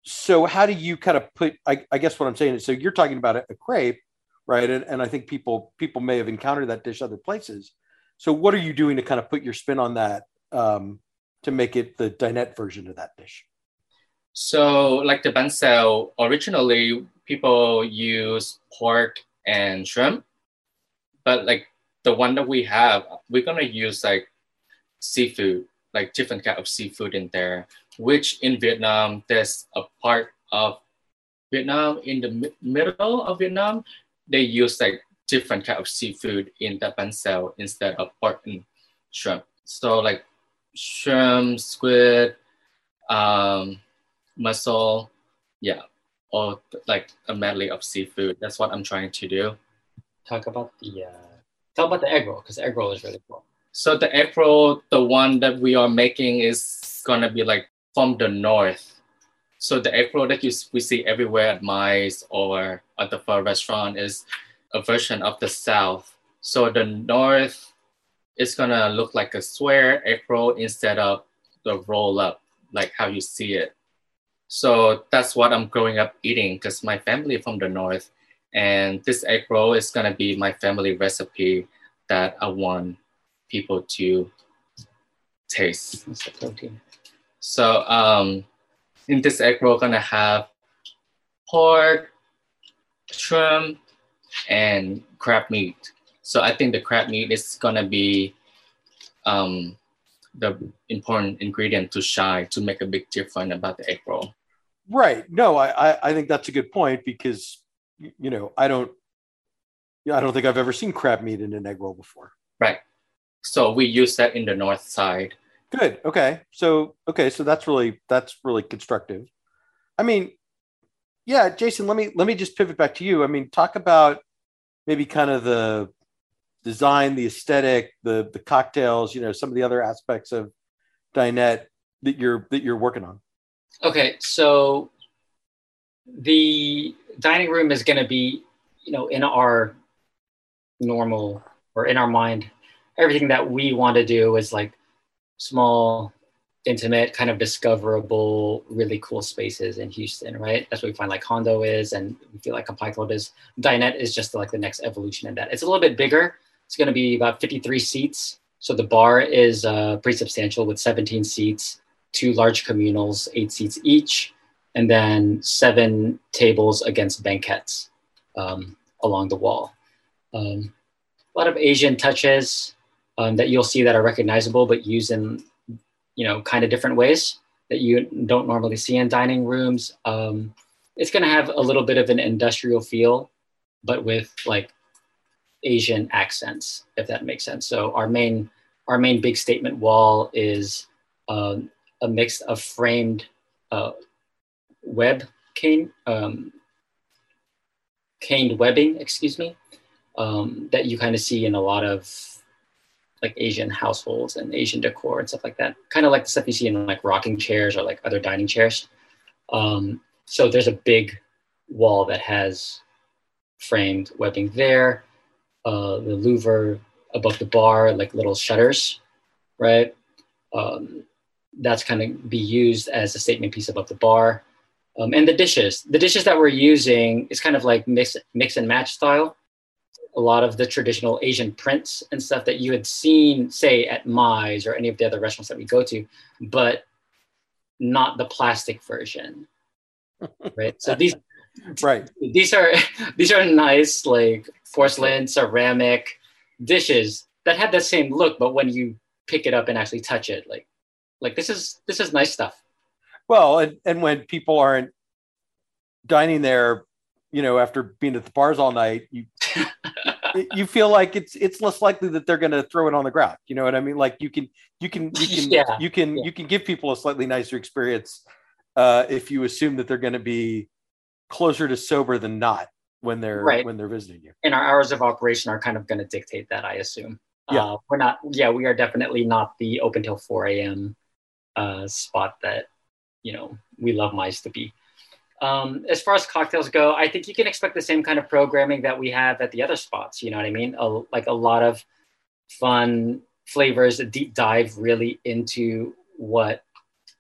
so 0.04 0.46
how 0.46 0.66
do 0.66 0.74
you 0.74 0.98
kind 0.98 1.18
of 1.18 1.34
put? 1.34 1.56
I, 1.66 1.86
I 1.92 1.98
guess 1.98 2.20
what 2.20 2.28
I'm 2.28 2.36
saying 2.36 2.56
is, 2.56 2.66
so 2.66 2.72
you're 2.72 2.92
talking 2.94 3.18
about 3.18 3.36
a, 3.38 3.46
a 3.50 3.56
crepe, 3.56 4.00
right? 4.48 4.70
And, 4.70 4.84
and 4.86 5.02
I 5.02 5.08
think 5.08 5.28
people 5.28 5.74
people 5.78 6.02
may 6.02 6.18
have 6.18 6.28
encountered 6.28 6.70
that 6.70 6.84
dish 6.84 7.02
other 7.02 7.18
places. 7.18 7.74
So, 8.18 8.32
what 8.32 8.54
are 8.54 8.60
you 8.60 8.74
doing 8.74 8.98
to 8.98 9.04
kind 9.04 9.20
of 9.20 9.30
put 9.30 9.44
your 9.44 9.54
spin 9.54 9.80
on 9.80 9.96
that 9.96 10.24
um, 10.52 11.00
to 11.44 11.52
make 11.52 11.76
it 11.76 11.98
the 11.98 12.10
dinette 12.10 12.56
version 12.56 12.88
of 12.88 12.96
that 12.96 13.12
dish? 13.18 13.46
So 14.34 14.96
like 14.96 15.22
the 15.22 15.32
banh 15.32 15.54
xeo, 15.54 16.12
originally 16.20 17.06
people 17.26 17.86
use 17.86 18.60
pork 18.74 19.20
and 19.46 19.88
shrimp, 19.88 20.26
but 21.24 21.46
like 21.46 21.68
the 22.04 22.14
one 22.14 22.34
that 22.36 22.48
we 22.48 22.64
have, 22.64 23.06
we're 23.30 23.46
gonna 23.46 23.62
use 23.62 24.04
like 24.04 24.28
seafood, 25.00 25.66
like 25.94 26.14
different 26.14 26.44
kind 26.44 26.58
of 26.58 26.68
seafood 26.68 27.14
in 27.14 27.30
there. 27.32 27.68
Which 28.00 28.40
in 28.42 28.60
Vietnam, 28.60 29.24
there's 29.30 29.68
a 29.76 29.84
part 30.02 30.34
of 30.52 30.80
Vietnam 31.52 32.02
in 32.04 32.22
the 32.22 32.32
mi- 32.32 32.58
middle 32.60 33.22
of 33.22 33.38
Vietnam, 33.38 33.86
they 34.34 34.42
use 34.42 34.82
like 34.82 35.00
different 35.28 35.64
kind 35.64 35.80
of 35.80 35.88
seafood 35.88 36.50
in 36.60 36.80
the 36.80 36.92
banh 36.98 37.14
xeo 37.14 37.54
instead 37.60 37.94
of 37.96 38.10
pork 38.20 38.42
and 38.48 38.66
shrimp. 39.12 39.46
So 39.64 40.00
like 40.00 40.26
shrimp, 40.76 41.60
squid, 41.60 42.36
um, 43.10 43.80
mussel, 44.36 45.12
yeah, 45.62 45.84
or 46.32 46.60
like 46.88 47.12
a 47.30 47.36
medley 47.36 47.70
of 47.70 47.84
seafood. 47.84 48.38
That's 48.42 48.58
what 48.58 48.74
I'm 48.74 48.84
trying 48.84 49.12
to 49.12 49.28
do. 49.28 49.56
Talk 50.28 50.48
about 50.48 50.72
the 50.82 51.06
uh, 51.06 51.34
talk 51.76 51.88
about 51.88 52.02
the 52.02 52.12
egg 52.12 52.28
roll 52.28 52.42
because 52.42 52.58
egg 52.58 52.76
roll 52.76 52.92
is 52.92 53.04
really 53.04 53.22
cool. 53.28 53.44
So 53.72 53.98
the 53.98 54.14
egg 54.16 54.36
roll, 54.36 54.82
the 54.90 55.04
one 55.04 55.40
that 55.42 55.60
we 55.60 55.76
are 55.76 55.90
making 55.90 56.40
is 56.40 57.04
gonna 57.06 57.30
be 57.30 57.44
like 57.44 57.70
from 57.94 58.18
the 58.18 58.28
north. 58.28 59.00
So 59.64 59.80
the 59.80 59.96
egg 59.96 60.12
roll 60.14 60.28
that 60.28 60.44
you 60.44 60.52
we 60.74 60.82
see 60.82 61.06
everywhere 61.06 61.48
at 61.48 61.64
Mai's 61.64 62.26
or 62.30 62.84
at 63.00 63.10
the 63.10 63.20
pho 63.20 63.40
restaurant 63.40 63.98
is 63.98 64.26
a 64.74 64.82
version 64.82 65.24
of 65.24 65.40
the 65.40 65.48
south. 65.48 66.18
So 66.42 66.70
the 66.70 66.84
north 66.84 67.72
is 68.36 68.56
gonna 68.56 68.90
look 68.90 69.16
like 69.16 69.36
a 69.36 69.42
square 69.42 70.06
egg 70.06 70.28
roll 70.28 70.52
instead 70.60 71.00
of 71.00 71.24
the 71.64 71.80
roll 71.88 72.20
up, 72.20 72.42
like 72.74 72.92
how 72.98 73.08
you 73.08 73.22
see 73.22 73.54
it. 73.54 73.74
So 74.50 75.06
that's 75.12 75.34
what 75.34 75.54
I'm 75.54 75.68
growing 75.68 75.98
up 75.98 76.16
eating 76.24 76.56
because 76.56 76.84
my 76.84 76.98
family 76.98 77.40
from 77.40 77.58
the 77.58 77.70
north, 77.70 78.12
and 78.54 79.02
this 79.06 79.24
egg 79.24 79.46
roll 79.50 79.76
is 79.76 79.92
gonna 79.92 80.14
be 80.14 80.36
my 80.36 80.52
family 80.52 80.98
recipe 80.98 81.70
that 82.10 82.36
I 82.42 82.50
want 82.50 82.98
people 83.48 83.82
to 83.96 84.30
taste. 85.48 86.06
It's 86.10 86.26
the 86.26 86.32
protein. 86.32 86.82
So 87.40 87.84
um, 87.88 88.44
in 89.08 89.22
this 89.22 89.42
egg 89.42 89.62
roll, 89.62 89.78
gonna 89.78 90.00
have 90.00 90.48
pork, 91.50 92.12
shrimp, 93.12 93.80
and 94.50 95.04
crab 95.18 95.50
meat. 95.50 95.92
So 96.22 96.42
I 96.42 96.56
think 96.56 96.74
the 96.74 96.82
crab 96.82 97.10
meat 97.10 97.32
is 97.32 97.58
gonna 97.62 97.86
be 97.86 98.36
um, 99.26 99.78
the 100.36 100.58
important 100.90 101.42
ingredient 101.42 101.92
to 101.92 102.02
shine 102.02 102.48
to 102.48 102.62
make 102.62 102.82
a 102.82 102.86
big 102.86 103.10
difference 103.10 103.54
about 103.54 103.78
the 103.78 103.90
egg 103.90 104.02
roll. 104.08 104.34
Right. 104.90 105.30
No, 105.32 105.58
I, 105.58 105.92
I 105.92 106.10
I 106.10 106.14
think 106.14 106.28
that's 106.28 106.48
a 106.48 106.52
good 106.52 106.72
point 106.72 107.06
because 107.06 107.62
you 108.00 108.30
know 108.30 108.52
I 108.58 108.68
don't 108.68 108.92
yeah 110.06 110.18
I 110.18 110.20
don't 110.20 110.34
think 110.34 110.46
I've 110.46 110.58
ever 110.58 110.74
seen 110.74 110.92
crab 110.92 111.22
meat 111.22 111.42
in 111.42 111.54
an 111.54 111.66
egg 111.66 111.80
roll 111.80 111.94
before. 111.94 112.32
Right. 112.60 112.80
So 113.44 113.72
we 113.74 113.86
use 113.86 114.16
that 114.18 114.36
in 114.36 114.46
the 114.46 114.56
north 114.56 114.82
side. 114.82 115.36
Good. 115.78 116.00
Okay. 116.06 116.42
So 116.52 116.96
okay, 117.08 117.30
so 117.30 117.44
that's 117.44 117.68
really 117.68 118.00
that's 118.08 118.38
really 118.44 118.62
constructive. 118.62 119.26
I 119.98 120.04
mean, 120.04 120.32
yeah, 121.26 121.50
Jason, 121.50 121.88
let 121.88 121.98
me 121.98 122.12
let 122.16 122.28
me 122.28 122.36
just 122.36 122.56
pivot 122.56 122.78
back 122.78 122.96
to 122.96 123.04
you. 123.04 123.24
I 123.24 123.28
mean, 123.28 123.50
talk 123.50 123.76
about 123.76 124.20
maybe 124.86 125.06
kind 125.06 125.32
of 125.32 125.44
the 125.44 125.90
design, 126.64 127.16
the 127.16 127.26
aesthetic, 127.26 127.92
the 128.04 128.30
the 128.32 128.40
cocktails, 128.40 129.16
you 129.16 129.22
know, 129.22 129.32
some 129.32 129.50
of 129.50 129.56
the 129.56 129.64
other 129.64 129.82
aspects 129.82 130.32
of 130.32 130.52
dinette 131.16 131.66
that 132.04 132.20
you're 132.20 132.48
that 132.52 132.62
you're 132.62 132.78
working 132.78 133.04
on. 133.04 133.20
Okay, 133.84 134.16
so 134.20 134.92
the 136.06 136.96
dining 137.20 137.50
room 137.50 137.72
is 137.72 137.84
going 137.84 137.98
to 137.98 138.08
be, 138.08 138.44
you 138.84 138.92
know, 138.92 139.08
in 139.08 139.24
our 139.24 139.76
normal 140.80 141.44
or 141.74 141.88
in 141.88 141.98
our 141.98 142.08
mind, 142.08 142.50
everything 142.98 143.30
that 143.30 143.50
we 143.50 143.74
want 143.74 143.96
to 143.96 144.06
do 144.06 144.36
is 144.36 144.54
like 144.54 144.74
small, 145.48 146.14
intimate, 146.66 147.14
kind 147.14 147.30
of 147.30 147.38
discoverable, 147.38 148.64
really 148.70 149.00
cool 149.00 149.22
spaces 149.22 149.78
in 149.78 149.90
Houston, 149.92 150.38
right? 150.38 150.68
That's 150.70 150.82
what 150.82 150.90
we 150.90 150.96
find 150.96 151.10
like 151.10 151.24
Hando 151.24 151.68
is, 151.68 151.94
and 151.94 152.16
we 152.32 152.40
feel 152.40 152.54
like 152.54 152.68
Kampai 152.68 152.94
Club 152.94 153.12
is. 153.12 153.32
Dinette 153.60 153.96
is 153.96 154.16
just 154.16 154.34
like 154.34 154.52
the 154.52 154.58
next 154.58 154.82
evolution 154.84 155.28
in 155.28 155.36
that. 155.36 155.52
It's 155.52 155.64
a 155.64 155.66
little 155.66 155.82
bit 155.82 155.98
bigger. 155.98 156.36
It's 156.66 156.78
going 156.78 156.88
to 156.88 156.94
be 156.94 157.16
about 157.16 157.42
53 157.42 157.80
seats. 157.80 158.40
So 158.60 158.74
the 158.74 158.84
bar 158.84 159.20
is 159.20 159.66
uh, 159.66 159.98
pretty 159.98 160.18
substantial 160.18 160.66
with 160.66 160.80
17 160.80 161.24
seats 161.24 161.82
two 162.14 162.32
large 162.34 162.64
communals, 162.66 163.28
eight 163.34 163.52
seats 163.52 163.80
each, 163.84 164.34
and 164.76 164.90
then 164.90 165.42
seven 165.42 166.20
tables 166.32 166.84
against 166.84 167.24
banquettes 167.24 167.90
um, 168.38 168.78
along 169.04 169.28
the 169.28 169.36
wall. 169.36 169.74
Um, 170.34 170.74
a 171.36 171.40
lot 171.40 171.48
of 171.48 171.58
Asian 171.58 171.98
touches 171.98 172.76
um, 173.18 173.36
that 173.36 173.50
you'll 173.50 173.64
see 173.64 173.84
that 173.84 173.96
are 173.96 174.04
recognizable, 174.04 174.66
but 174.66 174.86
used 174.86 175.12
in 175.12 175.44
you 176.16 176.28
know 176.28 176.42
kind 176.42 176.64
of 176.64 176.70
different 176.70 176.96
ways 176.96 177.40
that 177.70 177.80
you 177.80 178.06
don't 178.26 178.48
normally 178.48 178.76
see 178.76 178.98
in 178.98 179.08
dining 179.08 179.46
rooms. 179.46 179.94
Um, 180.06 180.54
it's 180.96 181.12
going 181.12 181.24
to 181.24 181.30
have 181.30 181.50
a 181.50 181.60
little 181.60 181.84
bit 181.84 181.98
of 181.98 182.10
an 182.10 182.20
industrial 182.20 182.82
feel, 182.82 183.32
but 183.84 184.04
with 184.04 184.34
like 184.46 184.72
Asian 185.64 186.10
accents, 186.12 186.84
if 186.98 187.08
that 187.08 187.26
makes 187.26 187.44
sense. 187.44 187.66
So 187.66 187.94
our 187.94 188.08
main 188.08 188.50
our 188.88 188.98
main 188.98 189.22
big 189.22 189.38
statement 189.38 189.78
wall 189.78 190.30
is 190.34 190.88
um, 191.30 191.70
a 192.02 192.08
mix 192.08 192.42
of 192.42 192.62
framed 192.62 193.26
uh, 193.72 193.92
web 194.84 195.24
cane, 195.56 195.92
um, 196.06 196.52
caned 198.20 198.60
webbing, 198.60 198.98
excuse 199.00 199.40
me, 199.40 199.56
um, 200.18 200.70
that 200.72 200.86
you 200.86 200.98
kind 200.98 201.16
of 201.16 201.22
see 201.22 201.46
in 201.46 201.56
a 201.56 201.62
lot 201.62 201.86
of 201.86 202.08
like 203.24 203.34
Asian 203.38 203.70
households 203.70 204.36
and 204.36 204.54
Asian 204.54 204.82
decor 204.82 205.20
and 205.20 205.28
stuff 205.28 205.44
like 205.44 205.58
that. 205.58 205.76
Kind 205.90 206.06
of 206.06 206.12
like 206.12 206.26
the 206.26 206.30
stuff 206.30 206.46
you 206.46 206.54
see 206.54 206.68
in 206.68 206.86
like 206.86 207.04
rocking 207.04 207.38
chairs 207.38 207.76
or 207.76 207.82
like 207.82 208.00
other 208.04 208.20
dining 208.20 208.46
chairs. 208.46 208.90
Um, 209.52 210.02
so 210.26 210.50
there's 210.50 210.68
a 210.68 210.74
big 210.74 211.18
wall 211.70 212.06
that 212.06 212.20
has 212.20 212.82
framed 213.58 214.12
webbing 214.18 214.50
there. 214.50 215.06
Uh, 215.66 216.00
the 216.00 216.18
louver 216.18 216.80
above 217.16 217.40
the 217.40 217.46
bar, 217.46 217.94
like 217.94 218.14
little 218.14 218.36
shutters, 218.36 219.00
right? 219.58 219.96
Um, 220.54 221.06
that's 221.62 221.84
kind 221.84 222.02
of 222.02 222.30
be 222.30 222.38
used 222.38 222.90
as 222.90 223.16
a 223.16 223.20
statement 223.20 223.54
piece 223.54 223.70
above 223.70 223.88
the 223.88 223.96
bar. 223.96 224.44
Um, 225.00 225.14
and 225.14 225.28
the 225.28 225.34
dishes, 225.34 225.84
the 225.84 225.98
dishes 225.98 226.26
that 226.26 226.38
we're 226.38 226.50
using 226.50 227.28
is 227.30 227.40
kind 227.40 227.56
of 227.56 227.64
like 227.64 227.88
mix, 227.88 228.18
mix 228.34 228.58
and 228.58 228.68
match 228.68 228.94
style 228.94 229.38
a 230.16 230.22
lot 230.22 230.44
of 230.44 230.58
the 230.58 230.66
traditional 230.66 231.20
Asian 231.22 231.52
prints 231.52 232.04
and 232.12 232.22
stuff 232.22 232.46
that 232.46 232.60
you 232.60 232.72
had 232.72 232.86
seen, 232.86 233.50
say, 233.50 233.86
at 233.86 234.06
Mai's 234.06 234.68
or 234.68 234.76
any 234.76 234.88
of 234.90 234.98
the 234.98 235.06
other 235.06 235.20
restaurants 235.20 235.50
that 235.50 235.58
we 235.58 235.66
go 235.66 235.84
to, 235.84 236.06
but 236.40 236.86
not 237.80 238.18
the 238.18 238.26
plastic 238.26 238.84
version. 238.84 239.48
Right. 240.56 240.82
So 240.82 240.96
these 240.96 241.16
right. 241.82 242.10
These 242.22 242.54
are 242.54 242.72
these 243.18 243.34
are 243.34 243.44
nice 243.44 244.06
like 244.06 244.50
porcelain, 244.74 245.28
ceramic 245.28 246.08
dishes 246.64 247.26
that 247.44 247.58
have 247.58 247.74
the 247.74 247.82
same 247.82 248.14
look, 248.14 248.40
but 248.40 248.54
when 248.54 248.70
you 248.70 248.96
pick 249.28 249.46
it 249.46 249.54
up 249.54 249.68
and 249.68 249.78
actually 249.78 250.00
touch 250.00 250.30
it, 250.30 250.48
like 250.48 250.66
like 251.20 251.36
this 251.36 251.50
is 251.50 251.82
this 251.88 252.00
is 252.00 252.14
nice 252.14 252.32
stuff. 252.32 252.56
Well, 253.28 253.60
and, 253.60 253.78
and 253.86 254.02
when 254.02 254.22
people 254.22 254.60
aren't 254.60 254.92
dining 256.06 256.42
there 256.42 256.86
you 257.34 257.42
know, 257.42 257.58
after 257.58 257.96
being 258.00 258.16
at 258.16 258.24
the 258.24 258.32
bars 258.32 258.60
all 258.60 258.72
night, 258.72 259.08
you 259.10 259.26
you 260.54 260.68
feel 260.68 260.88
like 260.88 261.16
it's 261.16 261.36
it's 261.36 261.62
less 261.62 261.82
likely 261.82 262.10
that 262.10 262.28
they're 262.28 262.38
going 262.38 262.52
to 262.52 262.62
throw 262.64 262.88
it 262.88 262.94
on 262.94 263.04
the 263.04 263.12
ground. 263.12 263.38
You 263.48 263.56
know 263.56 263.64
what 263.64 263.74
I 263.74 263.82
mean? 263.82 263.98
Like 263.98 264.18
you 264.20 264.30
can 264.30 264.48
you 264.80 264.88
can 264.88 265.12
you 265.20 265.28
can 265.28 265.52
yeah. 265.52 265.64
you 265.80 265.90
can 265.90 266.16
yeah. 266.16 266.24
you 266.26 266.32
can 266.32 266.46
give 266.46 266.64
people 266.64 266.92
a 266.92 266.96
slightly 266.96 267.26
nicer 267.26 267.58
experience 267.58 268.24
uh, 268.76 269.06
if 269.10 269.32
you 269.32 269.44
assume 269.44 269.78
that 269.78 269.88
they're 269.88 269.98
going 269.98 270.14
to 270.14 270.20
be 270.20 270.70
closer 271.28 271.68
to 271.68 271.76
sober 271.76 272.20
than 272.20 272.38
not 272.38 272.68
when 273.02 273.20
they're 273.20 273.44
right. 273.44 273.66
when 273.66 273.78
they're 273.78 273.88
visiting 273.88 274.22
you. 274.22 274.34
And 274.44 274.54
our 274.54 274.64
hours 274.64 274.92
of 274.92 275.02
operation 275.02 275.52
are 275.52 275.60
kind 275.60 275.76
of 275.76 275.88
going 275.88 276.00
to 276.00 276.06
dictate 276.06 276.48
that, 276.50 276.64
I 276.66 276.76
assume. 276.76 277.20
Yeah, 277.52 277.66
uh, 277.66 277.78
we're 277.90 277.98
not. 277.98 278.20
Yeah, 278.32 278.52
we 278.52 278.66
are 278.66 278.76
definitely 278.76 279.26
not 279.26 279.54
the 279.60 279.82
open 279.82 280.04
till 280.04 280.18
four 280.18 280.46
a.m. 280.46 280.96
Uh, 281.56 281.88
spot 281.88 282.36
that 282.44 282.66
you 283.24 283.34
know 283.34 283.58
we 283.80 283.94
love 283.94 284.14
Mai's 284.14 284.42
to 284.42 284.52
be. 284.52 284.72
Um, 285.44 285.86
as 285.90 286.02
far 286.02 286.16
as 286.16 286.26
cocktails 286.26 286.70
go, 286.70 286.96
I 286.96 287.10
think 287.10 287.28
you 287.28 287.36
can 287.36 287.48
expect 287.48 287.76
the 287.76 287.82
same 287.82 288.02
kind 288.02 288.18
of 288.18 288.30
programming 288.30 288.82
that 288.84 288.98
we 288.98 289.12
have 289.12 289.42
at 289.42 289.52
the 289.52 289.62
other 289.62 289.76
spots. 289.76 290.24
You 290.24 290.32
know 290.32 290.38
what 290.38 290.46
I 290.46 290.52
mean? 290.52 290.74
A, 290.80 291.02
like 291.12 291.28
a 291.28 291.34
lot 291.34 291.62
of 291.62 291.84
fun 292.48 293.22
flavors, 293.46 294.00
a 294.00 294.06
deep 294.06 294.34
dive 294.34 294.78
really 294.78 295.20
into 295.26 295.96
what 296.16 296.64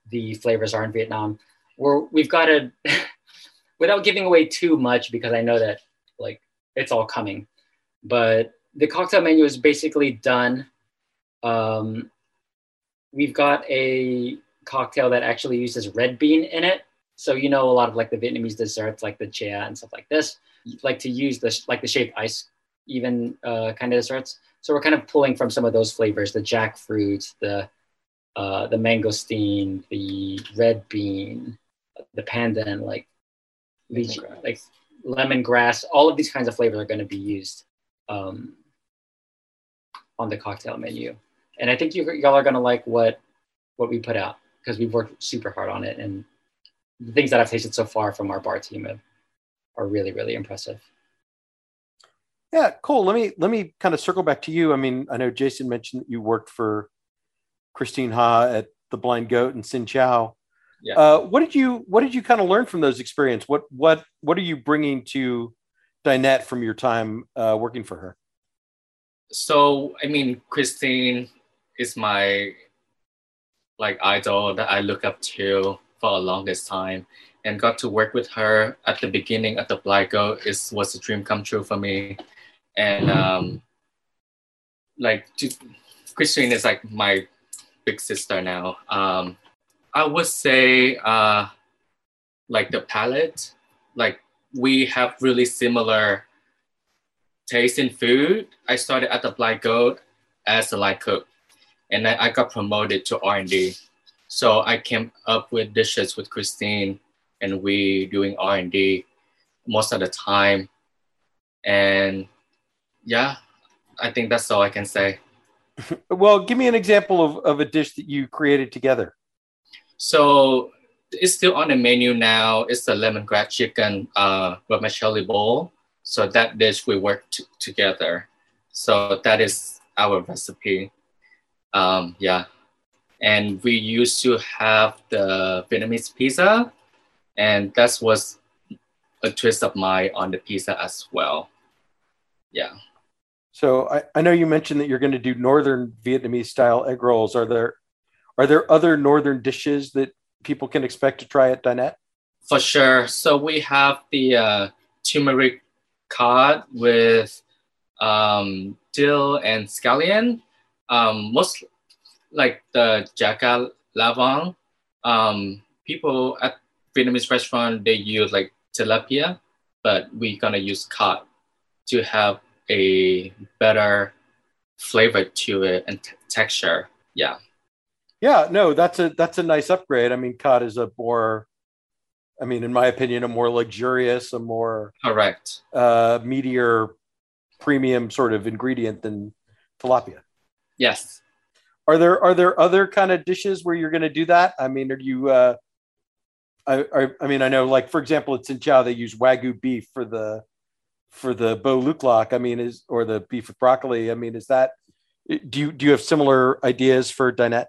the 0.09 0.35
flavors 0.35 0.73
are 0.73 0.85
in 0.85 0.93
Vietnam. 0.93 1.37
We're, 1.77 1.99
we've 1.99 2.29
got 2.29 2.45
to, 2.45 2.71
without 3.79 4.05
giving 4.05 4.23
away 4.23 4.45
too 4.45 4.77
much, 4.77 5.11
because 5.11 5.33
I 5.33 5.41
know 5.41 5.59
that 5.59 5.81
like 6.17 6.39
it's 6.77 6.93
all 6.93 7.05
coming, 7.05 7.45
but 8.05 8.53
the 8.73 8.87
cocktail 8.87 9.19
menu 9.19 9.43
is 9.43 9.57
basically 9.57 10.13
done. 10.13 10.65
Um, 11.43 12.09
we've 13.11 13.33
got 13.33 13.69
a 13.69 14.37
cocktail 14.63 15.09
that 15.09 15.23
actually 15.23 15.57
uses 15.57 15.89
red 15.89 16.17
bean 16.17 16.45
in 16.45 16.63
it 16.63 16.83
so 17.23 17.35
you 17.35 17.47
know 17.47 17.69
a 17.69 17.71
lot 17.71 17.87
of 17.87 17.95
like 17.95 18.09
the 18.09 18.17
Vietnamese 18.17 18.57
desserts, 18.57 19.01
like 19.01 19.17
the 19.17 19.27
chia 19.27 19.63
and 19.63 19.77
stuff 19.77 19.93
like 19.93 20.09
this, 20.09 20.39
like 20.81 20.99
to 20.99 21.09
use 21.09 21.39
this 21.39 21.69
like 21.69 21.79
the 21.79 21.87
shaved 21.87 22.11
ice, 22.17 22.49
even 22.85 23.37
uh, 23.45 23.71
kind 23.79 23.93
of 23.93 23.97
desserts. 23.97 24.39
So 24.59 24.73
we're 24.73 24.81
kind 24.81 24.93
of 24.93 25.07
pulling 25.07 25.37
from 25.37 25.49
some 25.49 25.63
of 25.63 25.71
those 25.71 25.93
flavors: 25.93 26.33
the 26.33 26.41
jackfruit, 26.41 27.33
the 27.39 27.69
uh, 28.35 28.67
the 28.67 28.75
mangosteen, 28.75 29.85
the 29.89 30.37
red 30.57 30.85
bean, 30.89 31.57
the 32.13 32.23
pandan, 32.23 32.81
like 32.81 33.07
lemongrass. 33.89 34.43
like 34.43 34.59
lemongrass. 35.05 35.85
All 35.93 36.09
of 36.09 36.17
these 36.17 36.29
kinds 36.29 36.49
of 36.49 36.57
flavors 36.57 36.77
are 36.77 36.85
going 36.85 36.99
to 36.99 37.05
be 37.05 37.15
used 37.15 37.63
um, 38.09 38.51
on 40.19 40.27
the 40.27 40.35
cocktail 40.35 40.75
menu, 40.75 41.15
and 41.57 41.69
I 41.69 41.77
think 41.77 41.95
you 41.95 42.03
y'all 42.11 42.35
are 42.35 42.43
going 42.43 42.55
to 42.55 42.59
like 42.59 42.85
what 42.85 43.21
what 43.77 43.89
we 43.89 43.99
put 43.99 44.17
out 44.17 44.39
because 44.59 44.77
we've 44.77 44.93
worked 44.93 45.23
super 45.23 45.51
hard 45.51 45.69
on 45.69 45.85
it 45.85 45.99
and 45.99 46.25
the 46.99 47.11
things 47.11 47.29
that 47.31 47.39
I've 47.39 47.49
tasted 47.49 47.73
so 47.73 47.85
far 47.85 48.13
from 48.13 48.31
our 48.31 48.39
bar 48.39 48.59
team 48.59 48.85
have, 48.85 48.99
are 49.77 49.87
really, 49.87 50.11
really 50.11 50.35
impressive. 50.35 50.81
Yeah, 52.51 52.71
cool. 52.83 53.03
Let 53.03 53.15
me 53.15 53.31
let 53.37 53.49
me 53.49 53.73
kind 53.79 53.95
of 53.95 53.99
circle 53.99 54.21
back 54.21 54.43
to 54.43 54.51
you. 54.51 54.73
I 54.73 54.75
mean, 54.75 55.07
I 55.09 55.17
know 55.17 55.31
Jason 55.31 55.67
mentioned 55.67 56.01
that 56.01 56.09
you 56.09 56.21
worked 56.21 56.49
for 56.49 56.87
Christine 57.73 58.11
Hà 58.11 58.43
at 58.53 58.67
the 58.91 58.97
Blind 58.97 59.29
Goat 59.29 59.55
and 59.55 59.63
Xin 59.63 59.87
Chao. 59.87 60.35
Yeah. 60.83 60.93
Uh, 60.95 61.19
what 61.21 61.39
did 61.39 61.55
you 61.55 61.83
What 61.87 62.01
did 62.01 62.13
you 62.13 62.21
kind 62.21 62.39
of 62.39 62.47
learn 62.47 62.67
from 62.67 62.81
those 62.81 62.99
experiences? 62.99 63.49
What 63.49 63.63
What 63.71 64.03
What 64.21 64.37
are 64.37 64.41
you 64.41 64.57
bringing 64.57 65.03
to 65.05 65.55
Dinette 66.05 66.43
from 66.43 66.61
your 66.61 66.75
time 66.75 67.23
uh, 67.35 67.57
working 67.59 67.83
for 67.83 67.97
her? 67.97 68.17
So, 69.31 69.95
I 70.03 70.07
mean, 70.07 70.39
Christine 70.49 71.29
is 71.79 71.97
my 71.97 72.53
like 73.79 73.97
idol 74.03 74.53
that 74.53 74.69
I 74.69 74.81
look 74.81 75.03
up 75.03 75.19
to 75.21 75.79
for 76.03 76.17
a 76.17 76.19
longest 76.19 76.67
time 76.67 77.07
and 77.45 77.57
got 77.57 77.77
to 77.77 77.87
work 77.87 78.13
with 78.13 78.27
her 78.27 78.75
at 78.85 78.99
the 78.99 79.07
beginning 79.07 79.57
at 79.57 79.69
the 79.69 79.77
Goat 80.11 80.45
is 80.45 80.69
was 80.73 80.93
a 80.95 80.99
dream 80.99 81.23
come 81.23 81.43
true 81.43 81.63
for 81.63 81.77
me. 81.77 82.17
And 82.75 83.09
um 83.09 83.61
like 84.99 85.27
christine 86.13 86.51
is 86.51 86.65
like 86.65 86.83
my 86.91 87.25
big 87.85 88.01
sister 88.01 88.41
now. 88.41 88.75
Um 88.89 89.37
i 89.93 90.03
would 90.05 90.27
say 90.27 90.97
uh 90.97 91.47
like 92.49 92.69
the 92.69 92.81
palate 92.81 93.53
like 93.95 94.19
we 94.53 94.85
have 94.87 95.15
really 95.21 95.45
similar 95.45 96.25
taste 97.47 97.79
in 97.79 97.89
food. 97.89 98.47
I 98.67 98.75
started 98.75 99.13
at 99.13 99.21
the 99.21 99.31
Blind 99.31 99.61
Goat 99.61 100.01
as 100.45 100.73
a 100.73 100.77
light 100.77 100.99
cook 100.99 101.27
and 101.91 102.05
then 102.05 102.17
i 102.19 102.29
got 102.29 102.51
promoted 102.51 103.05
to 103.05 103.19
r&d 103.21 103.75
so 104.33 104.63
I 104.65 104.79
came 104.79 105.11
up 105.27 105.51
with 105.51 105.75
dishes 105.75 106.17
with 106.17 106.27
Christine, 106.27 106.99
and 107.39 107.61
we 107.61 108.07
doing 108.07 108.35
R 108.39 108.57
and 108.57 108.71
D 108.71 109.05
most 109.67 109.93
of 109.93 109.99
the 109.99 110.07
time. 110.07 110.69
And 111.63 112.27
yeah, 113.05 113.35
I 113.99 114.09
think 114.09 114.31
that's 114.31 114.49
all 114.49 114.63
I 114.63 114.71
can 114.71 114.85
say. 114.85 115.19
well, 116.09 116.39
give 116.45 116.57
me 116.57 116.67
an 116.67 116.73
example 116.73 117.23
of, 117.23 117.45
of 117.45 117.59
a 117.59 117.65
dish 117.65 117.93
that 117.93 118.09
you 118.09 118.27
created 118.27 118.71
together. 118.71 119.13
So 119.97 120.71
it's 121.11 121.35
still 121.35 121.53
on 121.53 121.67
the 121.67 121.75
menu 121.75 122.15
now. 122.15 122.61
It's 122.63 122.85
the 122.85 122.95
lemongrass 122.95 123.49
chicken 123.49 124.07
uh, 124.15 124.55
vermicelli 124.67 125.25
bowl. 125.25 125.71
So 126.01 126.25
that 126.25 126.57
dish 126.57 126.87
we 126.87 126.97
worked 126.97 127.37
t- 127.37 127.43
together. 127.59 128.27
So 128.71 129.21
that 129.23 129.41
is 129.41 129.79
our 129.95 130.21
recipe. 130.21 130.91
Um, 131.71 132.15
yeah 132.17 132.45
and 133.23 133.63
we 133.63 133.71
used 133.71 134.21
to 134.21 134.37
have 134.37 135.01
the 135.09 135.65
Vietnamese 135.71 136.13
pizza, 136.13 136.71
and 137.37 137.73
that 137.73 137.97
was 138.01 138.37
a 139.23 139.31
twist 139.31 139.63
of 139.63 139.75
mine 139.75 140.11
on 140.13 140.29
the 140.29 140.37
pizza 140.37 140.79
as 140.79 141.07
well. 141.13 141.49
Yeah. 142.51 142.73
So 143.53 143.87
I, 143.87 144.03
I 144.13 144.21
know 144.21 144.31
you 144.31 144.45
mentioned 144.45 144.81
that 144.81 144.89
you're 144.89 144.99
going 144.99 145.13
to 145.13 145.19
do 145.19 145.35
northern 145.35 145.93
Vietnamese 146.03 146.47
style 146.47 146.85
egg 146.85 147.01
rolls. 147.01 147.33
Are 147.35 147.45
there 147.45 147.75
are 148.37 148.45
there 148.45 148.69
other 148.69 148.97
northern 148.97 149.41
dishes 149.41 149.91
that 149.91 150.11
people 150.43 150.67
can 150.67 150.83
expect 150.83 151.21
to 151.21 151.27
try 151.27 151.51
at 151.51 151.63
Dinette? 151.63 151.95
For 152.49 152.59
sure. 152.59 153.07
So 153.07 153.37
we 153.37 153.61
have 153.61 153.99
the 154.11 154.35
uh, 154.35 154.67
turmeric 155.03 155.61
cod 156.09 156.63
with 156.73 157.41
um, 158.01 158.77
dill 158.91 159.37
and 159.37 159.67
scallion. 159.67 160.41
Um, 160.89 161.31
most 161.31 161.63
like 162.33 162.63
the 162.73 163.07
Jaca 163.15 163.69
Lavang, 163.95 164.55
um, 165.03 165.61
people 165.85 166.37
at 166.41 166.55
Vietnamese 166.95 167.29
restaurant 167.29 167.83
they 167.83 167.93
use 167.93 168.31
like 168.31 168.51
tilapia, 168.77 169.39
but 169.83 170.07
we're 170.13 170.39
gonna 170.39 170.57
use 170.57 170.85
cod 170.85 171.21
to 171.87 172.03
have 172.03 172.39
a 172.69 173.33
better 173.59 174.13
flavor 174.77 175.25
to 175.25 175.63
it 175.63 175.83
and 175.87 176.01
t- 176.01 176.15
texture. 176.29 176.89
Yeah. 177.13 177.37
Yeah, 178.21 178.47
no, 178.49 178.73
that's 178.73 178.99
a 178.99 179.09
that's 179.09 179.37
a 179.37 179.43
nice 179.43 179.69
upgrade. 179.69 180.11
I 180.11 180.15
mean, 180.15 180.37
cod 180.37 180.63
is 180.63 180.77
a 180.77 180.89
more, 180.97 181.45
I 182.41 182.45
mean, 182.45 182.63
in 182.63 182.71
my 182.71 182.87
opinion, 182.87 183.23
a 183.23 183.27
more 183.27 183.49
luxurious, 183.49 184.31
a 184.31 184.39
more 184.39 184.93
correct, 185.03 185.61
uh, 185.73 186.19
meatier, 186.19 186.89
premium 187.59 188.09
sort 188.09 188.33
of 188.33 188.47
ingredient 188.47 189.01
than 189.01 189.33
tilapia. 189.81 190.21
Yes, 190.77 191.21
are 191.87 191.97
there 191.97 192.23
are 192.23 192.33
there 192.33 192.59
other 192.59 192.87
kind 192.87 193.11
of 193.11 193.25
dishes 193.25 193.63
where 193.63 193.75
you're 193.75 193.89
going 193.89 194.01
to 194.01 194.09
do 194.09 194.25
that? 194.25 194.53
I 194.59 194.67
mean, 194.67 194.91
are 194.91 194.99
you? 194.99 195.29
Uh, 195.29 195.55
I, 196.65 196.85
I, 196.95 197.07
I 197.19 197.27
mean, 197.27 197.41
I 197.41 197.49
know, 197.49 197.65
like 197.65 197.89
for 197.89 197.99
example, 197.99 198.35
at 198.35 198.43
Xin 198.43 198.61
Chao 198.61 198.83
they 198.83 198.93
use 198.93 199.15
wagyu 199.15 199.59
beef 199.59 199.87
for 199.93 200.05
the 200.05 200.43
for 201.11 201.33
the 201.33 201.55
bo 201.57 201.77
luc 201.77 202.03
lac. 202.03 202.33
I 202.33 202.37
mean, 202.37 202.59
is 202.59 202.83
or 202.87 203.05
the 203.05 203.21
beef 203.29 203.47
with 203.47 203.59
broccoli. 203.59 204.11
I 204.11 204.15
mean, 204.15 204.35
is 204.35 204.47
that 204.47 204.71
do 205.27 205.59
you 205.59 205.71
do 205.71 205.85
you 205.85 205.91
have 205.91 206.01
similar 206.01 206.63
ideas 206.65 207.11
for 207.11 207.31
dinette? 207.31 207.67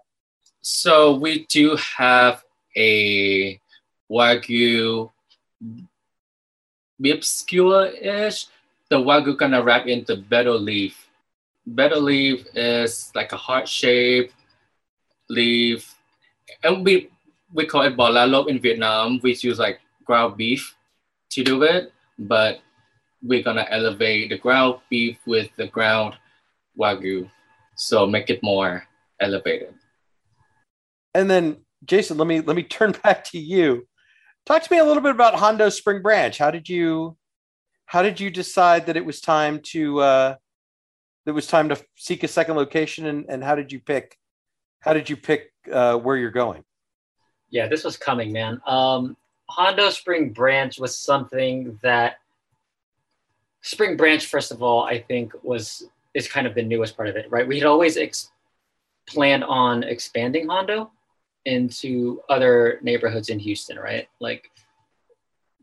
So 0.60 1.14
we 1.16 1.46
do 1.46 1.76
have 1.96 2.42
a 2.76 3.60
wagyu 4.10 5.10
beef 7.00 7.24
skewer 7.24 7.86
ish. 7.86 8.46
The 8.88 8.96
wagyu 8.96 9.36
gonna 9.36 9.62
wrap 9.62 9.86
into 9.86 10.16
betel 10.16 10.58
leaf. 10.58 11.03
Betel 11.66 12.00
leaf 12.00 12.46
is 12.54 13.10
like 13.14 13.32
a 13.32 13.36
heart 13.36 13.68
shaped 13.68 14.34
leaf, 15.28 15.94
and 16.62 16.84
we 16.84 17.10
we 17.52 17.66
call 17.66 17.82
it 17.82 17.96
bo 17.96 18.10
la 18.10 18.24
lot 18.24 18.48
in 18.48 18.60
Vietnam. 18.60 19.20
We 19.22 19.34
use 19.40 19.58
like 19.58 19.80
ground 20.04 20.36
beef 20.36 20.76
to 21.30 21.42
do 21.42 21.62
it, 21.62 21.92
but 22.18 22.60
we're 23.22 23.42
gonna 23.42 23.66
elevate 23.70 24.28
the 24.28 24.38
ground 24.38 24.80
beef 24.90 25.18
with 25.26 25.48
the 25.56 25.68
ground 25.68 26.14
wagyu, 26.78 27.30
so 27.76 28.06
make 28.06 28.28
it 28.28 28.42
more 28.42 28.86
elevated. 29.20 29.74
And 31.14 31.30
then 31.30 31.58
Jason, 31.84 32.18
let 32.18 32.26
me 32.26 32.40
let 32.40 32.56
me 32.56 32.62
turn 32.62 32.92
back 33.02 33.24
to 33.32 33.38
you. 33.38 33.86
Talk 34.44 34.62
to 34.62 34.72
me 34.72 34.78
a 34.78 34.84
little 34.84 35.02
bit 35.02 35.12
about 35.12 35.34
Hando 35.34 35.72
Spring 35.72 36.02
Branch. 36.02 36.36
How 36.36 36.50
did 36.50 36.68
you 36.68 37.16
how 37.86 38.02
did 38.02 38.20
you 38.20 38.30
decide 38.30 38.86
that 38.86 38.96
it 38.96 39.04
was 39.04 39.20
time 39.20 39.60
to 39.72 40.00
uh, 40.00 40.34
it 41.26 41.30
was 41.30 41.46
time 41.46 41.68
to 41.70 41.82
seek 41.96 42.22
a 42.22 42.28
second 42.28 42.56
location, 42.56 43.06
and, 43.06 43.26
and 43.28 43.42
how 43.42 43.54
did 43.54 43.72
you 43.72 43.80
pick 43.80 44.18
how 44.80 44.92
did 44.92 45.08
you 45.08 45.16
pick 45.16 45.50
uh, 45.72 45.96
where 45.96 46.16
you're 46.16 46.30
going? 46.30 46.62
Yeah, 47.48 47.68
this 47.68 47.84
was 47.84 47.96
coming, 47.96 48.32
man. 48.32 48.60
Um, 48.66 49.16
Hando 49.50 49.90
Spring 49.90 50.30
Branch 50.30 50.78
was 50.78 50.98
something 50.98 51.78
that 51.82 52.16
Spring 53.62 53.96
Branch, 53.96 54.24
first 54.26 54.52
of 54.52 54.62
all, 54.62 54.84
I 54.84 55.00
think 55.00 55.32
was 55.42 55.88
is 56.12 56.28
kind 56.28 56.46
of 56.46 56.54
the 56.54 56.62
newest 56.62 56.96
part 56.96 57.08
of 57.08 57.16
it, 57.16 57.30
right? 57.30 57.48
We 57.48 57.58
had 57.58 57.66
always 57.66 57.96
ex- 57.96 58.30
planned 59.06 59.42
on 59.42 59.82
expanding 59.82 60.46
Hando 60.46 60.90
into 61.46 62.20
other 62.28 62.78
neighborhoods 62.82 63.30
in 63.30 63.38
Houston, 63.38 63.78
right? 63.78 64.06
Like 64.20 64.50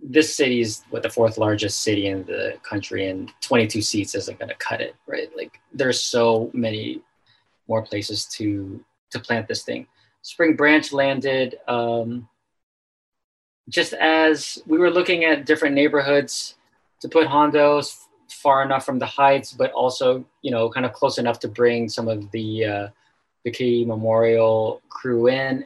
this 0.02 0.36
city 0.36 0.62
is 0.62 0.84
what 0.89 1.04
the 1.04 1.10
fourth 1.10 1.38
largest 1.38 1.82
city 1.82 2.08
in 2.08 2.26
the 2.26 2.58
country, 2.64 3.08
and 3.08 3.32
22 3.41 3.82
seats 3.82 4.16
isn't 4.16 4.39
going 4.39 4.49
to 4.49 4.56
cut 4.56 4.82
it, 4.82 4.95
right? 5.08 5.30
Like 5.36 5.60
there's 5.74 6.02
so 6.02 6.49
many 6.54 7.02
more 7.68 7.84
places 7.84 8.26
to 8.38 8.84
to 9.12 9.20
plant 9.20 9.47
this 9.47 9.64
thing. 9.64 9.88
Spring 10.22 10.56
Branch 10.56 10.91
landed 10.93 11.60
um, 11.68 12.28
just 13.70 13.93
as 13.93 14.62
we 14.66 14.78
were 14.78 14.89
looking 14.89 15.26
at 15.26 15.45
different 15.45 15.76
neighborhoods 15.76 16.56
to 17.02 17.10
put 17.10 17.28
handos 17.28 17.97
far 18.30 18.64
enough 18.64 18.86
from 18.86 18.99
the 18.99 19.06
heights, 19.06 19.52
but 19.52 19.72
also 19.72 20.26
you 20.41 20.52
know 20.52 20.70
kind 20.70 20.86
of 20.86 20.93
close 20.93 21.18
enough 21.18 21.39
to 21.39 21.47
bring 21.47 21.89
some 21.89 22.08
of 22.08 22.30
the 22.32 22.66
uh, 22.66 22.88
the 23.43 23.52
Key 23.52 23.86
Memorial 23.86 24.82
crew 24.89 25.28
in, 25.28 25.66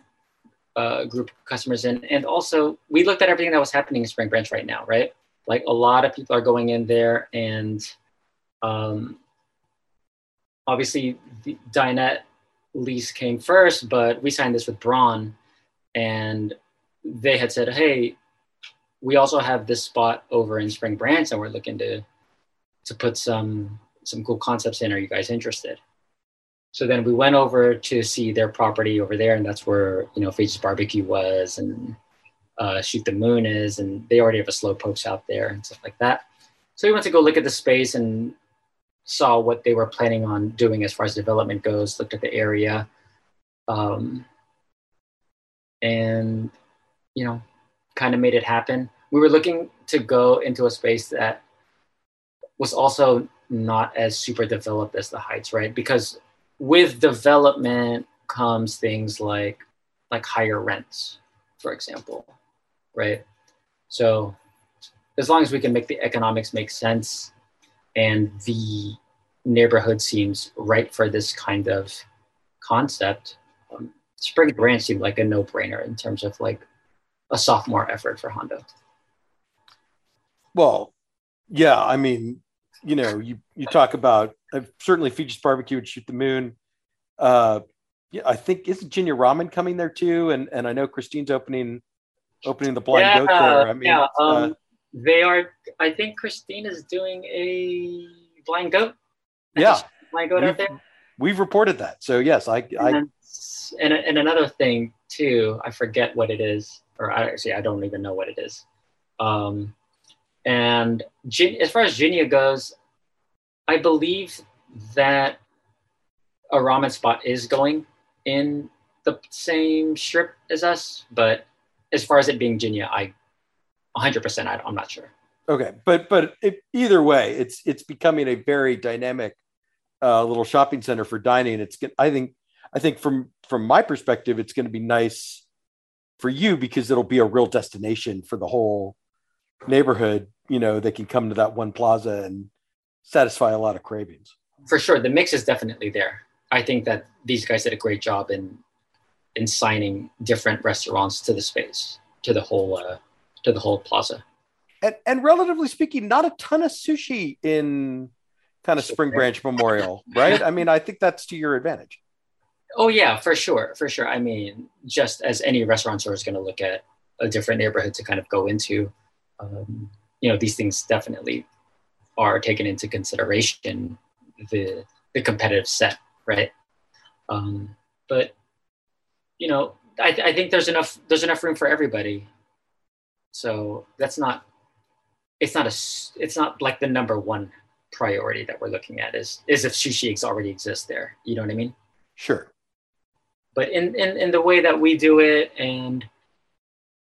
uh, 0.75 1.05
group 1.05 1.29
of 1.29 1.45
customers 1.45 1.85
in, 1.85 2.03
and 2.05 2.25
also 2.25 2.77
we 2.89 3.03
looked 3.03 3.21
at 3.21 3.29
everything 3.29 3.51
that 3.51 3.59
was 3.59 3.71
happening 3.71 4.01
in 4.01 4.07
Spring 4.07 4.29
Branch 4.29 4.51
right 4.51 4.65
now, 4.65 4.85
right? 4.85 5.13
Like 5.47 5.63
a 5.67 5.73
lot 5.73 6.05
of 6.05 6.13
people 6.13 6.35
are 6.35 6.41
going 6.41 6.69
in 6.69 6.85
there, 6.85 7.29
and 7.33 7.81
um, 8.61 9.17
obviously 10.67 11.17
the 11.43 11.57
Dinette 11.71 12.21
lease 12.73 13.11
came 13.11 13.39
first, 13.39 13.87
but 13.87 14.21
we 14.21 14.29
signed 14.29 14.53
this 14.53 14.67
with 14.67 14.79
Braun, 14.79 15.35
and 15.93 16.53
they 17.03 17.37
had 17.37 17.51
said, 17.51 17.69
"Hey, 17.69 18.17
we 19.01 19.15
also 19.15 19.39
have 19.39 19.67
this 19.67 19.83
spot 19.83 20.25
over 20.31 20.59
in 20.59 20.69
Spring 20.69 20.95
Branch, 20.95 21.31
and 21.31 21.39
we're 21.39 21.49
looking 21.49 21.77
to 21.77 22.01
to 22.85 22.95
put 22.95 23.17
some 23.17 23.79
some 24.03 24.23
cool 24.23 24.37
concepts 24.37 24.81
in. 24.81 24.91
Are 24.91 24.97
you 24.97 25.07
guys 25.07 25.29
interested?" 25.29 25.79
So 26.75 26.85
then 26.85 27.05
we 27.05 27.13
went 27.13 27.35
over 27.35 27.73
to 27.73 28.03
see 28.03 28.33
their 28.33 28.49
property 28.49 28.99
over 28.99 29.15
there, 29.15 29.35
and 29.35 29.45
that's 29.45 29.65
where 29.65 30.07
you 30.13 30.21
know 30.21 30.29
Feges 30.29 30.61
Barbecue 30.61 31.05
was, 31.05 31.57
and 31.57 31.95
uh, 32.57 32.81
Shoot 32.81 33.05
the 33.05 33.13
Moon 33.13 33.45
is, 33.45 33.79
and 33.79 34.05
they 34.09 34.19
already 34.19 34.39
have 34.39 34.49
a 34.49 34.51
Slowpokes 34.51 35.05
out 35.05 35.23
there 35.29 35.47
and 35.47 35.65
stuff 35.65 35.79
like 35.85 35.97
that. 35.99 36.25
So 36.75 36.89
we 36.89 36.91
went 36.91 37.05
to 37.05 37.11
go 37.11 37.21
look 37.21 37.37
at 37.37 37.45
the 37.45 37.49
space 37.49 37.95
and 37.95 38.33
saw 39.05 39.39
what 39.39 39.63
they 39.63 39.73
were 39.73 39.87
planning 39.87 40.25
on 40.25 40.49
doing 40.49 40.83
as 40.83 40.91
far 40.91 41.05
as 41.05 41.15
development 41.15 41.63
goes. 41.63 41.97
Looked 41.97 42.13
at 42.13 42.19
the 42.19 42.33
area, 42.33 42.89
um, 43.69 44.25
and 45.81 46.49
you 47.13 47.23
know, 47.23 47.41
kind 47.95 48.13
of 48.13 48.19
made 48.19 48.33
it 48.33 48.43
happen. 48.43 48.89
We 49.11 49.21
were 49.21 49.29
looking 49.29 49.69
to 49.87 49.99
go 49.99 50.39
into 50.39 50.65
a 50.65 50.71
space 50.71 51.07
that 51.07 51.41
was 52.57 52.73
also 52.73 53.29
not 53.49 53.95
as 53.95 54.19
super 54.19 54.45
developed 54.45 54.95
as 54.95 55.09
the 55.09 55.19
Heights, 55.19 55.53
right? 55.53 55.73
Because 55.73 56.19
with 56.59 56.99
development 56.99 58.07
comes 58.27 58.77
things 58.77 59.19
like 59.19 59.59
like 60.11 60.25
higher 60.25 60.61
rents, 60.61 61.19
for 61.59 61.73
example, 61.73 62.25
right? 62.95 63.25
So 63.87 64.35
as 65.17 65.29
long 65.29 65.41
as 65.41 65.51
we 65.51 65.59
can 65.59 65.73
make 65.73 65.87
the 65.87 65.99
economics 66.01 66.53
make 66.53 66.69
sense 66.69 67.31
and 67.95 68.31
the 68.41 68.93
neighborhood 69.45 70.01
seems 70.01 70.51
right 70.55 70.93
for 70.93 71.09
this 71.09 71.33
kind 71.33 71.67
of 71.67 71.93
concept, 72.61 73.37
um, 73.73 73.91
Spring 74.17 74.53
Branch 74.53 74.81
seemed 74.81 75.01
like 75.01 75.19
a 75.19 75.23
no-brainer 75.23 75.85
in 75.85 75.95
terms 75.95 76.23
of 76.23 76.39
like 76.39 76.61
a 77.31 77.37
sophomore 77.37 77.89
effort 77.89 78.19
for 78.19 78.29
Hando. 78.29 78.63
Well, 80.53 80.93
yeah, 81.49 81.83
I 81.83 81.97
mean, 81.97 82.41
you 82.83 82.95
know, 82.95 83.19
you 83.19 83.39
you 83.55 83.65
talk 83.67 83.93
about 83.93 84.35
uh, 84.55 84.61
certainly 84.79 85.11
Feges 85.11 85.41
Barbecue 85.41 85.77
would 85.77 85.87
shoot 85.87 86.05
the 86.07 86.13
moon. 86.13 86.55
Uh, 87.17 87.61
yeah, 88.11 88.21
I 88.25 88.35
think 88.35 88.67
isn't 88.67 88.91
Jinya 88.91 89.17
Ramen 89.17 89.51
coming 89.51 89.77
there 89.77 89.89
too, 89.89 90.29
and 90.31 90.49
and 90.51 90.67
I 90.67 90.73
know 90.73 90.87
Christine's 90.87 91.31
opening 91.31 91.81
opening 92.45 92.73
the 92.73 92.81
blind 92.81 93.01
yeah, 93.05 93.19
goat 93.19 93.27
there. 93.27 93.67
I 93.69 93.73
mean, 93.73 93.83
yeah, 93.83 94.07
um, 94.19 94.43
uh, 94.43 94.49
they 94.93 95.21
are. 95.23 95.49
I 95.79 95.91
think 95.91 96.17
Christine 96.17 96.65
is 96.65 96.83
doing 96.83 97.23
a 97.25 98.07
blind 98.45 98.71
goat. 98.71 98.95
Yeah. 99.57 99.73
think 99.73 99.85
she's 99.85 100.07
a 100.07 100.11
blind 100.11 100.29
goat 100.29 100.43
out 100.43 100.57
We've- 100.57 100.57
there. 100.57 100.81
we've 101.19 101.39
reported 101.39 101.77
that. 101.79 102.03
So 102.03 102.19
yes, 102.19 102.47
I, 102.47 102.59
And, 102.59 102.79
I 102.79 102.91
then, 102.91 103.11
and 103.81 103.93
and 103.93 104.17
another 104.17 104.47
thing 104.47 104.93
too, 105.09 105.59
I 105.63 105.71
forget 105.71 106.15
what 106.15 106.29
it 106.29 106.39
is, 106.41 106.81
or 106.99 107.11
I 107.11 107.23
actually 107.23 107.53
I 107.53 107.61
don't 107.61 107.83
even 107.83 108.01
know 108.01 108.13
what 108.13 108.29
it 108.29 108.37
is. 108.37 108.65
Um, 109.19 109.73
and 110.45 111.03
as 111.59 111.71
far 111.71 111.81
as 111.81 111.97
Jinya 111.97 112.29
goes, 112.29 112.75
I 113.67 113.77
believe 113.77 114.41
that 114.93 115.39
a 116.51 116.57
ramen 116.57 116.91
spot 116.91 117.25
is 117.25 117.47
going 117.47 117.85
in 118.25 118.69
the 119.03 119.19
same 119.29 119.95
strip 119.95 120.33
as 120.49 120.63
us, 120.63 121.05
but 121.11 121.45
as 121.91 122.03
far 122.03 122.17
as 122.17 122.27
it 122.27 122.39
being 122.39 122.59
Jinya, 122.59 122.87
I 122.89 123.13
100% 123.97 124.47
I, 124.47 124.61
I'm 124.65 124.75
not 124.75 124.91
sure. 124.91 125.11
okay, 125.47 125.71
but 125.85 126.09
but 126.09 126.35
it, 126.41 126.59
either 126.73 127.01
way, 127.01 127.35
it's 127.35 127.61
it's 127.65 127.83
becoming 127.83 128.27
a 128.27 128.35
very 128.35 128.75
dynamic 128.75 129.35
uh, 130.01 130.23
little 130.23 130.43
shopping 130.43 130.81
center 130.81 131.05
for 131.05 131.19
dining. 131.19 131.59
It's 131.59 131.77
I 131.97 132.09
think 132.09 132.33
I 132.73 132.79
think 132.79 132.99
from 132.99 133.31
from 133.47 133.65
my 133.65 133.81
perspective, 133.81 134.39
it's 134.39 134.53
going 134.53 134.65
to 134.65 134.71
be 134.71 134.79
nice 134.79 135.45
for 136.19 136.29
you 136.29 136.57
because 136.57 136.91
it'll 136.91 137.03
be 137.03 137.19
a 137.19 137.25
real 137.25 137.45
destination 137.45 138.21
for 138.21 138.37
the 138.37 138.47
whole 138.47 138.95
neighborhood. 139.67 140.27
You 140.49 140.59
know, 140.59 140.79
they 140.79 140.91
can 140.91 141.05
come 141.05 141.29
to 141.29 141.35
that 141.35 141.55
one 141.55 141.71
plaza 141.71 142.23
and 142.23 142.49
satisfy 143.05 143.51
a 143.51 143.57
lot 143.65 143.75
of 143.77 143.83
cravings. 143.83 144.27
for 144.67 144.77
sure 144.85 144.99
the 144.99 145.13
mix 145.19 145.27
is 145.37 145.43
definitely 145.51 145.89
there 145.99 146.13
i 146.51 146.61
think 146.67 146.79
that 146.89 147.05
these 147.29 147.43
guys 147.49 147.61
did 147.65 147.73
a 147.73 147.81
great 147.85 148.01
job 148.09 148.23
in 148.37 148.43
in 149.39 149.45
signing 149.45 150.09
different 150.31 150.59
restaurants 150.63 151.15
to 151.25 151.31
the 151.37 151.41
space 151.51 151.81
to 152.25 152.31
the 152.37 152.41
whole 152.49 152.71
uh, 152.83 152.97
to 153.45 153.49
the 153.55 153.59
whole 153.65 153.79
plaza 153.89 154.17
And, 154.85 154.95
and 155.09 155.17
relatively 155.23 155.69
speaking, 155.77 156.03
not 156.15 156.23
a 156.29 156.33
ton 156.47 156.61
of 156.67 156.71
sushi 156.71 157.37
in 157.53 157.67
kind 158.67 158.77
of 158.79 158.85
Spring 158.85 159.11
Branch 159.17 159.37
Memorial, 159.43 159.95
right? 160.21 160.41
I 160.47 160.51
mean, 160.57 160.67
I 160.67 160.79
think 160.83 160.97
that's 160.99 161.23
to 161.29 161.35
your 161.43 161.53
advantage. 161.59 161.95
oh 162.81 162.89
yeah 163.01 163.13
for 163.25 163.33
sure 163.45 163.67
for 163.79 163.87
sure 163.95 164.07
i 164.15 164.19
mean 164.29 164.51
just 164.97 165.17
as 165.31 165.35
any 165.49 165.61
restaurateur 165.73 166.13
is 166.17 166.23
going 166.27 166.37
to 166.39 166.45
look 166.49 166.61
at 166.71 166.77
a 167.25 167.27
different 167.35 167.57
neighborhood 167.63 167.93
to 167.97 168.03
kind 168.09 168.19
of 168.21 168.25
go 168.35 168.41
into 168.51 168.75
um, 169.41 169.89
you 170.21 170.27
know 170.29 170.37
these 170.43 170.55
things 170.59 170.75
definitely 170.95 171.37
are 172.17 172.39
taken 172.39 172.65
into 172.65 172.87
consideration 172.87 173.97
the 174.51 174.85
the 175.13 175.21
competitive 175.21 175.67
set 175.67 175.97
right? 176.25 176.51
Um, 177.29 177.75
but 178.09 178.35
you 179.37 179.47
know 179.47 179.73
I, 179.99 180.09
I 180.23 180.33
think 180.33 180.51
there's 180.51 180.67
enough 180.67 180.99
there's 181.07 181.23
enough 181.23 181.43
room 181.43 181.55
for 181.55 181.67
everybody. 181.67 182.27
So 183.31 183.85
that's 183.97 184.17
not 184.17 184.45
it's 185.39 185.55
not 185.55 185.65
a 185.67 185.73
it's 186.21 186.37
not 186.37 186.61
like 186.61 186.79
the 186.79 186.87
number 186.87 187.19
one 187.19 187.51
priority 187.91 188.43
that 188.45 188.59
we're 188.59 188.69
looking 188.69 188.99
at 188.99 189.15
is 189.15 189.41
is 189.47 189.65
if 189.65 189.73
sushi 189.73 190.09
eggs 190.09 190.23
already 190.23 190.49
exist 190.49 190.87
there. 190.87 191.17
You 191.25 191.35
know 191.35 191.41
what 191.41 191.51
i 191.51 191.55
mean? 191.55 191.75
Sure. 192.15 192.51
but 193.55 193.69
in, 193.71 193.95
in 193.95 194.17
in 194.17 194.31
the 194.31 194.41
way 194.41 194.61
that 194.61 194.79
we 194.79 194.97
do 194.97 195.19
it 195.19 195.51
and 195.57 196.05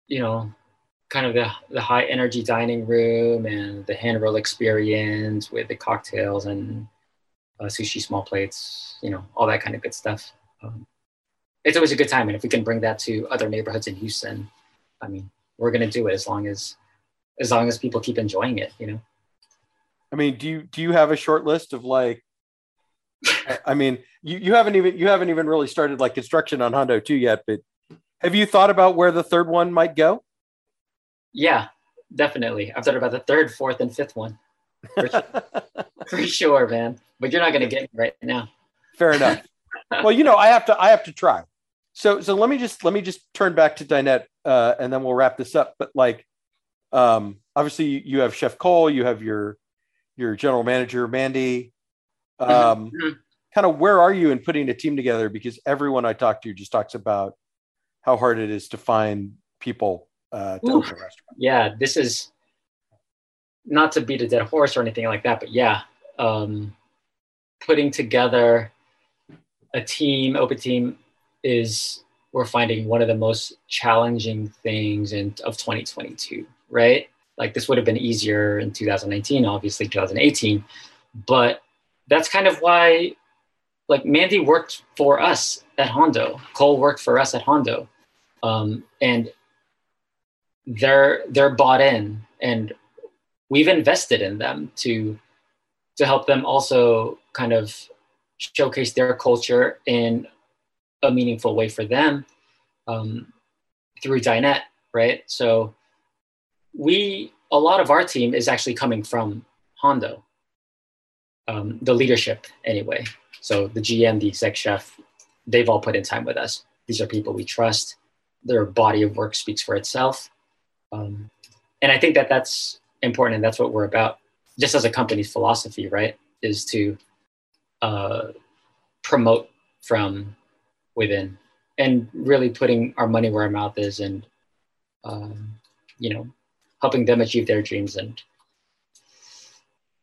you 0.09 0.21
know 0.21 0.53
kind 1.09 1.27
of 1.27 1.35
the, 1.35 1.51
the 1.71 1.81
high 1.81 2.05
energy 2.05 2.43
dining 2.43 2.87
room 2.87 3.47
and 3.47 3.87
the 3.87 3.95
hand 3.95 4.21
roll 4.21 4.37
experience 4.37 5.53
with 5.53 5.69
the 5.69 5.77
cocktails 5.77 6.47
and 6.47 6.87
uh, 7.61 7.65
sushi 7.67 8.03
small 8.03 8.23
plates, 8.23 8.97
you 9.03 9.11
know, 9.11 9.25
all 9.37 9.47
that 9.47 9.61
kind 9.61 9.77
of 9.77 9.83
good 9.83 9.95
stuff. 9.95 10.33
Um, 10.63 10.87
it's 11.65 11.77
always 11.77 11.93
a 11.93 11.97
good 11.97 12.09
time. 12.09 12.29
And 12.29 12.37
if 12.37 12.43
we 12.43 12.49
can 12.49 12.65
bring 12.65 12.81
that 12.81 12.99
to 13.01 13.27
other 13.29 13.49
neighborhoods 13.49 13.87
in 13.87 13.95
Houston, 13.97 14.51
I 15.01 15.09
mean, 15.09 15.31
we're 15.59 15.71
going 15.71 15.89
to 15.89 15.91
do 15.91 16.07
it 16.09 16.13
as 16.13 16.27
long 16.27 16.47
as, 16.49 16.77
as 17.41 17.51
long 17.51 17.69
as 17.69 17.79
people 17.79 18.01
keep 18.01 18.19
enjoying 18.19 18.59
it, 18.59 18.73
you 18.79 18.87
know? 18.87 19.01
I 20.13 20.17
mean, 20.17 20.37
do 20.37 20.49
you, 20.49 20.63
do 20.63 20.83
you 20.83 20.93
have 20.93 21.11
a 21.11 21.17
short 21.17 21.45
list 21.45 21.73
of 21.73 21.85
like, 21.85 22.23
I 23.65 23.75
mean, 23.75 23.99
you, 24.23 24.39
you 24.39 24.55
haven't 24.55 24.77
even, 24.77 24.99
you 24.99 25.09
haven't 25.09 25.31
even 25.31 25.47
really 25.47 25.67
started 25.67 26.01
like 26.01 26.15
construction 26.15 26.63
on 26.63 26.73
Hando 26.73 27.05
two 27.05 27.15
yet, 27.15 27.43
but 27.47 27.61
have 28.21 28.35
you 28.35 28.47
thought 28.47 28.71
about 28.71 28.97
where 28.97 29.11
the 29.11 29.23
third 29.23 29.49
one 29.49 29.73
might 29.73 29.97
go? 29.97 30.23
Yeah, 31.37 31.69
definitely. 32.15 32.73
I've 32.73 32.85
thought 32.85 32.97
about 32.97 33.11
the 33.11 33.21
third, 33.21 33.53
fourth, 33.53 33.81
and 33.81 33.95
fifth 33.95 34.17
one. 34.17 34.39
For, 34.95 35.09
sure, 35.09 35.25
for 36.09 36.23
sure, 36.23 36.67
man. 36.67 36.99
But 37.21 37.31
you're 37.31 37.43
not 37.43 37.51
going 37.51 37.61
to 37.61 37.69
get 37.69 37.83
me 37.83 37.89
right 37.95 38.15
now. 38.23 38.49
Fair 38.97 39.13
enough. 39.13 39.47
well, 39.91 40.13
you 40.13 40.25
know, 40.25 40.35
I 40.35 40.49
have 40.49 40.65
to. 40.67 40.81
I 40.81 40.89
have 40.89 41.05
to 41.05 41.13
try. 41.13 41.43
So, 41.93 42.23
so 42.23 42.35
let 42.35 42.49
me 42.49 42.57
just 42.57 42.85
let 42.85 42.95
me 42.95 43.03
just 43.03 43.21
turn 43.35 43.55
back 43.55 43.77
to 43.77 43.85
Dinette, 43.85 44.25
uh, 44.47 44.75
and 44.81 44.91
then 44.91 45.03
we'll 45.03 45.13
wrap 45.13 45.37
this 45.37 45.55
up. 45.55 45.75
But 45.79 45.91
like, 45.95 46.27
um, 46.91 47.37
obviously, 47.55 48.01
you 48.07 48.21
have 48.21 48.35
Chef 48.35 48.57
Cole, 48.57 48.89
you 48.89 49.05
have 49.05 49.23
your 49.23 49.59
your 50.17 50.37
general 50.37 50.65
manager 50.65 51.07
Mandy. 51.07 51.75
Um, 52.39 52.91
mm-hmm. 52.91 53.11
Kind 53.55 53.67
of, 53.67 53.79
where 53.79 54.01
are 54.01 54.13
you 54.13 54.31
in 54.31 54.39
putting 54.39 54.71
a 54.71 54.75
team 54.75 54.97
together? 54.97 55.29
Because 55.29 55.59
everyone 55.67 56.07
I 56.07 56.15
talk 56.15 56.43
to 56.43 56.55
just 56.55 56.73
talks 56.73 56.95
about 56.95 57.35
how 58.01 58.17
hard 58.17 58.39
it 58.39 58.51
is 58.51 58.69
to 58.69 58.79
find 58.79 59.35
people 59.61 60.09
uh, 60.33 60.59
a 60.63 60.79
restaurant. 60.79 61.13
Yeah, 61.37 61.75
this 61.79 61.97
is 61.97 62.33
not 63.65 63.93
to 63.93 64.01
beat 64.01 64.23
a 64.23 64.29
dead 64.29 64.43
horse 64.43 64.77
or 64.77 64.83
anything 64.83 65.07
like 65.07 65.23
that, 65.25 65.41
but 65.41 65.51
yeah, 65.51 65.83
um, 66.19 66.75
putting 67.65 67.91
together 67.91 68.73
a 69.75 69.81
team, 69.81 70.37
open 70.37 70.59
team, 70.59 70.99
is 71.43 72.05
we're 72.33 72.45
finding 72.45 72.87
one 72.87 73.03
of 73.03 73.09
the 73.09 73.15
most 73.15 73.55
challenging 73.69 74.49
things 74.63 75.13
in 75.13 75.35
of 75.45 75.57
2022, 75.57 76.47
right? 76.71 77.09
Like 77.39 77.55
this 77.55 77.69
would 77.69 77.79
have 77.79 77.85
been 77.85 77.97
easier 77.97 78.59
in 78.59 78.73
2019, 78.73 79.45
obviously 79.45 79.89
2018, 79.89 80.65
but 81.27 81.63
that's 82.09 82.29
kind 82.29 82.47
of 82.47 82.59
why, 82.59 83.13
like 83.89 84.05
Mandy 84.05 84.41
worked 84.41 84.83
for 84.97 85.21
us 85.21 85.65
at 85.79 85.89
Hando, 85.89 86.41
Cole 86.55 86.79
worked 86.79 87.01
for 87.01 87.19
us 87.19 87.35
at 87.35 87.45
Hando, 87.45 87.89
um, 88.43 88.85
and 89.01 89.31
they're 90.67 91.25
they're 91.29 91.55
bought 91.55 91.81
in 91.81 92.23
and 92.41 92.73
we've 93.49 93.69
invested 93.69 94.21
in 94.21 94.39
them 94.39 94.73
to 94.77 95.19
to 95.97 96.05
help 96.05 96.27
them 96.27 96.45
also 96.45 97.19
kind 97.33 97.53
of 97.53 97.75
showcase 98.39 98.93
their 98.93 99.15
culture 99.15 99.79
in 99.87 100.27
a 101.03 101.11
meaningful 101.11 101.55
way 101.55 101.69
for 101.69 101.85
them 101.85 102.25
um, 102.87 103.33
through 104.03 104.21
Dinette, 104.21 104.63
right? 104.93 105.23
So 105.27 105.75
we 106.75 107.33
a 107.51 107.59
lot 107.59 107.81
of 107.81 107.91
our 107.91 108.05
team 108.05 108.35
is 108.35 108.49
actually 108.49 108.75
coming 108.75 109.03
from 109.03 109.45
Hando, 109.83 110.23
um, 111.49 111.79
the 111.81 111.95
leadership 111.95 112.47
anyway. 112.65 113.05
So 113.41 113.69
the 113.69 113.81
GM, 113.81 114.21
the 114.21 114.29
exec 114.29 114.57
chef, 114.57 114.99
they've 115.47 115.69
all 115.69 115.81
put 115.81 115.97
in 115.97 116.03
time 116.03 116.25
with 116.25 116.37
us. 116.37 116.65
These 116.87 117.01
are 117.01 117.07
people 117.07 117.33
we 117.33 117.45
trust. 117.45 117.97
Their 118.43 118.65
body 118.65 119.03
of 119.03 119.17
work 119.17 119.35
speaks 119.35 119.63
for 119.63 119.77
itself. 119.77 120.29
Um, 120.97 121.31
and 121.83 121.93
I 121.93 121.99
think 121.99 122.15
that 122.15 122.29
that's 122.29 122.81
important, 123.03 123.37
and 123.37 123.45
that's 123.45 123.59
what 123.59 123.73
we're 123.73 123.85
about, 123.85 124.19
just 124.59 124.75
as 124.75 124.85
a 124.85 124.91
company's 124.91 125.33
philosophy, 125.33 125.89
right? 125.89 126.17
Is 126.43 126.65
to 126.67 126.97
uh, 127.83 128.29
promote 129.03 129.51
from 129.83 130.35
within 130.95 131.39
and 131.79 132.09
really 132.15 132.49
putting 132.49 132.95
our 132.97 133.07
money 133.07 133.31
where 133.31 133.43
our 133.43 133.51
mouth 133.51 133.79
is, 133.79 134.01
and 134.01 134.27
um, 135.05 135.61
you 135.99 136.13
know, 136.13 136.27
helping 136.81 137.05
them 137.05 137.21
achieve 137.21 137.47
their 137.47 137.63
dreams. 137.63 137.97
And 137.97 138.21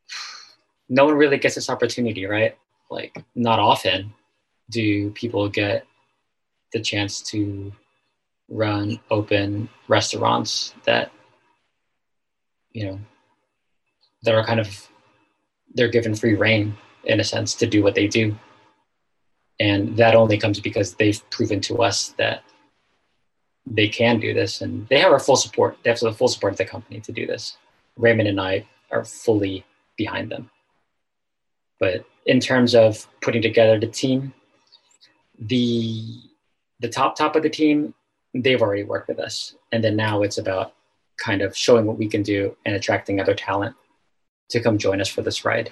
no 0.89 1.05
one 1.05 1.15
really 1.15 1.37
gets 1.37 1.55
this 1.55 1.69
opportunity, 1.69 2.25
right? 2.25 2.55
Like, 2.89 3.23
not 3.35 3.59
often 3.59 4.13
do 4.69 5.09
people 5.11 5.49
get 5.49 5.85
the 6.71 6.81
chance 6.81 7.21
to 7.21 7.71
run 8.49 8.99
open 9.09 9.69
restaurants 9.87 10.73
that 10.85 11.11
you 12.71 12.85
know 12.85 12.99
that 14.23 14.35
are 14.35 14.45
kind 14.45 14.59
of 14.59 14.89
they're 15.75 15.89
given 15.89 16.15
free 16.15 16.35
reign 16.35 16.75
in 17.05 17.19
a 17.19 17.23
sense 17.23 17.55
to 17.55 17.67
do 17.67 17.83
what 17.83 17.95
they 17.95 18.07
do. 18.07 18.35
And 19.59 19.97
that 19.97 20.15
only 20.15 20.37
comes 20.37 20.59
because 20.59 20.95
they've 20.95 21.21
proven 21.29 21.61
to 21.61 21.83
us 21.83 22.09
that 22.17 22.43
they 23.65 23.87
can 23.87 24.19
do 24.19 24.33
this 24.33 24.61
and 24.61 24.87
they 24.89 24.99
have 24.99 25.11
our 25.11 25.19
full 25.19 25.37
support 25.37 25.77
they 25.83 25.89
have 25.89 25.99
the 25.99 26.11
full 26.11 26.27
support 26.27 26.53
of 26.53 26.57
the 26.57 26.65
company 26.65 26.99
to 27.01 27.11
do 27.11 27.25
this. 27.25 27.57
Raymond 27.97 28.27
and 28.27 28.41
i 28.41 28.65
are 28.91 29.05
fully 29.05 29.65
behind 29.97 30.31
them. 30.31 30.49
But 31.79 32.05
in 32.25 32.39
terms 32.39 32.75
of 32.75 33.07
putting 33.21 33.41
together 33.41 33.79
the 33.79 33.87
team 33.87 34.33
the 35.39 36.21
the 36.79 36.89
top 36.89 37.15
top 37.15 37.35
of 37.35 37.43
the 37.43 37.49
team 37.49 37.93
they've 38.33 38.61
already 38.61 38.83
worked 38.83 39.07
with 39.07 39.19
us. 39.19 39.55
And 39.71 39.83
then 39.83 39.95
now 39.95 40.21
it's 40.21 40.37
about 40.37 40.73
kind 41.17 41.41
of 41.41 41.55
showing 41.55 41.85
what 41.85 41.97
we 41.97 42.07
can 42.07 42.23
do 42.23 42.55
and 42.65 42.75
attracting 42.75 43.19
other 43.19 43.35
talent 43.35 43.75
to 44.49 44.59
come 44.59 44.77
join 44.77 45.01
us 45.01 45.09
for 45.09 45.21
this 45.21 45.45
ride. 45.45 45.71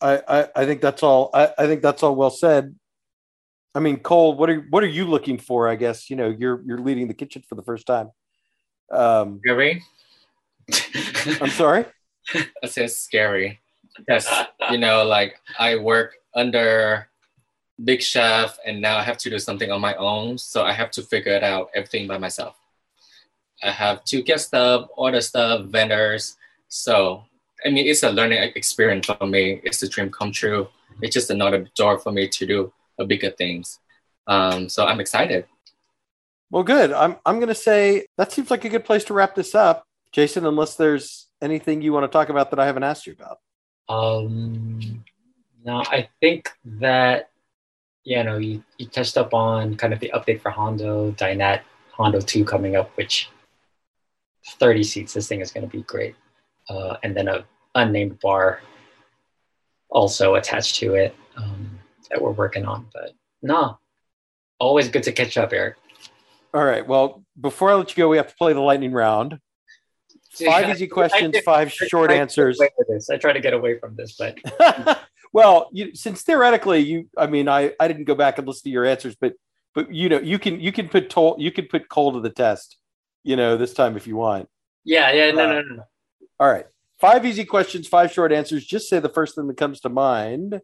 I, 0.00 0.22
I, 0.28 0.48
I 0.54 0.66
think 0.66 0.80
that's 0.80 1.02
all. 1.02 1.30
I, 1.34 1.50
I 1.58 1.66
think 1.66 1.82
that's 1.82 2.02
all 2.02 2.14
well 2.14 2.30
said. 2.30 2.74
I 3.74 3.80
mean, 3.80 3.98
Cole, 3.98 4.34
what 4.34 4.48
are 4.48 4.60
what 4.70 4.82
are 4.82 4.88
you 4.88 5.04
looking 5.04 5.38
for? 5.38 5.68
I 5.68 5.74
guess 5.74 6.08
you 6.08 6.16
know 6.16 6.28
you're 6.28 6.62
you're 6.64 6.78
leading 6.78 7.08
the 7.08 7.14
kitchen 7.14 7.42
for 7.48 7.54
the 7.54 7.62
first 7.62 7.86
time. 7.86 8.10
Um, 8.90 9.40
scary. 9.44 9.82
I'm 11.40 11.50
sorry. 11.50 11.84
I 12.62 12.66
said 12.66 12.90
scary. 12.90 13.60
Yes, 14.08 14.32
you 14.70 14.78
know, 14.78 15.04
like 15.04 15.40
I 15.58 15.76
work 15.76 16.14
under 16.34 17.07
big 17.84 18.02
chef 18.02 18.58
and 18.66 18.80
now 18.80 18.96
I 18.96 19.02
have 19.02 19.18
to 19.18 19.30
do 19.30 19.38
something 19.38 19.70
on 19.70 19.80
my 19.80 19.94
own. 19.94 20.38
So 20.38 20.64
I 20.64 20.72
have 20.72 20.90
to 20.92 21.02
figure 21.02 21.32
it 21.32 21.44
out 21.44 21.70
everything 21.74 22.06
by 22.06 22.18
myself. 22.18 22.56
I 23.62 23.70
have 23.70 24.04
to 24.04 24.22
get 24.22 24.40
stuff, 24.40 24.88
order 24.96 25.20
stuff, 25.20 25.66
vendors. 25.66 26.36
So 26.68 27.24
I 27.64 27.70
mean, 27.70 27.86
it's 27.86 28.02
a 28.02 28.10
learning 28.10 28.52
experience 28.54 29.06
for 29.06 29.26
me. 29.26 29.60
It's 29.64 29.82
a 29.82 29.88
dream 29.88 30.10
come 30.10 30.32
true. 30.32 30.68
It's 31.02 31.14
just 31.14 31.30
another 31.30 31.66
door 31.76 31.98
for 31.98 32.12
me 32.12 32.28
to 32.28 32.46
do 32.46 32.72
a 32.98 33.04
bigger 33.04 33.30
things. 33.30 33.80
Um, 34.26 34.68
so 34.68 34.86
I'm 34.86 35.00
excited. 35.00 35.46
Well, 36.50 36.62
good. 36.62 36.92
I'm 36.92 37.16
I'm 37.26 37.36
going 37.36 37.48
to 37.48 37.54
say 37.54 38.06
that 38.16 38.32
seems 38.32 38.50
like 38.50 38.64
a 38.64 38.68
good 38.68 38.84
place 38.84 39.04
to 39.04 39.14
wrap 39.14 39.34
this 39.34 39.54
up, 39.54 39.84
Jason. 40.12 40.46
Unless 40.46 40.76
there's 40.76 41.26
anything 41.42 41.82
you 41.82 41.92
want 41.92 42.04
to 42.04 42.08
talk 42.08 42.28
about 42.28 42.50
that 42.50 42.58
I 42.58 42.66
haven't 42.66 42.84
asked 42.84 43.06
you 43.06 43.14
about. 43.14 43.38
Um, 43.88 45.04
no, 45.64 45.82
I 45.86 46.08
think 46.20 46.50
that 46.64 47.30
you 48.08 48.24
know, 48.24 48.38
you, 48.38 48.64
you 48.78 48.86
touched 48.86 49.18
up 49.18 49.34
on 49.34 49.76
kind 49.76 49.92
of 49.92 50.00
the 50.00 50.10
update 50.14 50.40
for 50.40 50.50
Hando, 50.50 51.14
Dinette, 51.16 51.60
Hando 51.94 52.24
2 52.24 52.42
coming 52.42 52.74
up, 52.74 52.90
which 52.96 53.28
30 54.46 54.82
seats, 54.82 55.12
this 55.12 55.28
thing 55.28 55.42
is 55.42 55.52
going 55.52 55.68
to 55.68 55.70
be 55.70 55.82
great. 55.82 56.16
Uh, 56.70 56.96
and 57.02 57.14
then 57.14 57.28
a 57.28 57.44
unnamed 57.74 58.18
bar 58.20 58.62
also 59.90 60.36
attached 60.36 60.76
to 60.76 60.94
it 60.94 61.14
um, 61.36 61.78
that 62.10 62.20
we're 62.20 62.30
working 62.30 62.64
on. 62.64 62.86
But 62.94 63.12
no, 63.42 63.78
always 64.58 64.88
good 64.88 65.02
to 65.02 65.12
catch 65.12 65.36
up, 65.36 65.52
Eric. 65.52 65.76
All 66.54 66.64
right. 66.64 66.86
Well, 66.86 67.22
before 67.38 67.70
I 67.70 67.74
let 67.74 67.94
you 67.94 68.02
go, 68.02 68.08
we 68.08 68.16
have 68.16 68.28
to 68.28 68.36
play 68.36 68.54
the 68.54 68.60
lightning 68.60 68.92
round. 68.92 69.38
Five 70.32 70.70
easy 70.70 70.86
questions, 70.86 71.36
five 71.44 71.70
short 71.70 72.10
answers. 72.10 72.58
I 73.10 73.16
try 73.18 73.34
to 73.34 73.40
get 73.40 73.52
away 73.52 73.78
from 73.78 73.96
this, 73.96 74.16
but 74.16 74.38
Well, 75.32 75.68
you, 75.72 75.94
since 75.94 76.22
theoretically, 76.22 76.80
you, 76.80 77.08
I 77.16 77.26
mean, 77.26 77.48
I, 77.48 77.72
I 77.78 77.88
didn't 77.88 78.04
go 78.04 78.14
back 78.14 78.38
and 78.38 78.46
listen 78.46 78.64
to 78.64 78.70
your 78.70 78.84
answers, 78.84 79.14
but, 79.14 79.34
but 79.74 79.92
you 79.92 80.08
know, 80.08 80.18
you 80.18 80.38
can, 80.38 80.60
you 80.60 80.72
can 80.72 80.88
put 80.88 81.10
toll, 81.10 81.36
you 81.38 81.52
can 81.52 81.66
put 81.66 81.88
Cole 81.88 82.12
to 82.12 82.20
the 82.20 82.30
test, 82.30 82.76
you 83.24 83.36
know, 83.36 83.56
this 83.56 83.74
time 83.74 83.96
if 83.96 84.06
you 84.06 84.16
want. 84.16 84.48
Yeah, 84.84 85.12
yeah, 85.12 85.30
no, 85.32 85.44
uh, 85.44 85.46
no, 85.46 85.62
no, 85.62 85.74
no. 85.76 85.82
All 86.40 86.50
right, 86.50 86.66
five 86.98 87.26
easy 87.26 87.44
questions, 87.44 87.86
five 87.86 88.12
short 88.12 88.32
answers. 88.32 88.64
Just 88.64 88.88
say 88.88 89.00
the 89.00 89.08
first 89.08 89.34
thing 89.34 89.46
that 89.48 89.56
comes 89.56 89.80
to 89.80 89.88
mind. 89.88 90.60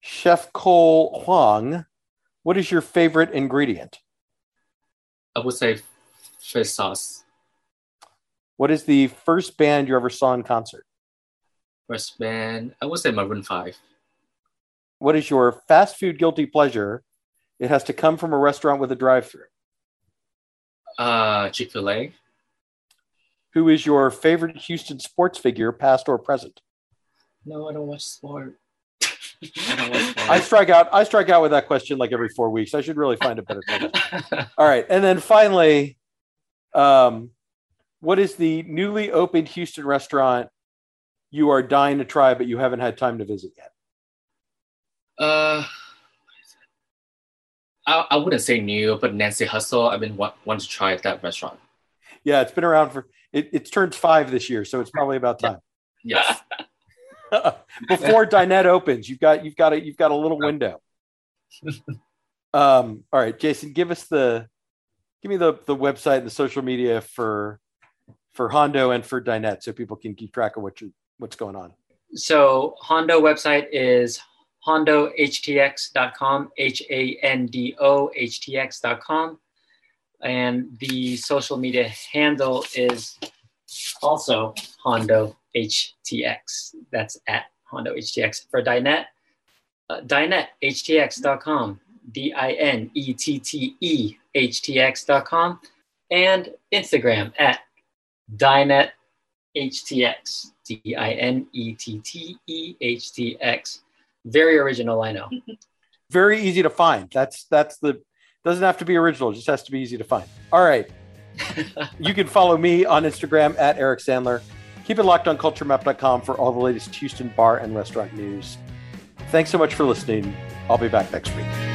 Chef 0.00 0.52
Cole 0.52 1.22
Hoang, 1.24 1.86
what 2.42 2.56
is 2.56 2.70
your 2.70 2.80
favorite 2.80 3.30
ingredient? 3.30 4.00
I 5.36 5.40
would 5.40 5.54
say 5.54 5.78
fish 6.40 6.70
sauce. 6.70 7.22
What 8.56 8.70
is 8.70 8.84
the 8.84 9.06
first 9.06 9.56
band 9.56 9.88
you 9.88 9.96
ever 9.96 10.10
saw 10.10 10.34
in 10.34 10.42
concert? 10.42 10.84
First 11.88 12.18
band, 12.18 12.74
I 12.80 12.86
would 12.86 13.00
say 13.00 13.10
Maroon 13.10 13.42
5. 13.42 13.76
What 14.98 15.16
is 15.16 15.28
your 15.28 15.62
fast 15.66 15.98
food 15.98 16.18
guilty 16.18 16.46
pleasure? 16.46 17.02
It 17.58 17.70
has 17.70 17.84
to 17.84 17.92
come 17.92 18.16
from 18.16 18.32
a 18.32 18.38
restaurant 18.38 18.80
with 18.80 18.92
a 18.92 18.96
drive 18.96 19.26
through. 19.26 19.44
Uh, 20.98 21.48
Chick 21.50 21.72
Fil 21.72 21.90
A. 21.90 22.12
Who 23.54 23.68
is 23.68 23.84
your 23.84 24.10
favorite 24.10 24.56
Houston 24.56 24.98
sports 24.98 25.38
figure, 25.38 25.72
past 25.72 26.08
or 26.08 26.18
present? 26.18 26.60
No, 27.44 27.68
I 27.68 27.72
don't 27.72 27.86
watch 27.86 28.02
sport. 28.02 28.58
I 29.02 29.76
don't 29.76 29.90
watch 29.90 30.02
sport. 30.10 30.30
I 30.30 30.40
strike 30.40 30.70
out. 30.70 30.88
I 30.92 31.04
strike 31.04 31.28
out 31.28 31.42
with 31.42 31.50
that 31.50 31.66
question 31.66 31.98
like 31.98 32.12
every 32.12 32.28
four 32.28 32.50
weeks. 32.50 32.74
I 32.74 32.80
should 32.80 32.96
really 32.96 33.16
find 33.16 33.38
a 33.38 33.42
better 33.42 33.62
question. 33.66 33.90
All 34.56 34.66
right, 34.66 34.86
and 34.88 35.02
then 35.02 35.18
finally, 35.18 35.98
um, 36.74 37.30
what 38.00 38.18
is 38.18 38.36
the 38.36 38.62
newly 38.62 39.10
opened 39.10 39.48
Houston 39.48 39.84
restaurant 39.84 40.48
you 41.32 41.48
are 41.50 41.62
dying 41.62 41.98
to 41.98 42.04
try 42.04 42.34
but 42.34 42.46
you 42.46 42.58
haven't 42.58 42.80
had 42.80 42.96
time 42.96 43.18
to 43.18 43.24
visit 43.24 43.52
yet? 43.56 43.72
Uh, 45.18 45.64
I, 47.86 48.06
I 48.10 48.16
wouldn't 48.16 48.42
say 48.42 48.60
new, 48.60 48.96
but 49.00 49.14
Nancy 49.14 49.46
Hustle. 49.46 49.88
I've 49.88 50.00
been 50.00 50.16
want, 50.16 50.34
want 50.44 50.60
to 50.60 50.68
try 50.68 50.94
that 50.94 51.22
restaurant. 51.22 51.58
Yeah, 52.22 52.42
it's 52.42 52.52
been 52.52 52.64
around 52.64 52.90
for 52.90 53.08
it. 53.32 53.48
It's 53.52 53.70
turned 53.70 53.94
five 53.94 54.30
this 54.30 54.48
year, 54.48 54.64
so 54.64 54.80
it's 54.80 54.90
probably 54.90 55.16
about 55.16 55.40
time. 55.40 55.58
Yes. 56.04 56.40
Before 57.88 58.26
Dinette 58.26 58.66
opens, 58.66 59.08
you've 59.08 59.18
got 59.18 59.44
you've 59.44 59.56
got 59.56 59.72
a 59.72 59.82
you've 59.82 59.96
got 59.96 60.10
a 60.10 60.14
little 60.14 60.38
window. 60.38 60.80
Um, 62.54 63.04
all 63.10 63.20
right, 63.20 63.38
Jason, 63.38 63.72
give 63.72 63.90
us 63.90 64.04
the 64.04 64.46
give 65.22 65.30
me 65.30 65.38
the 65.38 65.54
the 65.64 65.74
website 65.74 66.18
and 66.18 66.26
the 66.26 66.30
social 66.30 66.62
media 66.62 67.00
for 67.00 67.58
for 68.34 68.50
Hando 68.50 68.94
and 68.94 69.04
for 69.04 69.20
Dinette 69.20 69.62
so 69.62 69.72
people 69.72 69.96
can 69.96 70.14
keep 70.14 70.32
track 70.34 70.56
of 70.56 70.62
what 70.62 70.80
you 70.80 70.92
what's 71.22 71.36
going 71.36 71.56
on. 71.56 71.72
So 72.14 72.74
Hando 72.84 73.22
website 73.22 73.68
is 73.72 74.20
handohtx.com, 74.66 76.50
H 76.58 76.82
A 76.90 77.16
N 77.22 77.46
D 77.46 77.74
O 77.80 78.10
H 78.14 78.40
T 78.40 78.58
X.com. 78.58 79.38
And 80.22 80.76
the 80.78 81.16
social 81.16 81.56
media 81.56 81.88
handle 82.12 82.64
is 82.76 83.18
also 84.02 84.54
Hando 84.84 85.34
HTX. 85.56 86.74
That's 86.92 87.16
at 87.26 87.44
Hando 87.72 87.96
HTX. 87.96 88.48
For 88.50 88.62
Dinette, 88.62 89.06
uh, 89.90 90.00
DinetteHTX.com, 90.02 91.80
D 92.12 92.32
I 92.34 92.52
N 92.52 92.90
E 92.94 93.14
T 93.14 93.38
T 93.38 93.76
E 93.80 94.16
HTX.com. 94.36 95.60
And 96.10 96.50
Instagram 96.72 97.32
at 97.38 97.60
Dinette 98.36 98.90
HTX, 99.56 100.52
D 100.64 100.96
I 100.96 101.12
N 101.12 101.46
E 101.52 101.74
T 101.74 101.98
T 102.00 102.36
E 102.46 102.76
H 102.80 103.12
T 103.12 103.36
X. 103.40 103.82
Very 104.24 104.58
original, 104.58 105.02
I 105.02 105.12
know. 105.12 105.28
Very 106.10 106.40
easy 106.42 106.62
to 106.62 106.70
find. 106.70 107.10
That's 107.10 107.44
that's 107.44 107.78
the 107.78 108.02
doesn't 108.44 108.62
have 108.62 108.78
to 108.78 108.84
be 108.84 108.96
original, 108.96 109.30
it 109.30 109.34
just 109.34 109.46
has 109.46 109.62
to 109.64 109.70
be 109.70 109.80
easy 109.80 109.96
to 109.96 110.04
find. 110.04 110.26
All 110.52 110.64
right. 110.64 110.90
you 111.98 112.12
can 112.12 112.26
follow 112.26 112.56
me 112.56 112.84
on 112.84 113.04
Instagram 113.04 113.58
at 113.58 113.78
Eric 113.78 114.00
Sandler. 114.00 114.42
Keep 114.84 114.98
it 114.98 115.04
locked 115.04 115.28
on 115.28 115.38
culturemap.com 115.38 116.22
for 116.22 116.34
all 116.34 116.52
the 116.52 116.60
latest 116.60 116.94
Houston 116.96 117.28
bar 117.36 117.58
and 117.58 117.74
restaurant 117.74 118.12
news. 118.14 118.58
Thanks 119.30 119.50
so 119.50 119.58
much 119.58 119.74
for 119.74 119.84
listening. 119.84 120.34
I'll 120.68 120.78
be 120.78 120.88
back 120.88 121.10
next 121.12 121.34
week. 121.36 121.71